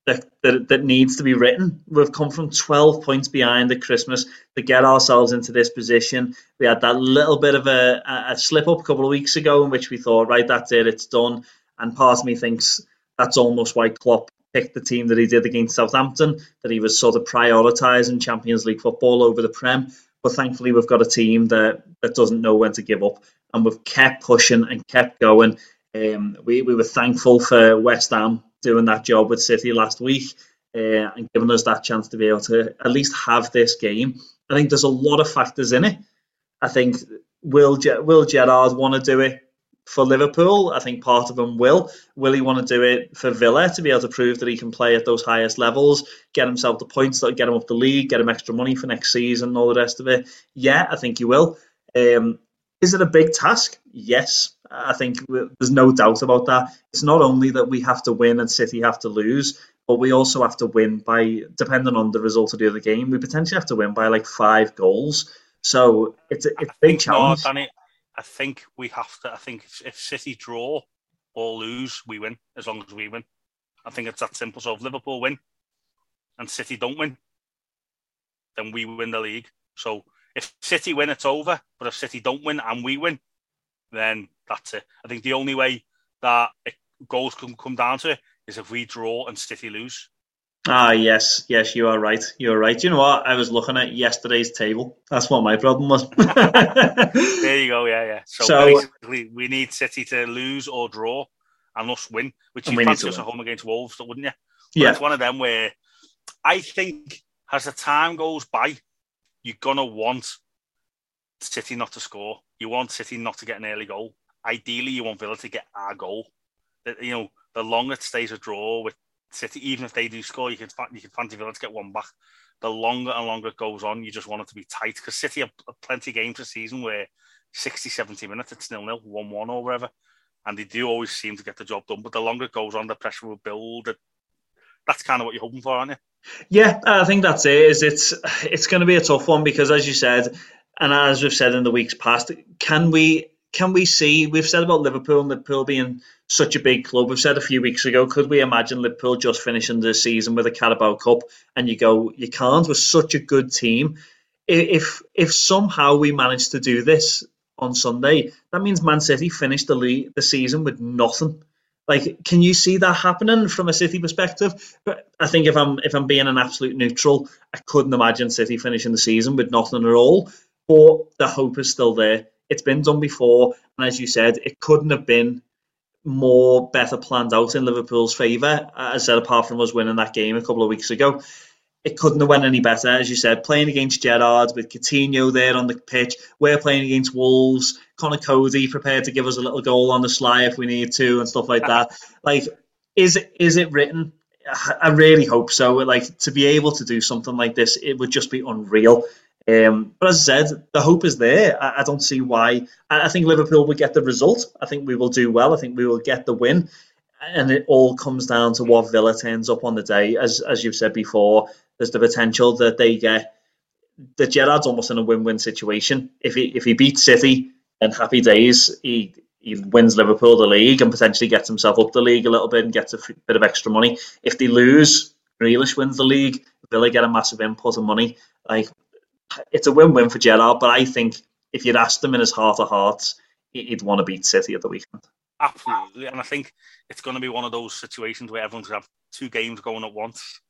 that, 0.07 0.27
that, 0.43 0.69
that 0.69 0.85
needs 0.85 1.17
to 1.17 1.23
be 1.23 1.35
written. 1.35 1.83
We've 1.89 2.13
come 2.13 2.31
from 2.31 2.51
12 2.51 3.05
points 3.05 3.29
behind 3.29 3.71
at 3.71 3.83
Christmas 3.83 4.27
to 4.57 4.63
get 4.63 4.85
ourselves 4.85 5.33
into 5.33 5.53
this 5.53 5.71
position. 5.71 6.35
We 6.59 6.67
had 6.67 6.81
that 6.81 6.97
little 6.97 7.39
bit 7.39 7.55
of 7.55 7.67
a, 7.67 8.03
a 8.31 8.39
slip 8.39 8.69
up 8.69 8.81
a 8.81 8.83
couple 8.83 9.05
of 9.05 9.11
weeks 9.11 9.37
ago 9.37 9.65
in 9.65 9.71
which 9.71 9.91
we 9.91 9.99
thought, 9.99 10.29
right, 10.29 10.47
that's 10.47 10.73
it, 10.73 10.87
it's 10.87 11.07
done. 11.07 11.45
And 11.79 11.97
part 11.97 12.19
of 12.19 12.25
me 12.25 12.35
thinks 12.35 12.81
that's 13.19 13.37
almost 13.37 13.77
why 13.77 13.91
Klopp 13.91 14.31
picked 14.53 14.75
the 14.75 14.81
team 14.81 15.09
that 15.09 15.19
he 15.19 15.27
did 15.27 15.47
against 15.47 15.77
Southampton, 15.77 16.39
that 16.63 16.73
he 16.73 16.81
was 16.81 16.99
sort 16.99 17.17
of 17.17 17.25
prioritising 17.25 18.21
Champions 18.23 18.65
League 18.65 18.81
football 18.81 19.23
over 19.23 19.43
the 19.43 19.49
Prem. 19.49 19.89
But 20.23 20.33
thankfully, 20.33 20.73
we've 20.73 20.87
got 20.87 21.03
a 21.03 21.09
team 21.09 21.47
that, 21.49 21.83
that 22.03 22.15
doesn't 22.15 22.41
know 22.41 22.57
when 22.57 22.73
to 22.73 22.83
give 22.83 23.03
up. 23.03 23.23
And 23.55 23.65
we've 23.65 23.85
kept 23.85 24.23
pushing 24.23 24.65
and 24.69 24.87
kept 24.87 25.21
going. 25.21 25.59
Um, 25.95 26.37
we, 26.45 26.63
we 26.63 26.75
were 26.75 26.85
thankful 26.85 27.41
for 27.41 27.79
West 27.81 28.11
Ham 28.11 28.43
doing 28.63 28.87
that 28.87 29.05
job 29.05 29.31
with 29.31 29.43
City 29.43 29.73
last 29.73 30.01
week 30.01 30.35
uh, 30.75 31.11
and 31.17 31.29
giving 31.33 31.51
us 31.51 31.65
that 31.65 31.85
chance 31.85 32.09
to 32.09 32.17
be 32.17 32.29
able 32.29 32.41
to 32.41 32.75
at 32.85 32.91
least 32.91 33.15
have 33.27 33.51
this 33.51 33.77
game. 33.77 34.21
I 34.49 34.55
think 34.55 34.69
there's 34.69 34.85
a 34.85 34.89
lot 34.89 35.21
of 35.21 35.31
factors 35.31 35.73
in 35.73 35.85
it. 35.85 35.99
I 36.61 36.69
think 36.69 36.97
will 37.43 37.79
will 38.01 38.25
Gerrard 38.25 38.77
want 38.77 38.95
to 38.95 39.01
do 39.01 39.21
it 39.21 39.41
for 39.87 40.05
Liverpool? 40.05 40.71
I 40.71 40.81
think 40.81 41.03
part 41.03 41.31
of 41.31 41.39
him 41.39 41.59
will. 41.59 41.91
Will 42.17 42.33
he 42.33 42.41
want 42.41 42.67
to 42.67 42.75
do 42.75 42.83
it 42.83 43.17
for 43.17 43.31
Villa 43.31 43.69
to 43.75 43.83
be 43.83 43.91
able 43.91 44.03
to 44.03 44.09
prove 44.09 44.39
that 44.39 44.49
he 44.49 44.57
can 44.57 44.71
play 44.71 44.95
at 44.95 45.05
those 45.05 45.23
highest 45.23 45.59
levels, 45.59 46.09
get 46.33 46.47
himself 46.47 46.79
the 46.79 46.85
points 46.85 47.21
that 47.21 47.37
get 47.37 47.49
him 47.49 47.55
up 47.55 47.67
the 47.67 47.75
league, 47.75 48.09
get 48.09 48.21
him 48.21 48.29
extra 48.29 48.55
money 48.55 48.75
for 48.75 48.87
next 48.87 49.13
season, 49.13 49.51
and 49.51 49.59
all 49.59 49.73
the 49.73 49.81
rest 49.81 50.01
of 50.01 50.09
it? 50.09 50.29
Yeah, 50.55 50.87
I 50.91 50.97
think 50.97 51.19
he 51.19 51.25
will. 51.25 51.57
Um, 51.97 52.39
is 52.81 52.95
it 52.95 53.03
a 53.03 53.07
big 53.07 53.33
task? 53.33 53.79
Yes. 53.93 54.51
I 54.71 54.93
think 54.93 55.19
there's 55.29 55.71
no 55.71 55.93
doubt 55.93 56.23
about 56.23 56.47
that. 56.47 56.69
It's 56.93 57.03
not 57.03 57.23
only 57.23 57.51
that 57.51 57.69
we 57.69 57.81
have 57.83 58.03
to 58.05 58.13
win 58.13 58.41
and 58.41 58.51
City 58.51 58.83
have 58.83 59.01
to 59.01 59.09
lose, 59.09 59.61
but 59.87 59.99
we 59.99 60.13
also 60.13 60.43
have 60.43 60.57
to 60.59 60.67
win 60.67 60.99
by, 60.99 61.43
depending 61.57 61.97
on 61.97 62.13
the 62.13 62.21
result 62.21 62.53
of 62.53 62.61
the 62.61 62.69
other 62.69 62.79
game, 62.79 63.11
we 63.11 63.19
potentially 63.19 63.57
have 63.57 63.67
to 63.67 63.77
win 63.77 63.93
by 63.93 64.09
like 64.09 64.27
five 64.27 64.77
goals. 64.77 65.37
So 65.63 66.15
it's 66.31 66.47
a, 66.47 66.51
it's 66.61 66.71
a 66.71 66.75
big 66.81 67.01
challenge. 67.01 67.45
No, 67.45 67.53
Danny, 67.53 67.69
I 68.17 68.23
think 68.23 68.65
we 68.77 68.89
have 68.89 69.19
to. 69.23 69.33
I 69.33 69.37
think 69.37 69.65
if, 69.65 69.83
if 69.85 69.97
City 69.99 70.35
draw 70.35 70.83
or 71.35 71.59
lose, 71.59 72.03
we 72.07 72.19
win 72.19 72.39
as 72.57 72.67
long 72.67 72.85
as 72.87 72.95
we 72.95 73.09
win. 73.09 73.25
I 73.85 73.91
think 73.91 74.09
it's 74.09 74.21
that 74.21 74.37
simple. 74.37 74.63
So 74.63 74.75
if 74.75 74.83
Liverpool 74.83 75.21
win 75.21 75.39
and 76.39 76.49
City 76.49 76.77
don't 76.77 76.99
win, 76.99 77.17
then 78.57 78.73
we 78.73 78.85
win 78.85 79.11
the 79.11 79.21
league. 79.21 79.49
So 79.75 80.05
if 80.35 80.55
City 80.61 80.95
win, 80.95 81.11
it's 81.11 81.25
over. 81.25 81.61
But 81.79 81.89
if 81.89 81.95
City 81.95 82.21
don't 82.21 82.45
win 82.45 82.61
and 82.65 82.85
we 82.85 82.97
win, 82.97 83.19
then 83.93 84.29
that's 84.49 84.75
it. 84.75 84.85
I 85.05 85.09
think 85.09 85.23
the 85.23 85.35
only 85.35 85.55
way 85.55 85.85
that 86.23 86.51
it, 86.65 86.75
goals 87.09 87.35
can 87.35 87.57
come 87.57 87.77
down 87.77 87.99
to 88.01 88.11
it 88.11 88.21
is 88.47 88.59
if 88.59 88.71
we 88.71 88.85
draw 88.85 89.27
and 89.27 89.39
City 89.39 89.71
lose. 89.71 90.11
Ah, 90.69 90.93
yes, 90.93 91.47
yes, 91.49 91.75
you 91.75 91.89
are 91.89 91.99
right. 91.99 92.23
You 92.39 92.53
are 92.53 92.59
right. 92.59 92.83
You 92.83 92.91
know 92.91 92.99
what? 92.99 93.27
I 93.27 93.35
was 93.35 93.51
looking 93.51 93.79
at 93.79 93.93
yesterday's 93.93 94.53
table. 94.53 94.99
That's 95.11 95.31
what 95.31 95.43
my 95.43 95.57
problem 95.57 95.89
was. 95.89 96.09
there 96.17 97.59
you 97.59 97.69
go. 97.69 97.87
Yeah, 97.87 98.05
yeah. 98.05 98.21
So, 98.27 98.45
so, 98.45 98.67
basically, 98.67 99.31
we 99.33 99.49
need 99.49 99.73
City 99.73 100.05
to 100.07 100.27
lose 100.27 100.69
or 100.69 100.91
draw 100.91 101.25
and 101.75 101.91
us 101.91 102.11
win, 102.11 102.33
which 102.53 102.69
you 102.69 102.77
fancy 102.85 103.09
us 103.09 103.19
at 103.19 103.25
home 103.25 103.41
against 103.41 103.65
Wolves, 103.65 103.97
wouldn't 103.99 104.27
you? 104.27 104.33
But 104.75 104.83
yeah. 104.83 104.91
It's 104.91 105.01
one 105.01 105.13
of 105.13 105.19
them 105.19 105.39
where 105.39 105.73
I 106.45 106.61
think 106.61 107.23
as 107.51 107.65
the 107.65 107.73
time 107.73 108.17
goes 108.17 108.45
by, 108.45 108.77
you're 109.43 109.57
gonna 109.61 109.85
want 109.85 110.31
City 111.41 111.75
not 111.75 111.93
to 111.93 112.01
score. 112.01 112.41
You 112.59 112.69
want 112.69 112.91
City 112.91 113.17
not 113.17 113.39
to 113.39 113.47
get 113.47 113.59
an 113.59 113.65
early 113.65 113.87
goal. 113.87 114.15
Ideally, 114.45 114.93
you 114.93 115.05
want 115.05 115.19
Villa 115.19 115.37
to 115.37 115.49
get 115.49 115.67
our 115.75 115.95
goal. 115.95 116.27
That 116.85 117.03
You 117.03 117.13
know, 117.13 117.29
the 117.55 117.65
longer 117.65 117.95
it 117.95 118.03
stays 118.03 118.33
a 118.33 118.39
draw 118.39 118.83
with 118.83 118.95
City, 119.31 119.69
even 119.71 119.85
if 119.85 119.93
they 119.93 120.09
do 120.09 120.23
score, 120.23 120.51
you 120.51 120.57
can 120.57 120.69
you 120.93 121.01
can 121.01 121.11
fancy 121.11 121.37
Villa 121.37 121.53
to 121.53 121.61
get 121.61 121.73
one 121.73 121.93
back. 121.93 122.07
The 122.61 122.71
longer 122.71 123.13
and 123.13 123.27
longer 123.27 123.49
it 123.49 123.57
goes 123.57 123.83
on, 123.83 124.05
you 124.05 124.11
just 124.11 124.27
want 124.27 124.43
it 124.43 124.49
to 124.49 124.55
be 124.55 124.67
tight 124.69 124.97
because 124.97 125.15
City 125.15 125.41
have 125.41 125.51
plenty 125.83 126.11
of 126.11 126.15
games 126.15 126.37
this 126.37 126.51
season 126.51 126.83
where 126.83 127.07
60, 127.53 127.89
70 127.89 128.27
minutes 128.27 128.53
it's 128.53 128.71
nil 128.71 128.85
nil, 128.85 129.01
one 129.03 129.31
one 129.31 129.51
or 129.51 129.65
whatever, 129.65 129.89
and 130.47 130.59
they 130.59 130.65
do 130.65 130.87
always 130.87 131.11
seem 131.11 131.37
to 131.37 131.45
get 131.45 131.57
the 131.57 131.65
job 131.65 131.87
done. 131.87 132.03
But 132.03 132.13
the 132.13 132.21
longer 132.21 132.45
it 132.45 132.53
goes 132.53 132.75
on, 132.75 132.87
the 132.87 132.95
pressure 132.95 133.29
will 133.29 133.41
build. 133.43 133.95
That's 134.87 135.03
kind 135.03 135.23
of 135.23 135.27
what 135.27 135.35
you're 135.35 135.43
hoping 135.43 135.63
for, 135.63 135.77
aren't 135.77 135.93
you? 135.93 135.97
Yeah, 136.49 136.81
I 136.87 137.05
think 137.05 137.23
that's 137.23 137.47
it. 137.47 137.55
Is 137.71 137.83
it's 137.83 138.15
it's 138.45 138.67
going 138.67 138.81
to 138.81 138.87
be 138.87 138.97
a 138.97 139.01
tough 139.01 139.27
one 139.29 139.45
because, 139.45 139.71
as 139.71 139.87
you 139.87 139.95
said, 139.95 140.37
and 140.79 140.93
as 140.93 141.23
we've 141.23 141.33
said 141.33 141.55
in 141.55 141.65
the 141.65 141.71
weeks 141.71 141.95
past, 141.95 142.31
can 142.59 142.91
we 142.91 143.27
can 143.53 143.73
we 143.73 143.85
see? 143.87 144.27
We've 144.27 144.49
said 144.49 144.63
about 144.63 144.83
Liverpool 144.83 145.21
and 145.21 145.29
Liverpool 145.29 145.65
being 145.65 146.03
such 146.29 146.57
a 146.57 146.61
big 146.61 146.85
club. 146.85 147.09
We've 147.09 147.19
said 147.19 147.39
a 147.39 147.41
few 147.43 147.63
weeks 147.63 147.85
ago, 147.85 148.07
could 148.07 148.31
we 148.31 148.41
imagine 148.41 148.83
Liverpool 148.83 149.17
just 149.17 149.43
finishing 149.43 149.81
the 149.81 149.95
season 149.95 150.35
with 150.37 150.47
a 150.47 150.51
Carabao 150.53 150.97
Cup? 150.97 151.21
And 151.57 151.69
you 151.69 151.77
go, 151.77 152.13
you 152.17 152.29
can't. 152.29 152.67
We're 152.69 152.75
such 152.75 153.15
a 153.15 153.21
good 153.21 153.53
team. 153.53 153.99
If 154.47 155.03
if 155.15 155.35
somehow 155.35 155.97
we 155.97 156.13
manage 156.13 156.51
to 156.51 156.61
do 156.61 156.83
this 156.85 157.25
on 157.59 157.75
Sunday, 157.75 158.33
that 158.53 158.63
means 158.63 158.83
Man 158.83 159.01
City 159.01 159.29
finished 159.29 159.67
the 159.67 159.75
league, 159.75 160.15
the 160.15 160.23
season 160.23 160.65
with 160.65 160.81
nothing. 160.81 161.43
Like, 161.91 162.23
can 162.23 162.41
you 162.41 162.55
see 162.55 162.77
that 162.77 162.95
happening 162.95 163.49
from 163.49 163.69
a 163.69 163.73
City 163.73 163.99
perspective? 163.99 164.79
But 164.85 165.11
I 165.19 165.27
think 165.27 165.49
if 165.49 165.57
I'm 165.57 165.81
if 165.83 165.93
I'm 165.93 166.07
being 166.07 166.29
an 166.29 166.39
absolute 166.39 166.77
neutral, 166.77 167.29
I 167.53 167.59
couldn't 167.67 167.93
imagine 167.93 168.31
City 168.31 168.59
finishing 168.59 168.93
the 168.93 168.99
season 168.99 169.35
with 169.35 169.51
nothing 169.51 169.85
at 169.85 169.93
all. 169.93 170.31
But 170.69 171.19
the 171.19 171.27
hope 171.27 171.59
is 171.59 171.73
still 171.73 171.95
there. 171.95 172.29
It's 172.49 172.63
been 172.63 172.83
done 172.83 173.01
before, 173.01 173.57
and 173.77 173.89
as 173.89 173.99
you 173.99 174.07
said, 174.07 174.39
it 174.39 174.61
couldn't 174.61 174.91
have 174.91 175.05
been 175.05 175.43
more 176.05 176.71
better 176.71 176.97
planned 176.97 177.35
out 177.35 177.57
in 177.57 177.65
Liverpool's 177.65 178.15
favour. 178.15 178.71
As 178.77 179.03
I 179.03 179.05
said, 179.05 179.19
apart 179.19 179.49
from 179.49 179.61
us 179.61 179.75
winning 179.75 179.97
that 179.97 180.15
game 180.15 180.37
a 180.37 180.43
couple 180.43 180.63
of 180.63 180.69
weeks 180.69 180.91
ago, 180.91 181.21
it 181.83 181.99
couldn't 181.99 182.21
have 182.21 182.29
went 182.29 182.45
any 182.45 182.61
better. 182.61 182.87
As 182.87 183.11
you 183.11 183.17
said, 183.17 183.43
playing 183.43 183.69
against 183.69 184.01
Gerrard 184.01 184.53
with 184.55 184.69
Coutinho 184.69 185.33
there 185.33 185.57
on 185.57 185.67
the 185.67 185.75
pitch, 185.75 186.15
we're 186.39 186.59
playing 186.59 186.85
against 186.85 187.17
Wolves. 187.17 187.81
Conor 188.01 188.19
Coady 188.19 188.69
prepared 188.69 189.05
to 189.05 189.13
give 189.13 189.27
us 189.27 189.37
a 189.37 189.41
little 189.41 189.63
goal 189.63 189.91
on 189.93 190.03
the 190.03 190.09
sly 190.09 190.45
if 190.45 190.57
we 190.57 190.67
need 190.67 190.93
to 190.93 191.21
and 191.21 191.29
stuff 191.29 191.49
like 191.49 191.67
that. 191.67 191.91
Like, 192.23 192.45
is 192.97 193.19
is 193.39 193.57
it 193.57 193.73
written? 193.73 194.13
I 194.83 194.89
really 194.89 195.27
hope 195.27 195.51
so. 195.51 195.75
Like 195.75 196.19
to 196.19 196.33
be 196.33 196.47
able 196.47 196.73
to 196.73 196.85
do 196.85 197.01
something 197.01 197.37
like 197.37 197.55
this, 197.55 197.77
it 197.77 197.95
would 197.95 198.11
just 198.11 198.31
be 198.31 198.41
unreal. 198.41 199.05
Um, 199.49 199.95
but 199.99 200.11
as 200.11 200.29
I 200.29 200.43
said, 200.43 200.65
the 200.73 200.81
hope 200.81 201.05
is 201.05 201.19
there. 201.19 201.63
I, 201.63 201.81
I 201.81 201.83
don't 201.83 202.03
see 202.03 202.21
why. 202.21 202.67
I, 202.89 203.07
I, 203.07 203.09
think 203.09 203.27
Liverpool 203.27 203.67
will 203.67 203.75
get 203.75 203.95
the 203.95 204.03
result. 204.03 204.47
I 204.61 204.67
think 204.67 204.87
we 204.87 204.97
will 204.97 205.09
do 205.09 205.31
well. 205.31 205.55
I 205.55 205.57
think 205.57 205.77
we 205.77 205.87
will 205.87 205.99
get 205.99 206.27
the 206.27 206.35
win. 206.35 206.69
And 207.23 207.51
it 207.51 207.65
all 207.67 207.97
comes 207.97 208.27
down 208.27 208.55
to 208.55 208.65
what 208.65 208.93
Villa 208.93 209.17
turns 209.17 209.51
up 209.51 209.65
on 209.65 209.75
the 209.75 209.83
day. 209.83 210.17
As 210.17 210.41
as 210.41 210.65
you've 210.65 210.75
said 210.75 210.93
before, 210.93 211.49
there's 211.79 211.91
the 211.91 211.99
potential 211.99 212.57
that 212.59 212.79
they 212.79 212.97
get 212.97 213.35
that 214.17 214.29
Gerrard's 214.29 214.67
almost 214.67 214.91
in 214.91 214.99
a 214.99 215.03
win-win 215.03 215.39
situation. 215.39 216.11
If 216.21 216.35
he 216.35 216.45
if 216.45 216.65
he 216.65 216.73
beats 216.73 217.03
City, 217.03 217.51
then 217.81 217.93
happy 217.93 218.21
days. 218.21 218.79
He 218.83 219.15
he 219.41 219.55
wins 219.57 219.97
Liverpool 219.97 220.37
the 220.37 220.47
league 220.47 220.83
and 220.83 220.91
potentially 220.91 221.29
gets 221.29 221.49
himself 221.49 221.79
up 221.79 221.93
the 221.93 222.03
league 222.03 222.27
a 222.27 222.31
little 222.31 222.49
bit 222.49 222.65
and 222.65 222.73
gets 222.73 222.93
a 222.93 222.99
bit 223.27 223.37
of 223.37 223.43
extra 223.43 223.73
money. 223.73 223.99
If 224.23 224.39
they 224.39 224.49
lose, 224.49 225.15
Grealish 225.41 225.77
wins 225.77 225.97
the 225.97 226.05
league, 226.05 226.45
Villa 226.71 226.91
get 226.91 227.05
a 227.05 227.09
massive 227.09 227.41
input 227.41 227.79
of 227.79 227.85
money. 227.85 228.19
Like 228.49 228.69
it's 229.51 229.67
a 229.67 229.73
win-win 229.73 230.11
for 230.11 230.19
Gerrard, 230.19 230.59
but 230.61 230.71
I 230.71 230.85
think 230.85 231.17
if 231.53 231.65
you'd 231.65 231.77
asked 231.77 232.05
him 232.05 232.15
in 232.15 232.21
his 232.21 232.33
heart 232.33 232.61
of 232.61 232.69
hearts, 232.69 233.21
he'd 233.53 233.83
want 233.83 233.99
to 233.99 234.05
beat 234.05 234.27
City 234.27 234.55
at 234.55 234.61
the 234.61 234.69
weekend. 234.69 235.03
Absolutely, 235.41 236.07
and 236.07 236.21
I 236.21 236.23
think 236.23 236.53
it's 236.91 237.01
going 237.01 237.15
to 237.15 237.21
be 237.21 237.29
one 237.29 237.45
of 237.45 237.53
those 237.53 237.73
situations 237.73 238.31
where 238.31 238.43
everyone's 238.43 238.69
going 238.69 238.83
to 238.83 238.85
have 238.85 238.91
two 239.13 239.31
games 239.31 239.61
going 239.61 239.85
at 239.85 239.95
once, 239.95 240.41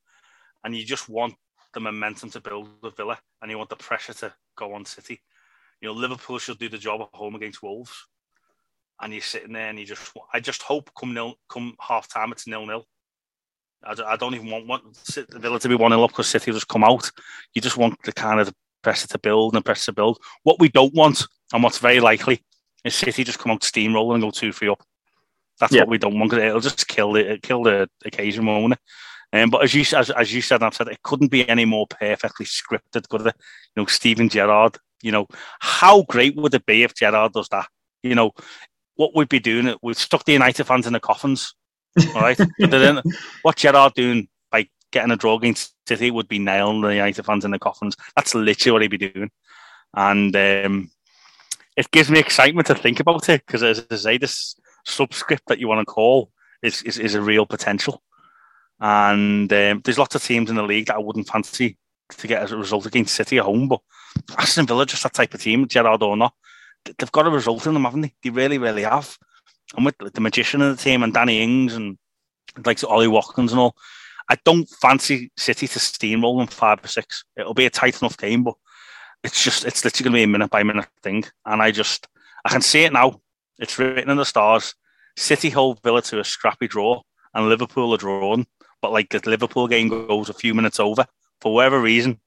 and 0.65 0.77
you 0.77 0.85
just 0.85 1.09
want 1.09 1.35
the 1.73 1.81
momentum 1.81 2.31
to 2.31 2.41
build 2.41 2.69
with 2.83 2.97
Villa, 2.97 3.19
and 3.41 3.51
you 3.51 3.57
want 3.57 3.71
the 3.71 3.77
pressure 3.77 4.15
to 4.15 4.35
go 4.57 4.75
on 4.75 4.85
City. 4.85 5.21
You 5.81 5.89
know, 5.89 5.95
Liverpool 5.95 6.39
should 6.39 6.59
do 6.59 6.69
the 6.69 6.79
job 6.79 7.01
at 7.01 7.09
home 7.13 7.35
against 7.35 7.63
Wolves, 7.63 8.07
and 9.01 9.13
you're 9.13 9.23
sitting 9.23 9.53
there, 9.53 9.69
and 9.69 9.79
you 9.79 9.87
just, 9.87 10.13
I 10.33 10.41
just 10.41 10.63
hope 10.63 10.91
come 10.99 11.15
nil, 11.15 11.35
come 11.49 11.75
half 11.81 12.09
time, 12.09 12.33
it's 12.33 12.47
nil 12.47 12.67
nil. 12.67 12.87
I, 13.83 14.17
don't 14.17 14.35
even 14.35 14.51
want, 14.51 14.67
want 14.67 14.97
Villa 15.31 15.59
to 15.59 15.69
be 15.69 15.75
one 15.75 15.91
nil 15.91 16.05
up 16.05 16.11
because 16.11 16.29
City 16.29 16.53
just 16.53 16.69
come 16.69 16.85
out. 16.85 17.11
You 17.55 17.63
just 17.63 17.79
want 17.79 17.97
the 18.05 18.13
kind 18.13 18.39
of 18.39 18.53
pressure 18.83 19.09
to 19.09 19.19
build 19.19 19.55
and 19.55 19.65
pressure 19.65 19.87
to 19.87 19.93
build. 19.93 20.19
What 20.43 20.61
we 20.61 20.69
don't 20.69 20.95
want, 20.95 21.27
and 21.53 21.63
what's 21.63 21.79
very 21.79 22.01
likely, 22.01 22.43
is 22.85 22.95
City 22.95 23.25
just 23.25 23.39
come 23.39 23.53
out 23.53 23.65
steamroller 23.65 24.15
and 24.15 24.23
go 24.23 24.31
two 24.31 24.53
three 24.53 24.69
up. 24.69 24.83
That's 25.59 25.73
yeah. 25.73 25.83
what 25.83 25.89
we 25.89 25.99
don't 25.99 26.19
want 26.19 26.31
because 26.31 26.45
it'll 26.45 26.61
just 26.61 26.89
kill 26.89 27.13
the 27.13 27.39
kill 27.43 27.63
the 27.63 27.89
occasion, 28.05 28.47
won't 28.47 28.75
it? 28.75 28.79
Um, 29.33 29.51
but 29.51 29.63
as 29.63 29.75
you 29.75 29.85
as, 29.97 30.11
as 30.11 30.35
you 30.35 30.43
said, 30.43 30.57
and 30.57 30.65
I've 30.65 30.75
said 30.75 30.89
it 30.89 31.03
couldn't 31.03 31.31
be 31.31 31.49
any 31.49 31.65
more 31.65 31.87
perfectly 31.87 32.47
scripted, 32.47 33.09
could 33.09 33.27
it? 33.27 33.37
You 33.77 33.83
know, 33.83 33.87
Steven 33.87 34.29
Gerrard. 34.29 34.77
You 35.03 35.13
know, 35.13 35.27
how 35.61 36.03
great 36.03 36.37
would 36.37 36.55
it 36.55 36.67
be 36.67 36.83
if 36.83 36.95
Gerrard 36.95 37.33
does 37.33 37.49
that? 37.49 37.67
You 38.03 38.15
know, 38.15 38.33
what 38.97 39.15
we'd 39.15 39.29
be 39.29 39.41
doing? 39.41 39.75
We've 39.83 39.97
stuck 39.97 40.25
the 40.25 40.33
United 40.33 40.65
fans 40.65 40.87
in 40.87 40.93
the 40.93 41.01
coffins, 41.01 41.55
all 42.15 42.23
right. 42.23 42.37
but 42.59 42.71
then, 42.71 43.03
what 43.43 43.57
Gerrard 43.57 43.95
doing 43.95 44.29
by 44.51 44.69
getting 44.93 45.11
a 45.11 45.17
draw 45.17 45.37
against 45.37 45.75
City 45.89 46.11
would 46.11 46.29
be 46.29 46.39
nailing 46.39 46.81
the 46.81 46.95
United 46.95 47.25
fans 47.25 47.45
in 47.45 47.51
the 47.51 47.59
coffins. 47.59 47.97
That's 48.17 48.35
literally 48.35 48.73
what 48.73 48.83
he'd 48.83 48.89
be 48.89 49.11
doing, 49.11 49.31
and 49.95 50.35
um, 50.37 50.91
it 51.77 51.91
gives 51.91 52.11
me 52.11 52.19
excitement 52.19 52.67
to 52.67 52.75
think 52.75 53.01
about 53.01 53.29
it 53.29 53.43
because, 53.47 53.63
as 53.63 53.87
I 53.91 53.97
say, 53.97 54.19
this 54.19 54.55
subscript 54.85 55.45
that 55.49 55.59
you 55.59 55.69
want 55.69 55.81
to 55.81 55.93
call 55.93 56.31
is, 56.63 56.83
is, 56.83 56.99
is 56.99 57.15
a 57.15 57.23
real 57.23 57.47
potential. 57.47 58.03
And 58.81 59.53
um, 59.53 59.81
there's 59.85 59.99
lots 59.99 60.15
of 60.15 60.23
teams 60.23 60.51
in 60.51 60.57
the 60.57 60.63
league 60.63 60.87
that 60.87 60.97
I 60.97 61.01
wouldn't 61.01 61.29
fancy 61.29 61.77
to 62.17 62.27
get 62.27 62.51
a 62.51 62.57
result 62.57 62.87
against 62.87 63.15
City 63.15 63.39
at 63.39 63.45
home. 63.45 63.69
But 63.69 63.81
Aston 64.39 64.67
Villa, 64.67 64.87
just 64.87 65.03
that 65.03 65.15
type 65.15 65.35
of 65.35 65.43
team, 65.43 65.67
Gerrard 65.69 66.03
or 66.03 66.17
not, 66.17 66.35
they've 66.85 67.13
got 67.13 67.27
a 67.27 67.31
result 67.31 67.67
in 67.67 67.75
them, 67.75 67.85
haven't 67.85 68.03
they? 68.03 68.15
They 68.23 68.31
really, 68.31 68.59
really 68.59 68.83
have. 68.83 69.17
And 69.77 69.85
with 69.85 69.97
the 69.99 70.21
magician 70.21 70.63
of 70.63 70.77
the 70.77 70.83
team 70.83 71.03
and 71.03 71.15
Danny 71.15 71.43
Ings 71.43 71.75
and 71.75 71.99
like 72.65 72.83
Ollie 72.85 73.09
Watkins 73.09 73.53
and 73.53 73.61
all, 73.61 73.77
I 74.29 74.37
don't 74.45 74.69
fancy 74.69 75.31
City 75.37 75.67
to 75.69 75.79
steamroll 75.79 76.39
them 76.39 76.49
five 76.49 76.85
or 76.85 76.89
six. 76.89 77.25
It'll 77.37 77.55
be 77.55 77.67
a 77.67 77.71
tight 77.71 78.01
enough 78.01 78.17
game, 78.17 78.45
but 78.45 78.55
it's 79.23 79.43
just 79.43 79.65
it's 79.65 79.85
literally 79.85 80.05
going 80.05 80.13
to 80.13 80.19
be 80.19 80.23
a 80.25 80.29
minute 80.29 80.51
by 80.51 80.63
minute 80.63 80.89
thing. 81.03 81.25
And 81.45 81.63
I 81.63 81.71
just 81.71 82.09
I 82.45 82.51
can 82.51 82.63
see 82.63 82.85
it 82.85 82.93
now. 82.93 83.21
It's 83.59 83.79
written 83.79 84.11
in 84.11 84.17
the 84.17 84.25
stars. 84.25 84.75
City 85.17 85.51
hold 85.51 85.83
Villa 85.83 86.03
to 86.03 86.21
a 86.21 86.25
scrappy 86.25 86.69
draw, 86.69 87.03
and 87.35 87.49
Liverpool 87.49 87.93
are 87.93 87.99
drawn. 87.99 88.47
But 88.81 88.93
like 88.93 89.11
the 89.11 89.21
Liverpool 89.29 89.69
game 89.69 89.89
goes 89.89 90.29
a 90.29 90.35
few 90.35 90.55
minutes 90.55 90.81
over 90.81 91.07
for 91.41 91.55
whatever 91.55 91.81
reason. 91.81 92.21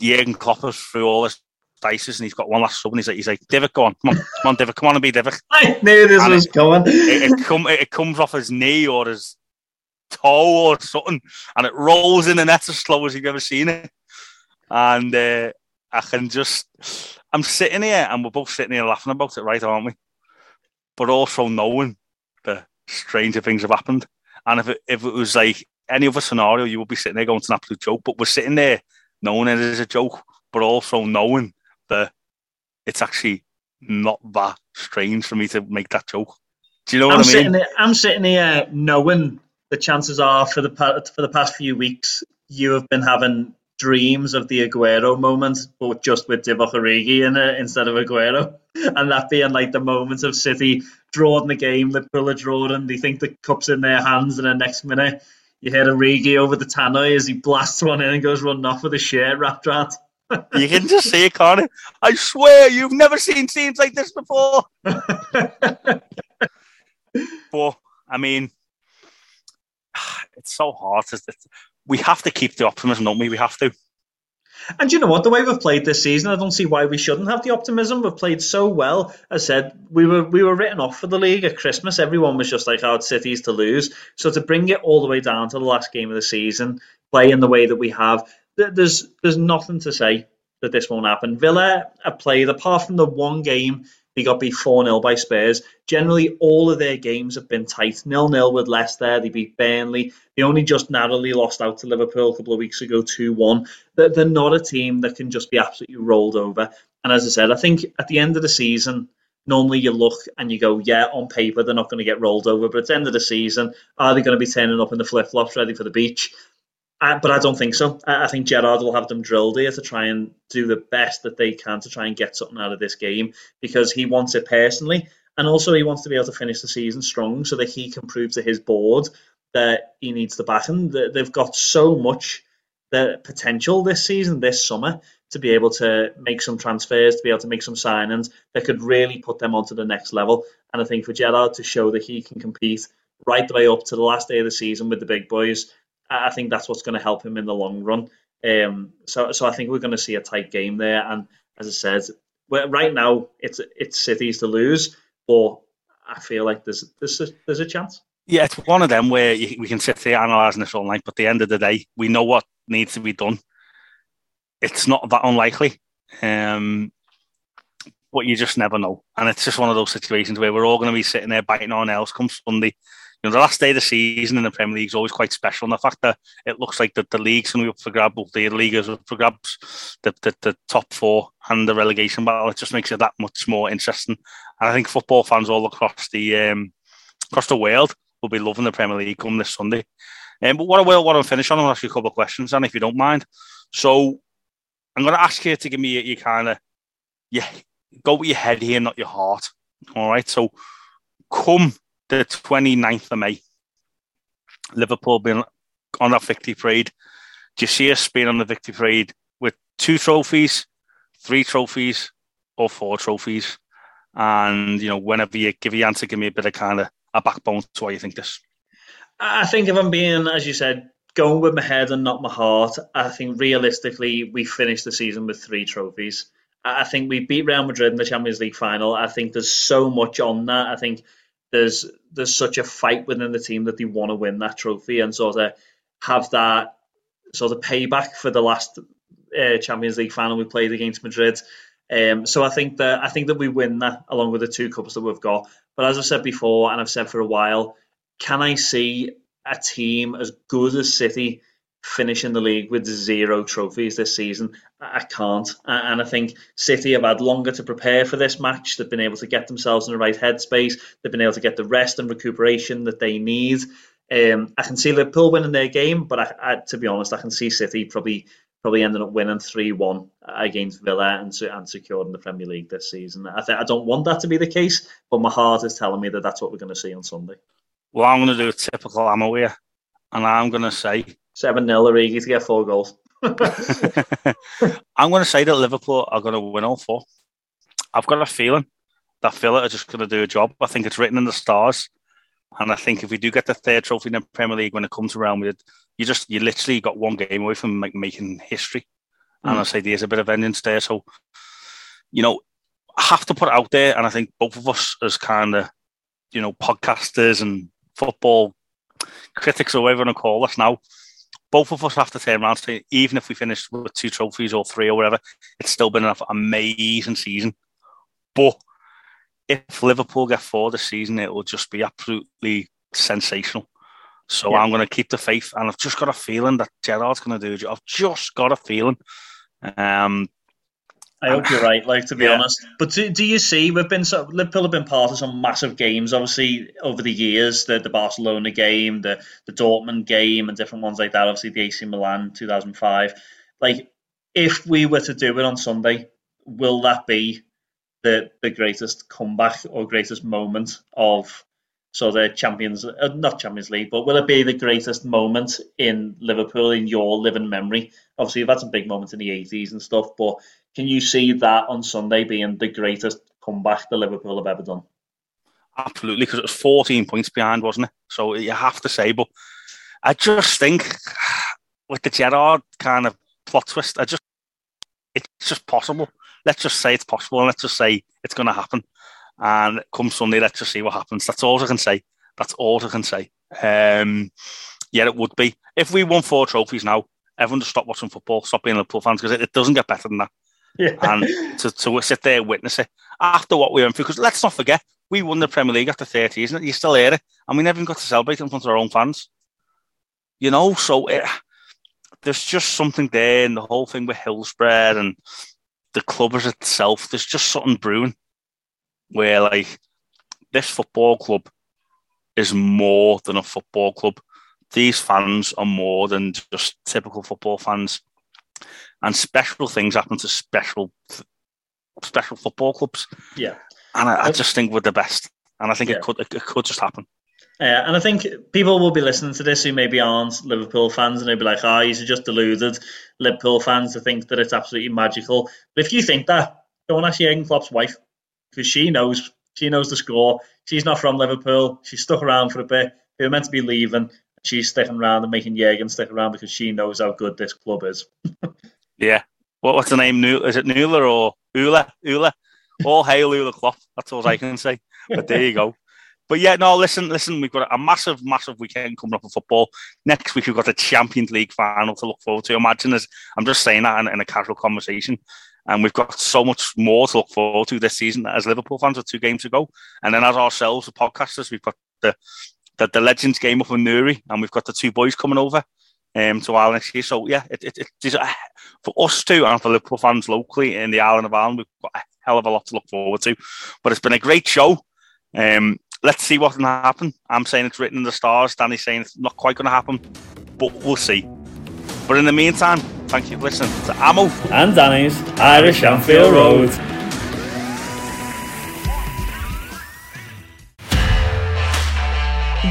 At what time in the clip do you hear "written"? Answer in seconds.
80.54-80.80, 290.98-291.18, 487.78-487.98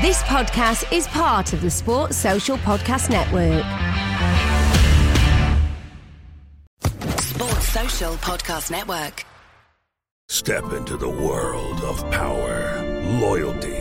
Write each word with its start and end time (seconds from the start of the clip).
This 0.01 0.23
podcast 0.23 0.91
is 0.91 1.07
part 1.09 1.53
of 1.53 1.61
the 1.61 1.69
Sports 1.69 2.17
Social 2.17 2.57
Podcast 2.57 3.11
Network. 3.11 3.63
Sports 7.21 7.67
Social 7.67 8.13
Podcast 8.15 8.71
Network. 8.71 9.23
Step 10.27 10.73
into 10.73 10.97
the 10.97 11.07
world 11.07 11.81
of 11.81 12.01
power, 12.09 12.81
loyalty, 13.19 13.80